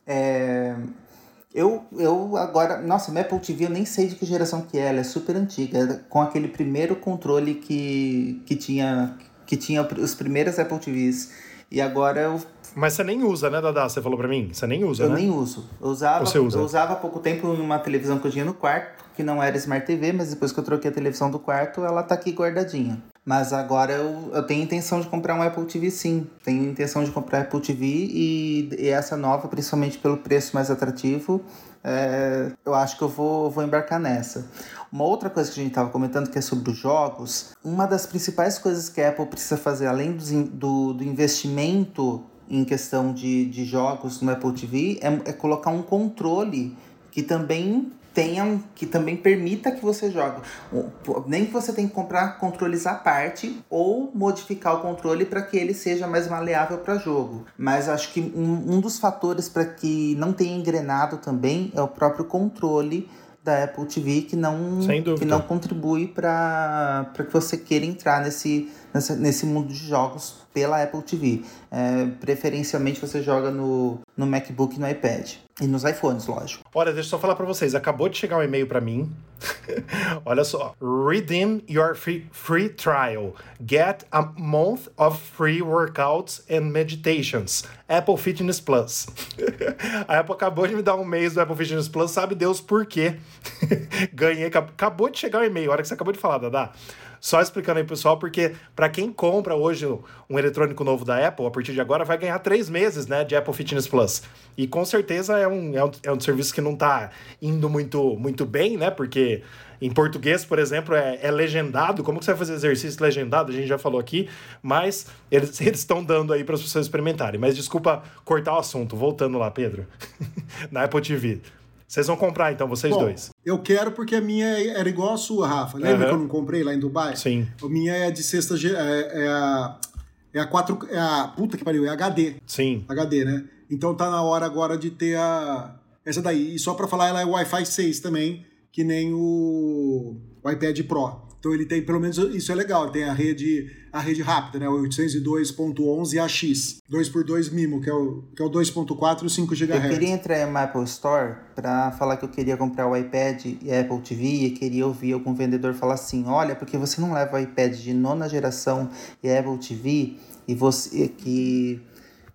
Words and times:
É, 0.07 0.75
eu, 1.57 1.85
eu 1.99 2.37
agora, 2.37 2.83
nossa, 2.83 3.11
minha 3.11 3.23
Apple 3.25 3.39
TV 3.41 3.65
eu 3.65 3.71
nem 3.71 3.87
sei 3.87 4.09
de 4.09 4.15
que 4.15 4.27
geração 4.27 4.61
que 4.61 4.79
é, 4.79 4.89
ela 4.91 5.01
é 5.01 5.03
super 5.03 5.35
antiga, 5.35 6.05
com 6.11 6.21
aquele 6.21 6.49
primeiro 6.49 6.95
controle 6.97 7.55
que, 7.55 8.43
que 8.45 8.55
tinha 8.55 9.17
que 9.47 9.57
tinha 9.57 9.81
os 9.83 10.15
primeiros 10.15 10.59
Apple 10.59 10.79
TVs. 10.79 11.33
E 11.71 11.81
agora 11.81 12.21
eu 12.21 12.41
Mas 12.75 12.93
você 12.93 13.03
nem 13.05 13.23
usa, 13.25 13.49
né, 13.49 13.61
Dada? 13.61 13.89
Você 13.89 14.03
falou 14.03 14.19
para 14.19 14.29
mim? 14.29 14.51
Você 14.53 14.67
nem 14.67 14.85
usa, 14.85 15.05
eu 15.05 15.09
né? 15.09 15.15
nem 15.17 15.31
uso. 15.31 15.65
Eu 15.81 15.89
usava, 15.89 16.27
Você 16.27 16.39
usa? 16.39 16.59
eu 16.59 16.63
usava 16.65 16.93
há 16.93 16.97
pouco 16.97 17.21
tempo 17.21 17.47
numa 17.49 17.79
televisão 17.79 18.19
que 18.19 18.27
eu 18.27 18.31
tinha 18.31 18.45
no 18.45 18.53
quarto, 18.53 19.05
que 19.17 19.23
não 19.23 19.43
era 19.43 19.57
Smart 19.57 19.87
TV, 19.87 20.13
mas 20.13 20.31
depois 20.31 20.53
que 20.53 20.61
eu 20.61 20.65
troquei 20.65 20.91
a 20.91 20.95
televisão 20.95 21.31
do 21.31 21.39
quarto, 21.39 21.83
ela 21.85 22.03
tá 22.03 22.15
aqui 22.15 22.33
guardadinha. 22.33 23.03
Mas 23.27 23.53
agora 23.53 23.93
eu, 23.93 24.31
eu 24.33 24.43
tenho 24.45 24.63
intenção 24.63 25.01
de 25.01 25.09
comprar 25.09 25.35
um 25.35 25.43
Apple 25.43 25.65
TV 25.65 25.91
sim. 25.91 26.29
Tenho 26.45 26.65
intenção 26.71 27.03
de 27.03 27.11
comprar 27.11 27.41
Apple 27.41 27.61
TV 27.61 27.85
e, 27.85 28.69
e 28.79 28.89
essa 28.89 29.17
nova, 29.17 29.49
principalmente 29.49 29.99
pelo 29.99 30.17
preço 30.19 30.55
mais 30.55 30.71
atrativo, 30.71 31.43
é, 31.83 32.53
eu 32.65 32.73
acho 32.73 32.97
que 32.97 33.03
eu 33.03 33.09
vou, 33.09 33.51
vou 33.51 33.65
embarcar 33.65 33.99
nessa. 33.99 34.47
Uma 34.93 35.03
outra 35.03 35.29
coisa 35.29 35.51
que 35.51 35.59
a 35.59 35.63
gente 35.65 35.73
estava 35.73 35.91
comentando 35.91 36.31
que 36.31 36.39
é 36.39 36.41
sobre 36.41 36.71
os 36.71 36.77
jogos, 36.79 37.53
uma 37.65 37.85
das 37.85 38.07
principais 38.07 38.59
coisas 38.61 38.89
que 38.89 39.01
a 39.01 39.09
Apple 39.09 39.27
precisa 39.27 39.57
fazer, 39.57 39.89
além 39.89 40.17
in- 40.31 40.45
do, 40.45 40.93
do 40.93 41.03
investimento 41.03 42.23
em 42.49 42.65
questão 42.65 43.13
de, 43.13 43.47
de 43.47 43.65
jogos 43.65 44.21
no 44.23 44.31
Apple 44.31 44.53
TV, 44.53 45.01
é, 45.03 45.31
é 45.31 45.33
colocar 45.33 45.71
um 45.71 45.83
controle 45.83 46.77
que 47.11 47.25
também 47.25 47.91
tenha 48.17 48.43
um- 48.45 48.63
que 48.75 48.87
também 48.87 49.15
permita 49.15 49.71
que 49.71 49.85
você 49.85 50.11
jogue. 50.11 50.41
Nem 51.27 51.45
que 51.45 51.53
você 51.53 51.71
tenha 51.71 51.87
que 51.87 51.93
comprar 51.93 52.39
controles 52.39 52.87
à 52.87 52.95
parte 52.95 53.63
ou 53.69 54.11
modificar 54.15 54.75
o 54.77 54.81
controle 54.81 55.27
para 55.27 55.43
que 55.43 55.55
ele 55.59 55.75
seja 55.75 56.07
mais 56.07 56.27
maleável 56.27 56.79
para 56.79 56.97
jogo. 56.97 57.45
Mas 57.59 57.91
acho 57.91 58.15
que 58.15 58.33
um, 58.35 58.77
um 58.77 58.81
dos 58.81 58.99
fatores 58.99 59.51
para 59.51 59.67
que 59.67 60.15
não 60.15 60.33
tenha 60.33 60.57
engrenado 60.57 61.19
também 61.19 61.71
é 61.77 61.83
o 61.83 61.89
próprio 61.89 62.25
controle 62.25 63.07
da 63.45 63.65
Apple 63.65 63.85
TV 63.85 64.23
que 64.23 64.35
não, 64.35 64.81
que 65.19 65.25
não 65.27 65.41
contribui 65.43 66.09
para 66.09 67.11
que 67.15 67.31
você 67.31 67.59
queira 67.59 67.85
entrar 67.85 68.23
nesse, 68.23 68.71
nessa, 68.95 69.15
nesse 69.15 69.45
mundo 69.45 69.69
de 69.69 69.87
jogos 69.87 70.46
pela 70.57 70.83
Apple 70.83 71.03
TV. 71.03 71.43
É, 71.71 72.07
preferencialmente 72.19 72.99
você 72.99 73.23
joga 73.23 73.51
no, 73.51 74.01
no 74.17 74.27
MacBook 74.27 74.75
e 74.75 74.79
no 74.81 74.89
iPad. 74.89 75.33
E 75.61 75.67
nos 75.67 75.85
iPhones, 75.85 76.27
lógico. 76.27 76.65
Olha, 76.75 76.93
deixa 76.93 77.07
eu 77.09 77.11
só 77.11 77.19
falar 77.19 77.35
pra 77.35 77.45
vocês. 77.45 77.75
Acabou 77.75 78.09
de 78.09 78.17
chegar 78.17 78.39
um 78.39 78.43
e-mail 78.43 78.67
pra 78.67 78.81
mim. 78.81 79.11
Olha 80.25 80.45
só. 80.45 80.75
Redeem 81.11 81.63
your 81.69 81.95
free, 81.95 82.27
free 82.33 82.71
trial. 82.71 83.35
Get 83.67 84.05
a 84.11 84.23
month 84.39 84.89
of 84.97 85.19
free 85.19 85.61
workouts 85.61 86.43
and 86.51 86.63
meditations. 86.73 87.65
Apple 87.89 88.17
Fitness 88.17 88.61
Plus. 88.61 89.07
a 90.09 90.19
Apple 90.21 90.35
acabou 90.35 90.67
de 90.67 90.75
me 90.75 90.83
dar 90.83 90.95
um 90.97 91.05
mês 91.05 91.35
do 91.35 91.41
Apple 91.41 91.57
Fitness 91.57 91.89
Plus. 91.89 92.11
Sabe 92.11 92.35
Deus 92.35 92.61
por 92.63 92.87
quê? 92.87 93.17
Ganhei. 94.13 94.47
acab- 94.47 94.71
Acabou 94.71 95.09
de 95.11 95.19
chegar 95.19 95.41
o 95.41 95.45
e-mail. 95.45 95.71
A 95.71 95.73
hora 95.75 95.83
que 95.83 95.89
você 95.89 95.95
acabou 95.95 96.13
de 96.15 96.19
falar, 96.19 96.39
Dadá. 96.39 96.73
Só 97.21 97.41
explicando 97.41 97.79
aí, 97.79 97.85
pessoal, 97.85 98.19
porque 98.19 98.55
para 98.75 98.89
quem 98.89 99.13
compra 99.13 99.55
hoje 99.55 99.87
um 100.29 100.39
eletrônico 100.39 100.85
novo 100.85 101.05
da 101.05 101.27
Apple, 101.27 101.47
a 101.47 101.51
partir 101.51 101.73
de 101.73 101.81
agora 101.81 102.05
vai 102.05 102.19
ganhar 102.19 102.39
três 102.39 102.69
meses 102.69 103.07
né, 103.07 103.25
de 103.25 103.35
Apple 103.35 103.55
Fitness 103.55 103.87
Plus. 103.87 104.23
E 104.57 104.67
com 104.67 104.85
certeza 104.85 105.39
é 105.39 105.47
um, 105.47 105.77
é 105.77 105.85
um, 105.85 105.91
é 106.05 106.13
um 106.13 106.21
serviço 106.21 106.55
que 106.55 106.61
não 106.61 106.75
tá 106.75 107.11
indo 107.41 107.69
muito, 107.69 108.17
muito 108.17 108.47
bem, 108.47 108.77
né? 108.77 108.91
Porque 108.91 109.43
em 109.81 109.91
português, 109.91 110.45
por 110.45 110.59
exemplo, 110.59 110.95
é, 110.95 111.19
é 111.23 111.31
legendado. 111.31 112.03
Como 112.03 112.19
que 112.19 112.25
você 112.25 112.33
vai 112.33 112.39
fazer 112.39 112.55
exercício 112.55 113.03
legendado? 113.03 113.53
A 113.53 113.55
gente 113.55 113.67
já 113.67 113.79
falou 113.79 114.01
aqui, 114.01 114.29
mas 114.63 115.07
eles 115.31 115.61
eles 115.61 115.81
estão 115.81 116.03
dando 116.03 116.33
aí 116.33 116.45
para 116.45 116.55
as 116.55 116.63
pessoas 116.63 116.87
experimentarem. 116.87 117.39
Mas 117.39 117.55
desculpa 117.55 118.03
cortar 118.25 118.55
o 118.55 118.59
assunto. 118.59 118.97
Voltando 118.97 119.39
lá, 119.39 119.51
Pedro. 119.51 119.87
Na 120.71 120.85
Apple 120.85 121.01
TV. 121.01 121.41
Vocês 121.87 122.07
vão 122.07 122.17
comprar 122.17 122.53
então, 122.53 122.67
vocês 122.69 122.93
Bom, 122.93 123.01
dois. 123.01 123.31
eu 123.45 123.59
quero 123.61 123.93
porque 123.93 124.17
a 124.17 124.21
minha 124.21 124.47
era 124.77 124.89
igual 124.89 125.15
a 125.15 125.17
sua, 125.17 125.47
Rafa. 125.47 125.79
Lembra 125.79 125.95
Aham. 125.99 126.07
que 126.09 126.15
eu 126.15 126.19
não 126.19 126.29
comprei 126.29 126.63
lá 126.65 126.75
em 126.75 126.79
Dubai? 126.81 127.17
Sim. 127.17 127.47
A 127.63 127.69
minha 127.69 127.93
é 127.95 128.11
de 128.11 128.23
sexta. 128.23 128.55
É, 128.57 129.25
é 129.25 129.29
a, 129.29 129.79
É 130.35 130.41
a 130.41 130.47
4. 130.47 130.79
É 130.91 130.99
a. 130.99 131.33
Puta 131.37 131.57
que 131.57 131.65
pariu, 131.65 131.87
é 131.87 131.89
HD. 131.89 132.35
Sim. 132.47 132.85
HD, 132.89 133.25
né? 133.25 133.45
Então 133.71 133.95
tá 133.95 134.11
na 134.11 134.21
hora 134.23 134.45
agora 134.47 134.77
de 134.77 134.91
ter 134.91 135.17
a. 135.17 135.77
Essa 136.05 136.21
daí. 136.21 136.55
E 136.55 136.59
só 136.59 136.75
pra 136.75 136.87
falar, 136.89 137.09
ela 137.09 137.21
é 137.21 137.25
Wi-Fi 137.25 137.65
6 137.67 138.01
também, 138.01 138.45
que 138.73 138.83
nem 138.85 139.13
o, 139.15 140.17
o 140.43 140.51
iPad 140.51 140.81
Pro. 140.87 141.26
Então 141.47 141.55
ele 141.55 141.65
tem, 141.65 141.81
pelo 141.81 142.01
menos 142.01 142.19
isso 142.19 142.51
é 142.51 142.57
legal, 142.57 142.91
tem 142.91 143.05
a 143.05 143.13
rede, 143.13 143.71
a 143.93 144.01
rede 144.01 144.21
rápida, 144.21 144.59
né? 144.59 144.69
O 144.69 144.83
802.11 144.83 146.19
AX, 146.19 146.83
2x2 146.91 147.53
MIMO, 147.53 147.81
que 147.81 147.89
é 147.89 147.95
o, 147.95 148.25
que 148.35 148.43
é 148.43 148.45
o 148.45 148.51
2.4 148.51 149.25
e 149.25 149.31
5 149.31 149.55
Eu 149.55 149.57
GHz. 149.57 149.89
queria 149.89 150.09
entrar 150.09 150.41
em 150.41 150.45
uma 150.45 150.65
Apple 150.65 150.83
Store 150.83 151.37
pra 151.55 151.93
falar 151.93 152.17
que 152.17 152.25
eu 152.25 152.29
queria 152.29 152.57
comprar 152.57 152.89
o 152.89 152.97
iPad 152.97 153.45
e 153.63 153.71
a 153.71 153.81
Apple 153.81 154.01
TV 154.01 154.25
e 154.25 154.51
queria 154.51 154.85
ouvir 154.85 155.13
algum 155.13 155.35
vendedor 155.35 155.73
falar 155.75 155.95
assim: 155.95 156.25
olha, 156.27 156.57
porque 156.57 156.77
você 156.77 157.01
não 157.01 157.13
leva 157.13 157.37
o 157.37 157.39
iPad 157.39 157.77
de 157.77 157.95
nona 157.95 158.29
geração 158.29 158.91
e 159.23 159.31
a 159.31 159.39
Apple 159.39 159.57
TV 159.59 160.17
e 160.49 160.55
você 160.57 161.07
que 161.07 161.81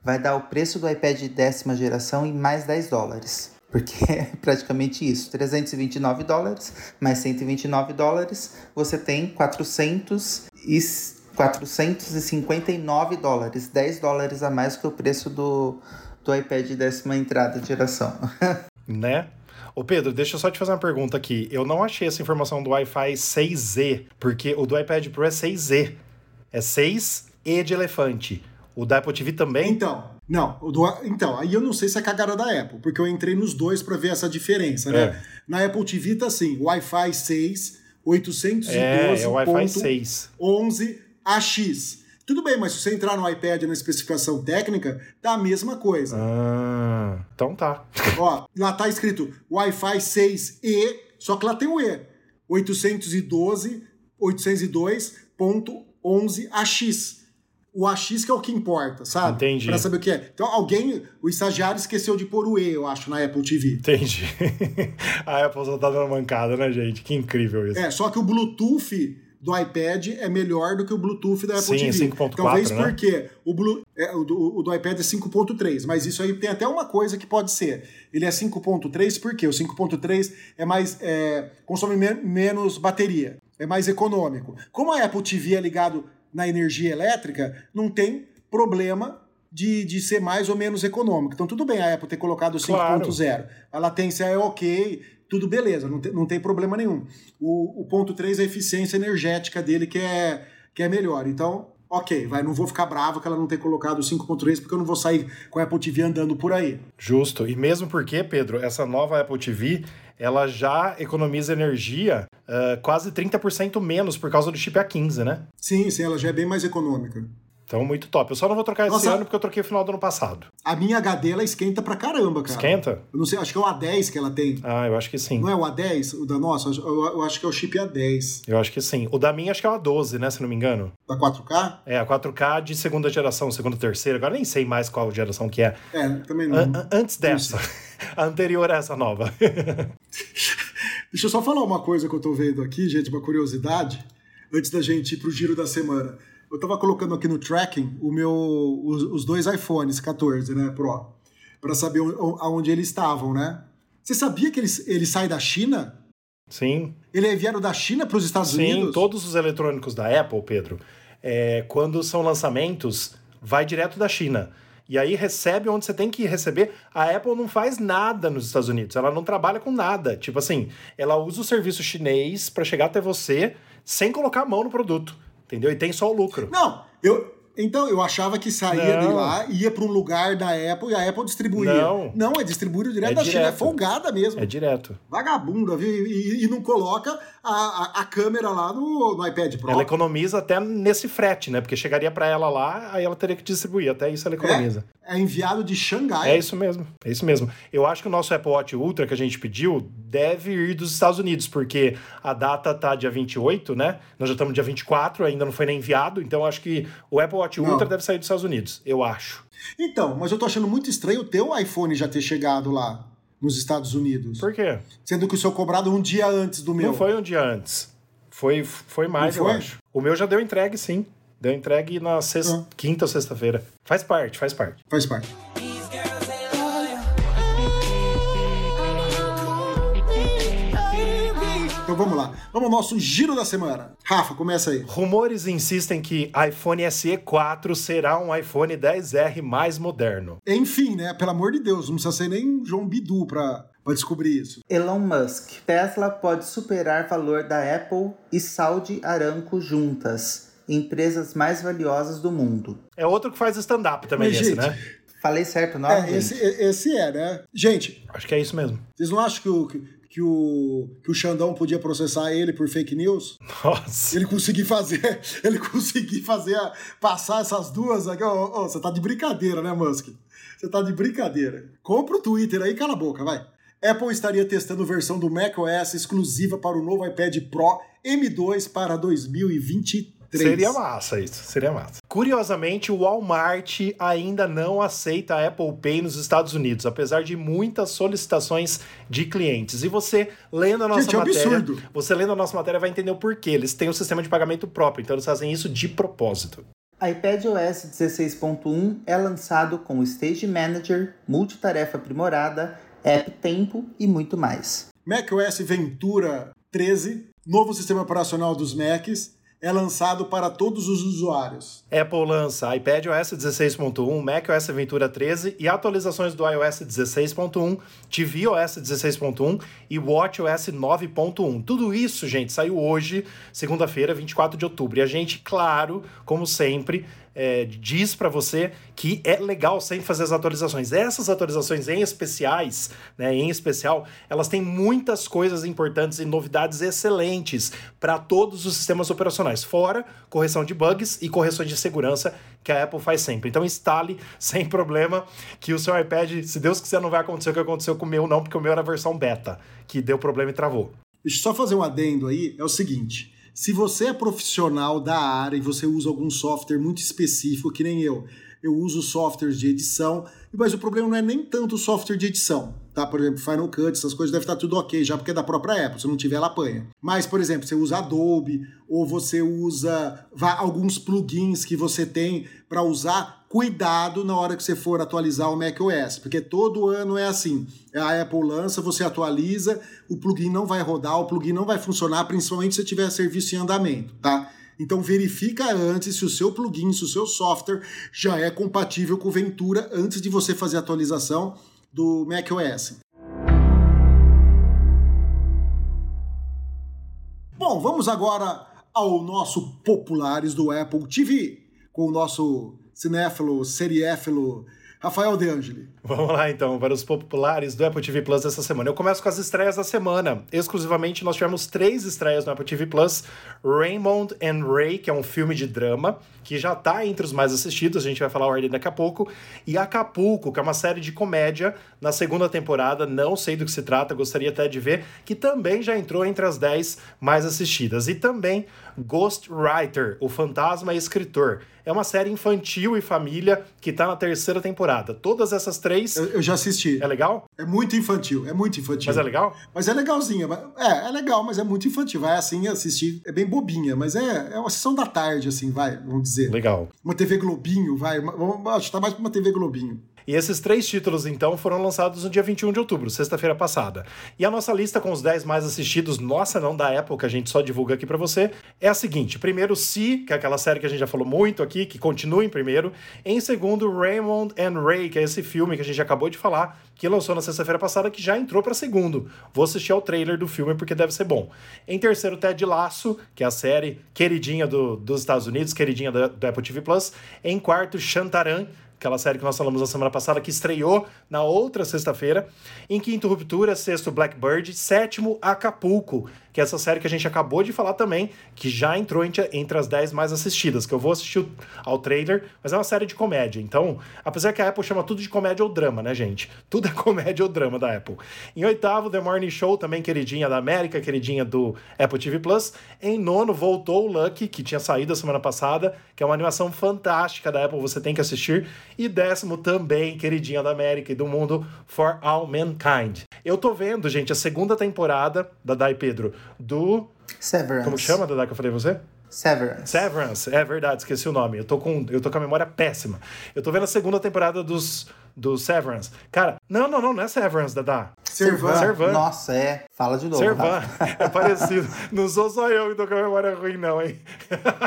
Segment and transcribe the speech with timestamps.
[0.01, 3.51] vai dar o preço do iPad de décima geração em mais 10 dólares.
[3.71, 10.79] Porque é praticamente isso, 329 dólares mais 129 dólares, você tem 400 e
[11.35, 15.79] 459 dólares, 10 dólares a mais que o preço do,
[16.23, 18.13] do iPad de décima entrada de geração.
[18.87, 19.27] Né?
[19.73, 21.47] Ô Pedro, deixa eu só te fazer uma pergunta aqui.
[21.49, 25.93] Eu não achei essa informação do Wi-Fi 6Z, porque o do iPad Pro é 6Z.
[26.51, 28.43] É 6E de elefante.
[28.75, 29.71] O da Apple TV também?
[29.71, 33.07] Então, não, do- então, aí eu não sei se é cagada da Apple, porque eu
[33.07, 35.03] entrei nos dois pra ver essa diferença, né?
[35.03, 35.21] É.
[35.47, 40.29] Na Apple TV tá assim, Wi-Fi 6, 812.11 É, é Wi-Fi 6.
[41.25, 41.99] AX.
[42.25, 46.15] Tudo bem, mas se você entrar no iPad na especificação técnica, tá a mesma coisa.
[46.17, 47.85] Ah, então tá.
[48.17, 51.99] Ó, lá tá escrito Wi-Fi 6E, só que lá tem o E.
[52.47, 53.83] 812,
[54.19, 57.20] 802.11 AX.
[57.73, 59.35] O AX que é o que importa, sabe?
[59.45, 59.67] Entendi.
[59.67, 60.29] Pra saber o que é.
[60.33, 63.75] Então alguém, o estagiário esqueceu de pôr o E, eu acho, na Apple TV.
[63.75, 64.23] Entendi.
[65.25, 67.01] A Apple só tá dando mancada, né, gente?
[67.01, 67.79] Que incrível isso.
[67.79, 71.79] É, só que o Bluetooth do iPad é melhor do que o Bluetooth da Apple
[71.79, 72.09] Sim, TV.
[72.15, 72.77] 5.4, Talvez né?
[72.83, 76.49] porque o, Blu, é, o, do, o do iPad é 5.3, mas isso aí tem
[76.49, 77.83] até uma coisa que pode ser.
[78.13, 83.87] Ele é 5.3 porque o 5.3 é mais é, consome men- menos bateria, é mais
[83.87, 84.55] econômico.
[84.71, 86.03] Como a Apple TV é ligado
[86.33, 89.21] na energia elétrica, não tem problema
[89.51, 91.33] de, de ser mais ou menos econômico.
[91.33, 93.05] Então tudo bem a Apple ter colocado o Claro.
[93.05, 93.45] 5.0.
[93.71, 97.05] A latência é ok, tudo beleza, não tem, não tem problema nenhum.
[97.39, 101.27] O, o ponto 3 é a eficiência energética dele que é, que é melhor.
[101.27, 104.73] Então, ok, vai, não vou ficar bravo que ela não ter colocado o 5.3, porque
[104.73, 106.79] eu não vou sair com a Apple TV andando por aí.
[106.97, 107.45] Justo.
[107.47, 109.83] E mesmo porque, Pedro, essa nova Apple TV,
[110.21, 115.41] ela já economiza energia ah, quase 30% menos por causa do chip A15, né?
[115.57, 117.25] Sim, sim, ela já é bem mais econômica.
[117.71, 118.29] Então, muito top.
[118.31, 119.11] Eu só não vou trocar esse Nossa.
[119.11, 120.47] ano porque eu troquei no final do ano passado.
[120.65, 122.53] A minha HD, ela esquenta pra caramba, cara.
[122.53, 123.01] Esquenta?
[123.13, 124.59] Eu não sei, acho que é o A10 que ela tem.
[124.61, 125.39] Ah, eu acho que sim.
[125.39, 126.67] Não é o A10, o da nossa?
[126.67, 128.41] Eu, eu acho que é o chip A10.
[128.45, 129.07] Eu acho que sim.
[129.09, 130.29] O da minha acho que é o A12, né?
[130.29, 130.91] Se não me engano.
[131.07, 131.77] Da 4K?
[131.85, 134.17] É, a 4K de segunda geração, segunda, terceira.
[134.17, 135.73] Agora nem sei mais qual geração que é.
[135.93, 136.57] É, também não.
[136.57, 137.57] An- antes dessa.
[138.17, 139.33] a anterior a essa nova.
[141.09, 144.03] Deixa eu só falar uma coisa que eu tô vendo aqui, gente, uma curiosidade,
[144.53, 146.17] antes da gente ir pro giro da semana.
[146.51, 151.07] Eu tava colocando aqui no tracking o meu, os, os dois iPhones 14, né, Pro,
[151.61, 152.01] para saber
[152.39, 153.63] aonde eles estavam, né?
[154.03, 155.97] Você sabia que eles, eles saem da China?
[156.49, 156.93] sim.
[157.13, 158.93] Ele é enviado da China para os Estados Sim, Unidos?
[158.93, 160.79] todos os eletrônicos da Apple, Pedro,
[161.21, 164.51] é, quando são lançamentos, vai direto da China.
[164.87, 166.71] E aí recebe onde você tem que receber.
[166.93, 168.95] A Apple não faz nada nos Estados Unidos.
[168.95, 170.15] Ela não trabalha com nada.
[170.17, 174.63] Tipo assim, ela usa o serviço chinês para chegar até você sem colocar a mão
[174.63, 175.17] no produto.
[175.51, 175.69] Entendeu?
[175.69, 176.47] E tem só o lucro.
[176.49, 177.35] Não, eu.
[177.57, 179.15] Então, eu achava que saía de Não.
[179.15, 181.73] lá, ia para um lugar da Apple e a Apple distribuía.
[181.73, 182.11] Não.
[182.15, 183.57] Não, é distribuído direto É da China, é direto.
[183.57, 184.39] folgada mesmo.
[184.39, 184.97] É direto.
[185.09, 185.89] Vagabunda, viu?
[186.07, 189.71] E, e não coloca a, a, a câmera lá no, no iPad Pro.
[189.71, 191.59] Ela economiza até nesse frete, né?
[191.61, 193.91] Porque chegaria para ela lá, aí ela teria que distribuir.
[193.91, 194.85] Até isso ela economiza.
[195.05, 196.31] É enviado de Xangai.
[196.31, 197.49] É isso mesmo, é isso mesmo.
[197.73, 200.93] Eu acho que o nosso Apple Watch Ultra que a gente pediu deve ir dos
[200.93, 203.99] Estados Unidos, porque a data tá dia 28, né?
[204.17, 207.40] Nós já estamos dia 24, ainda não foi nem enviado, então acho que o Apple
[207.41, 207.71] Watch Não.
[207.71, 209.43] Ultra deve sair dos Estados Unidos, eu acho.
[209.79, 213.05] Então, mas eu tô achando muito estranho o teu iPhone já ter chegado lá
[213.41, 214.39] nos Estados Unidos.
[214.39, 214.79] Por quê?
[215.05, 216.87] Sendo que o seu cobrado um dia antes do meu.
[216.87, 217.91] Não foi um dia antes.
[218.29, 219.45] Foi, foi mais, foi?
[219.51, 219.77] eu acho.
[219.93, 221.05] O meu já deu entregue, sim.
[221.39, 222.73] Deu entregue na sexta, Ah.
[222.77, 223.63] quinta ou sexta-feira.
[223.83, 224.83] Faz parte, faz parte.
[224.89, 225.27] Faz parte.
[231.91, 232.33] Então vamos lá.
[232.53, 233.97] Vamos ao nosso giro da semana.
[234.05, 234.81] Rafa, começa aí.
[234.87, 240.37] Rumores insistem que iPhone SE 4 será um iPhone 10R mais moderno.
[240.47, 241.13] Enfim, né?
[241.13, 244.61] Pelo amor de Deus, não precisa ser nem João Bidu pra, pra descobrir isso.
[244.69, 245.51] Elon Musk.
[245.67, 250.53] Tesla pode superar valor da Apple e Saudi Aramco juntas.
[250.69, 252.79] Empresas mais valiosas do mundo.
[252.95, 254.79] É outro que faz stand-up também, Mas, esse, gente, né?
[255.21, 256.09] Falei certo o nome?
[256.09, 257.43] É, esse, esse é, né?
[257.53, 258.79] Gente, Acho que é isso mesmo.
[258.95, 262.67] vocês não acham que, o, que, que o, que o Xandão podia processar ele por
[262.67, 263.39] fake news?
[263.63, 264.17] Nossa.
[264.17, 266.59] Ele conseguir fazer, ele conseguir fazer,
[266.99, 270.09] passar essas duas aqui, ó, ó, você tá de brincadeira, né, Musk?
[270.59, 271.71] Você tá de brincadeira.
[271.81, 273.47] Compra o Twitter aí, cala a boca, vai.
[273.81, 280.20] Apple estaria testando versão do macOS exclusiva para o novo iPad Pro M2 para 2023.
[280.33, 281.99] Seria massa isso, seria massa.
[282.07, 287.89] Curiosamente, o Walmart ainda não aceita a Apple Pay nos Estados Unidos, apesar de muitas
[287.89, 288.79] solicitações
[289.09, 289.83] de clientes.
[289.83, 291.83] E você, lendo a nossa Gente, é um matéria, absurdo.
[291.93, 293.51] você lendo a nossa matéria vai entender o porquê.
[293.51, 296.65] Eles têm um sistema de pagamento próprio, então eles fazem isso de propósito.
[297.01, 304.87] iPadOS 16.1 é lançado com o Stage Manager, multitarefa aprimorada, App Tempo e muito mais.
[305.05, 311.83] macOS Ventura 13, novo sistema operacional dos Macs, é lançado para todos os usuários.
[311.91, 317.77] Apple lança iPadOS 16.1, macOS Ventura 13 e atualizações do iOS 16.1,
[318.09, 321.63] tvOS 16.1 e watchOS 9.1.
[321.63, 324.97] Tudo isso, gente, saiu hoje, segunda-feira, 24 de outubro.
[324.97, 330.23] E a gente, claro, como sempre, é, diz para você que é legal sempre fazer
[330.23, 330.91] as atualizações.
[330.91, 337.71] Essas atualizações em especiais, né, em especial, elas têm muitas coisas importantes e novidades excelentes
[337.99, 342.83] para todos os sistemas operacionais, fora correção de bugs e correções de segurança que a
[342.83, 343.49] Apple faz sempre.
[343.49, 345.25] Então instale sem problema
[345.59, 348.09] que o seu iPad, se Deus quiser, não vai acontecer o que aconteceu com o
[348.09, 350.91] meu, não, porque o meu era a versão beta, que deu problema e travou.
[351.23, 353.31] Deixa eu só fazer um adendo aí, é o seguinte.
[353.53, 358.01] Se você é profissional da área e você usa algum software muito específico, que nem
[358.01, 358.25] eu,
[358.63, 362.27] eu uso softwares de edição, mas o problema não é nem tanto o software de
[362.27, 363.05] edição, tá?
[363.05, 365.85] Por exemplo, Final Cut, essas coisas deve estar tudo ok, já porque é da própria
[365.85, 366.87] Apple, se não tiver, ela apanha.
[367.01, 370.25] Mas, por exemplo, você usa Adobe, ou você usa
[370.57, 375.57] alguns plugins que você tem para usar, cuidado na hora que você for atualizar o
[375.57, 377.67] macOS, porque todo ano é assim.
[377.93, 382.23] A Apple lança, você atualiza, o plugin não vai rodar, o plugin não vai funcionar,
[382.23, 384.49] principalmente se tiver serviço em andamento, tá?
[384.79, 387.81] Então verifica antes se o seu plugin, se o seu software
[388.13, 391.55] já é compatível com Ventura antes de você fazer a atualização
[391.91, 392.99] do macOS.
[397.57, 401.59] Bom, vamos agora ao nosso Populares do Apple TV,
[401.91, 404.67] com o nosso cinéfilo, seriéfilo,
[404.99, 405.89] Rafael De Angeli.
[406.03, 408.91] Vamos lá então, para os populares do Apple TV Plus dessa semana.
[408.91, 410.43] Eu começo com as estreias da semana.
[410.51, 413.23] Exclusivamente nós tivemos três estreias no Apple TV Plus:
[413.65, 417.51] Raymond and Ray, que é um filme de drama, que já está entre os mais
[417.51, 419.27] assistidos, a gente vai falar a ordem daqui a pouco,
[419.65, 423.71] e Acapulco, que é uma série de comédia na segunda temporada, não sei do que
[423.71, 428.07] se trata, gostaria até de ver, que também já entrou entre as 10 mais assistidas.
[428.07, 428.67] E também
[428.97, 431.61] Ghostwriter, o fantasma escritor.
[431.83, 435.13] É uma série infantil e família que está na terceira temporada.
[435.13, 436.15] Todas essas três.
[436.15, 437.01] Eu, eu já assisti.
[437.01, 437.45] É legal?
[437.57, 439.07] É muito infantil, é muito infantil.
[439.07, 439.55] Mas é legal?
[439.73, 440.47] Mas é legalzinha.
[440.77, 442.21] É, é legal, mas é muito infantil.
[442.21, 443.21] Vai assim assistir.
[443.25, 446.51] É bem bobinha, mas é, é uma sessão da tarde, assim, vai, vamos dizer.
[446.51, 446.87] Legal.
[447.03, 448.19] Uma TV Globinho, vai.
[448.75, 449.99] acho que tá mais pra uma TV Globinho.
[450.27, 454.05] E esses três títulos, então, foram lançados no dia 21 de outubro, sexta-feira passada.
[454.37, 457.29] E a nossa lista com os 10 mais assistidos, nossa, não da Apple, que a
[457.29, 460.79] gente só divulga aqui pra você, é a seguinte: primeiro, Si, que é aquela série
[460.79, 462.91] que a gente já falou muito aqui, que continua em primeiro.
[463.25, 466.79] Em segundo, Raymond and Ray, que é esse filme que a gente acabou de falar,
[466.95, 469.29] que lançou na sexta-feira passada, que já entrou pra segundo.
[469.53, 471.49] Vou assistir ao trailer do filme porque deve ser bom.
[471.87, 476.29] Em terceiro, Ted Laço, que é a série queridinha do- dos Estados Unidos, queridinha do,
[476.29, 477.11] do Apple TV Plus.
[477.43, 478.67] Em quarto, Shantaran
[479.01, 482.47] aquela série que nós falamos na semana passada, que estreou na outra sexta-feira.
[482.87, 483.75] Em quinto, Ruptura.
[483.75, 484.75] Sexto, Blackbird.
[484.75, 488.95] Sétimo, Acapulco, que é essa série que a gente acabou de falar também, que já
[488.95, 491.43] entrou entre, as 10 mais assistidas, que eu vou assistir
[491.83, 493.59] ao trailer, mas é uma série de comédia.
[493.59, 496.51] Então, apesar que a Apple chama tudo de comédia ou drama, né, gente?
[496.69, 498.17] Tudo é comédia ou drama da Apple.
[498.55, 502.73] Em oitavo, The Morning Show, também queridinha da América, queridinha do Apple TV Plus.
[503.01, 506.71] Em nono, voltou o Lucky, que tinha saído a semana passada, que é uma animação
[506.71, 508.67] fantástica da Apple, você tem que assistir.
[508.97, 513.23] E décimo, também queridinha da América e do mundo, For All Mankind.
[513.43, 517.09] Eu tô vendo, gente, a segunda temporada da Dai Pedro, do.
[517.39, 517.85] Severance.
[517.85, 518.99] Como chama, Dai, que eu falei pra você?
[519.29, 519.89] Severance.
[519.89, 521.57] Severance, é verdade, esqueci o nome.
[521.57, 523.19] Eu tô com, eu tô com a memória péssima.
[523.55, 526.11] Eu tô vendo a segunda temporada dos, do Severance.
[526.31, 528.11] Cara, não, não, não, não é Severance, Dadá.
[528.23, 528.75] Servan.
[528.77, 529.11] Servan.
[529.11, 529.85] Nossa, é.
[529.91, 530.37] Fala de novo.
[530.37, 530.81] Servan,
[531.19, 531.87] é parecido.
[532.11, 534.19] Não sou só eu que tô com a memória ruim, não, hein?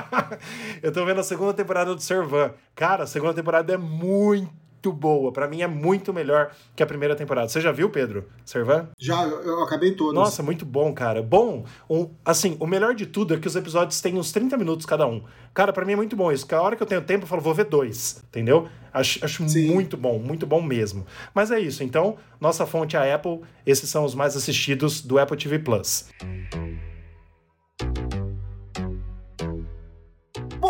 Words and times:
eu 0.83 0.93
tô 0.93 1.05
vendo 1.05 1.21
a 1.21 1.25
segunda 1.25 1.53
temporada 1.53 1.95
do 1.95 2.01
Servan. 2.01 2.53
Cara, 2.75 3.05
a 3.05 3.07
segunda 3.07 3.35
temporada 3.35 3.73
é 3.73 3.77
muito 3.77 4.64
muito 4.85 4.93
boa. 4.93 5.33
Para 5.33 5.49
mim 5.49 5.63
é 5.63 5.67
muito 5.67 6.13
melhor 6.13 6.51
que 6.77 6.83
a 6.83 6.87
primeira 6.87 7.17
temporada. 7.17 7.49
Você 7.49 7.61
já 7.61 7.73
viu, 7.73 7.89
Pedro? 7.89 8.29
Servan? 8.45 8.89
Já, 8.99 9.25
eu, 9.25 9.63
acabei 9.63 9.93
todas. 9.93 10.15
Nossa, 10.15 10.43
muito 10.43 10.67
bom, 10.67 10.93
cara. 10.93 11.23
Bom, 11.23 11.65
um, 11.89 12.11
assim, 12.25 12.57
o 12.61 12.67
melhor 12.67 12.95
de 12.95 13.07
tudo 13.07 13.35
é 13.35 13.39
que 13.39 13.47
os 13.47 13.57
episódios 13.57 14.01
têm 14.01 14.19
uns 14.19 14.31
30 14.33 14.57
minutos 14.57 14.85
cada 14.85 15.07
um. 15.07 15.23
Cara, 15.55 15.73
para 15.73 15.85
mim 15.85 15.93
é 15.93 15.97
muito 15.97 16.17
bom 16.17 16.31
isso. 16.31 16.47
Que 16.47 16.55
a 16.55 16.61
hora 16.61 16.77
que 16.77 16.83
eu 16.83 16.87
tenho 16.87 17.03
tempo, 17.03 17.25
eu 17.25 17.29
falo, 17.29 17.41
vou 17.41 17.55
ver 17.55 17.65
dois. 17.65 18.23
Entendeu? 18.29 18.69
Acho, 18.93 19.25
acho 19.25 19.43
muito 19.43 19.97
bom, 19.97 20.19
muito 20.19 20.47
bom 20.47 20.61
mesmo. 20.61 21.07
Mas 21.35 21.51
é 21.51 21.59
isso. 21.59 21.83
Então, 21.83 22.17
nossa 22.41 22.67
fonte 22.67 22.97
é 22.97 22.99
a 22.99 23.15
Apple. 23.15 23.41
Esses 23.67 23.89
são 23.89 24.05
os 24.05 24.15
mais 24.15 24.37
assistidos 24.37 25.01
do 25.01 25.19
Apple 25.19 25.37
TV 25.37 25.59
Plus. 25.59 26.09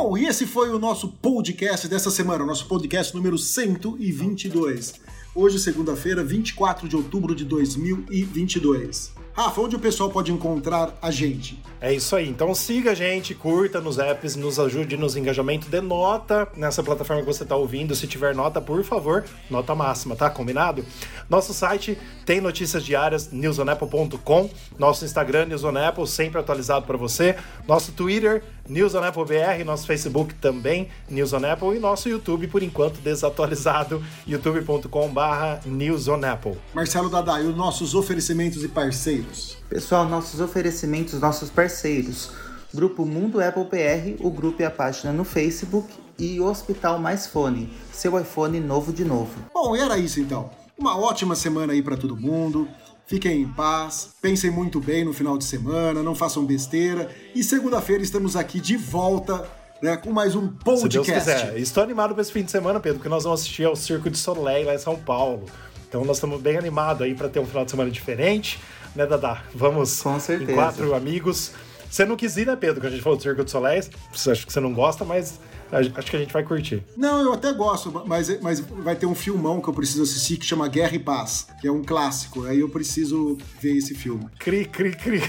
Bom, 0.07 0.18
e 0.18 0.26
esse 0.26 0.46
foi 0.46 0.68
o 0.68 0.78
nosso 0.78 1.09
podcast 1.09 1.88
dessa 1.88 2.11
semana, 2.11 2.44
o 2.44 2.46
nosso 2.46 2.66
podcast 2.66 3.14
número 3.16 3.38
122. 3.38 5.00
Hoje, 5.34 5.59
segunda-feira, 5.59 6.22
24 6.22 6.86
de 6.86 6.94
outubro 6.94 7.34
de 7.34 7.42
2022. 7.46 9.23
Rafa, 9.37 9.61
onde 9.61 9.74
o 9.74 9.80
pessoal 9.80 10.11
pode 10.11 10.30
encontrar 10.30 10.97
a 11.03 11.11
gente? 11.11 11.61
É 11.80 11.93
isso 11.93 12.14
aí. 12.14 12.28
Então 12.28 12.55
siga 12.55 12.93
a 12.93 12.95
gente, 12.95 13.35
curta 13.35 13.80
nos 13.80 13.99
apps, 13.99 14.37
nos 14.37 14.61
ajude 14.61 14.97
nos 14.97 15.16
engajamento, 15.16 15.68
dê 15.68 15.80
nota 15.80 16.47
nessa 16.57 16.85
plataforma 16.85 17.20
que 17.20 17.26
você 17.26 17.43
está 17.43 17.57
ouvindo. 17.57 17.97
Se 17.97 18.07
tiver 18.07 18.32
nota, 18.32 18.61
por 18.61 18.85
favor, 18.85 19.24
nota 19.51 19.74
máxima, 19.74 20.14
tá? 20.14 20.30
Combinado? 20.30 20.87
Nosso 21.28 21.53
site 21.53 21.99
tem 22.24 22.41
notícias 22.41 22.85
diárias, 22.85 23.32
newsonapple.com. 23.32 24.49
Nosso 24.78 25.05
Instagram, 25.05 25.47
newsonapple, 25.47 26.07
sempre 26.07 26.39
atualizado 26.39 26.87
para 26.87 26.97
você. 26.97 27.37
Nosso 27.66 27.91
Twitter, 27.91 28.45
newsonapplebr. 28.68 29.64
Nosso 29.64 29.85
Facebook 29.85 30.32
também, 30.35 30.89
newsonapple. 31.11 31.76
E 31.76 31.80
nosso 31.80 32.09
YouTube, 32.09 32.47
por 32.47 32.62
enquanto, 32.62 33.01
desatualizado, 33.01 34.01
youtube.com/barra 34.28 35.61
newsonapple. 35.66 36.57
Marcelo 36.72 37.11
Dadá, 37.11 37.41
e 37.41 37.47
os 37.47 37.57
nossos 37.57 37.97
oferecimentos 37.97 38.62
e 38.62 38.68
parceiros? 38.68 39.23
Pessoal, 39.68 40.08
nossos 40.08 40.40
oferecimentos, 40.40 41.20
nossos 41.20 41.50
parceiros. 41.50 42.30
Grupo 42.72 43.06
Mundo 43.06 43.40
Apple 43.40 43.66
PR, 43.66 44.24
o 44.24 44.30
grupo 44.30 44.60
e 44.60 44.64
a 44.64 44.70
página 44.70 45.12
no 45.12 45.24
Facebook 45.24 45.88
e 46.18 46.40
Hospital 46.40 46.98
Mais 46.98 47.26
Fone, 47.26 47.72
seu 47.92 48.18
iPhone 48.20 48.58
novo 48.60 48.92
de 48.92 49.04
novo. 49.04 49.32
Bom, 49.52 49.76
era 49.76 49.96
isso 49.96 50.20
então. 50.20 50.50
Uma 50.76 50.98
ótima 50.98 51.36
semana 51.36 51.72
aí 51.72 51.82
para 51.82 51.96
todo 51.96 52.16
mundo. 52.16 52.68
Fiquem 53.06 53.42
em 53.42 53.48
paz, 53.48 54.10
pensem 54.20 54.50
muito 54.50 54.80
bem 54.80 55.04
no 55.04 55.12
final 55.12 55.36
de 55.36 55.44
semana, 55.44 56.02
não 56.02 56.14
façam 56.14 56.44
besteira. 56.44 57.08
E 57.34 57.44
segunda-feira 57.44 58.02
estamos 58.02 58.34
aqui 58.34 58.58
de 58.58 58.76
volta 58.76 59.46
né, 59.82 59.96
com 59.96 60.10
mais 60.10 60.34
um 60.34 60.48
podcast. 60.48 61.04
Se 61.04 61.26
Deus 61.26 61.40
quiser. 61.40 61.58
Estou 61.58 61.82
animado 61.82 62.14
para 62.14 62.22
esse 62.22 62.32
fim 62.32 62.42
de 62.42 62.50
semana, 62.50 62.80
Pedro, 62.80 62.98
porque 62.98 63.10
nós 63.10 63.24
vamos 63.24 63.40
assistir 63.40 63.64
ao 63.64 63.76
Circo 63.76 64.08
de 64.08 64.16
Soleil 64.16 64.66
lá 64.66 64.74
em 64.74 64.78
São 64.78 64.96
Paulo. 64.96 65.44
Então 65.86 66.04
nós 66.04 66.16
estamos 66.16 66.40
bem 66.40 66.56
animados 66.56 67.02
aí 67.02 67.14
para 67.14 67.28
ter 67.28 67.38
um 67.38 67.46
final 67.46 67.64
de 67.64 67.70
semana 67.70 67.90
diferente 67.90 68.58
né, 68.95 69.07
Dadá? 69.07 69.42
Vamos 69.55 70.01
Com 70.03 70.18
certeza. 70.20 70.51
em 70.51 70.55
quatro 70.55 70.95
amigos. 70.95 71.53
Você 71.90 72.05
não 72.05 72.16
quis 72.16 72.36
ir, 72.36 72.47
né, 72.47 72.57
Pedro? 72.57 72.80
Que 72.80 72.86
a 72.88 72.90
gente 72.90 73.03
falou 73.03 73.16
do 73.16 73.22
Circo 73.22 73.45
de 73.45 73.51
Soleil. 73.51 73.84
Acho 74.12 74.47
que 74.47 74.53
você 74.53 74.61
não 74.61 74.72
gosta, 74.74 75.05
mas 75.05 75.38
acho 75.70 76.11
que 76.11 76.16
a 76.16 76.18
gente 76.18 76.32
vai 76.32 76.42
curtir. 76.42 76.82
Não, 76.97 77.22
eu 77.22 77.32
até 77.32 77.53
gosto, 77.53 78.03
mas, 78.07 78.40
mas 78.40 78.61
vai 78.61 78.97
ter 78.97 79.07
um 79.07 79.14
filmão 79.14 79.61
que 79.61 79.68
eu 79.68 79.74
preciso 79.74 80.03
assistir 80.03 80.36
que 80.36 80.45
chama 80.45 80.66
Guerra 80.68 80.97
e 80.97 80.99
Paz, 80.99 81.47
que 81.61 81.68
é 81.68 81.72
um 81.72 81.82
clássico. 81.84 82.45
Aí 82.47 82.61
eu 82.61 82.68
preciso 82.68 83.38
ver 83.61 83.76
esse 83.76 83.95
filme. 83.95 84.26
Cri, 84.38 84.64
cri, 84.64 84.92
cri. 84.97 85.22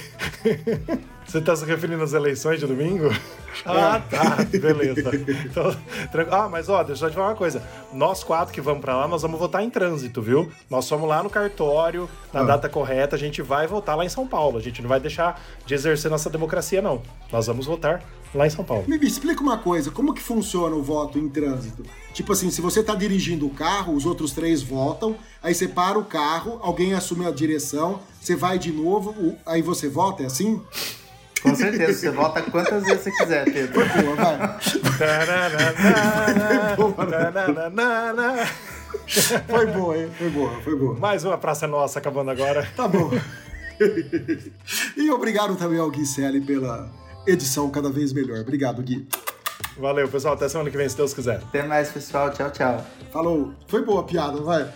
Você 1.35 1.41
tá 1.41 1.53
se 1.53 1.65
referindo 1.65 2.01
às 2.01 2.13
eleições 2.13 2.61
de 2.61 2.65
domingo? 2.65 3.09
Ah, 3.65 4.01
tá. 4.09 4.37
Beleza. 4.57 5.11
Então, 5.43 5.75
ah, 6.31 6.47
mas 6.47 6.69
ó, 6.69 6.81
deixa 6.81 7.05
eu 7.05 7.09
te 7.09 7.15
falar 7.15 7.27
uma 7.27 7.35
coisa. 7.35 7.61
Nós 7.91 8.23
quatro 8.23 8.53
que 8.53 8.61
vamos 8.61 8.79
para 8.79 8.95
lá, 8.95 9.05
nós 9.05 9.21
vamos 9.21 9.37
votar 9.37 9.61
em 9.61 9.69
trânsito, 9.69 10.21
viu? 10.21 10.49
Nós 10.69 10.87
fomos 10.87 11.09
lá 11.09 11.21
no 11.21 11.29
cartório, 11.29 12.09
na 12.31 12.39
ah. 12.39 12.43
data 12.43 12.69
correta, 12.69 13.17
a 13.17 13.19
gente 13.19 13.41
vai 13.41 13.67
votar 13.67 13.97
lá 13.97 14.05
em 14.05 14.09
São 14.09 14.25
Paulo. 14.25 14.57
A 14.57 14.61
gente 14.61 14.81
não 14.81 14.87
vai 14.87 14.97
deixar 14.97 15.41
de 15.65 15.73
exercer 15.73 16.09
nossa 16.09 16.29
democracia, 16.29 16.81
não. 16.81 17.01
Nós 17.29 17.47
vamos 17.47 17.65
votar 17.65 18.01
lá 18.33 18.47
em 18.47 18.49
São 18.49 18.63
Paulo. 18.63 18.85
Me, 18.87 18.97
me 18.97 19.05
explica 19.05 19.41
uma 19.41 19.57
coisa, 19.57 19.91
como 19.91 20.13
que 20.13 20.21
funciona 20.21 20.73
o 20.73 20.81
voto 20.81 21.19
em 21.19 21.27
trânsito? 21.27 21.83
Tipo 22.13 22.31
assim, 22.31 22.49
se 22.49 22.61
você 22.61 22.81
tá 22.81 22.95
dirigindo 22.95 23.45
o 23.45 23.49
carro, 23.49 23.93
os 23.93 24.05
outros 24.05 24.31
três 24.31 24.61
votam, 24.61 25.17
aí 25.43 25.53
você 25.53 25.67
para 25.67 25.99
o 25.99 26.05
carro, 26.05 26.59
alguém 26.61 26.93
assume 26.93 27.25
a 27.25 27.31
direção, 27.31 27.99
você 28.21 28.37
vai 28.37 28.57
de 28.57 28.71
novo, 28.71 29.35
aí 29.45 29.61
você 29.61 29.89
vota, 29.89 30.23
é 30.23 30.27
assim? 30.27 30.61
Com 31.45 31.55
certeza, 31.55 31.93
você 31.93 32.09
volta 32.09 32.41
quantas 32.41 32.83
vezes 32.83 33.03
você 33.03 33.11
quiser, 33.11 33.45
Pedro. 33.45 33.73
Foi 33.73 34.03
boa, 34.03 34.15
vai. 34.15 34.59
foi 39.47 39.65
boa, 39.67 39.97
hein? 39.97 40.11
Foi 40.17 40.29
boa, 40.29 40.61
foi 40.61 40.75
boa. 40.75 40.95
Mais 40.97 41.23
uma 41.23 41.37
Praça 41.37 41.67
Nossa 41.67 41.99
acabando 41.99 42.31
agora. 42.31 42.67
Tá 42.75 42.87
bom. 42.87 43.11
e 44.97 45.11
obrigado 45.11 45.55
também 45.55 45.79
ao 45.79 45.91
Gui 45.91 46.05
Selle 46.05 46.41
pela 46.41 46.89
edição 47.27 47.69
cada 47.69 47.89
vez 47.89 48.11
melhor. 48.11 48.39
Obrigado, 48.39 48.81
Gui. 48.81 49.07
Valeu, 49.77 50.07
pessoal. 50.07 50.33
Até 50.33 50.49
semana 50.49 50.71
que 50.71 50.77
vem, 50.77 50.89
se 50.89 50.97
Deus 50.97 51.13
quiser. 51.13 51.37
Até 51.37 51.61
mais, 51.63 51.89
pessoal. 51.89 52.31
Tchau, 52.31 52.49
tchau. 52.49 52.85
Falou. 53.11 53.53
Foi 53.67 53.83
boa 53.83 54.01
a 54.01 54.03
piada, 54.03 54.41
vai. 54.41 54.67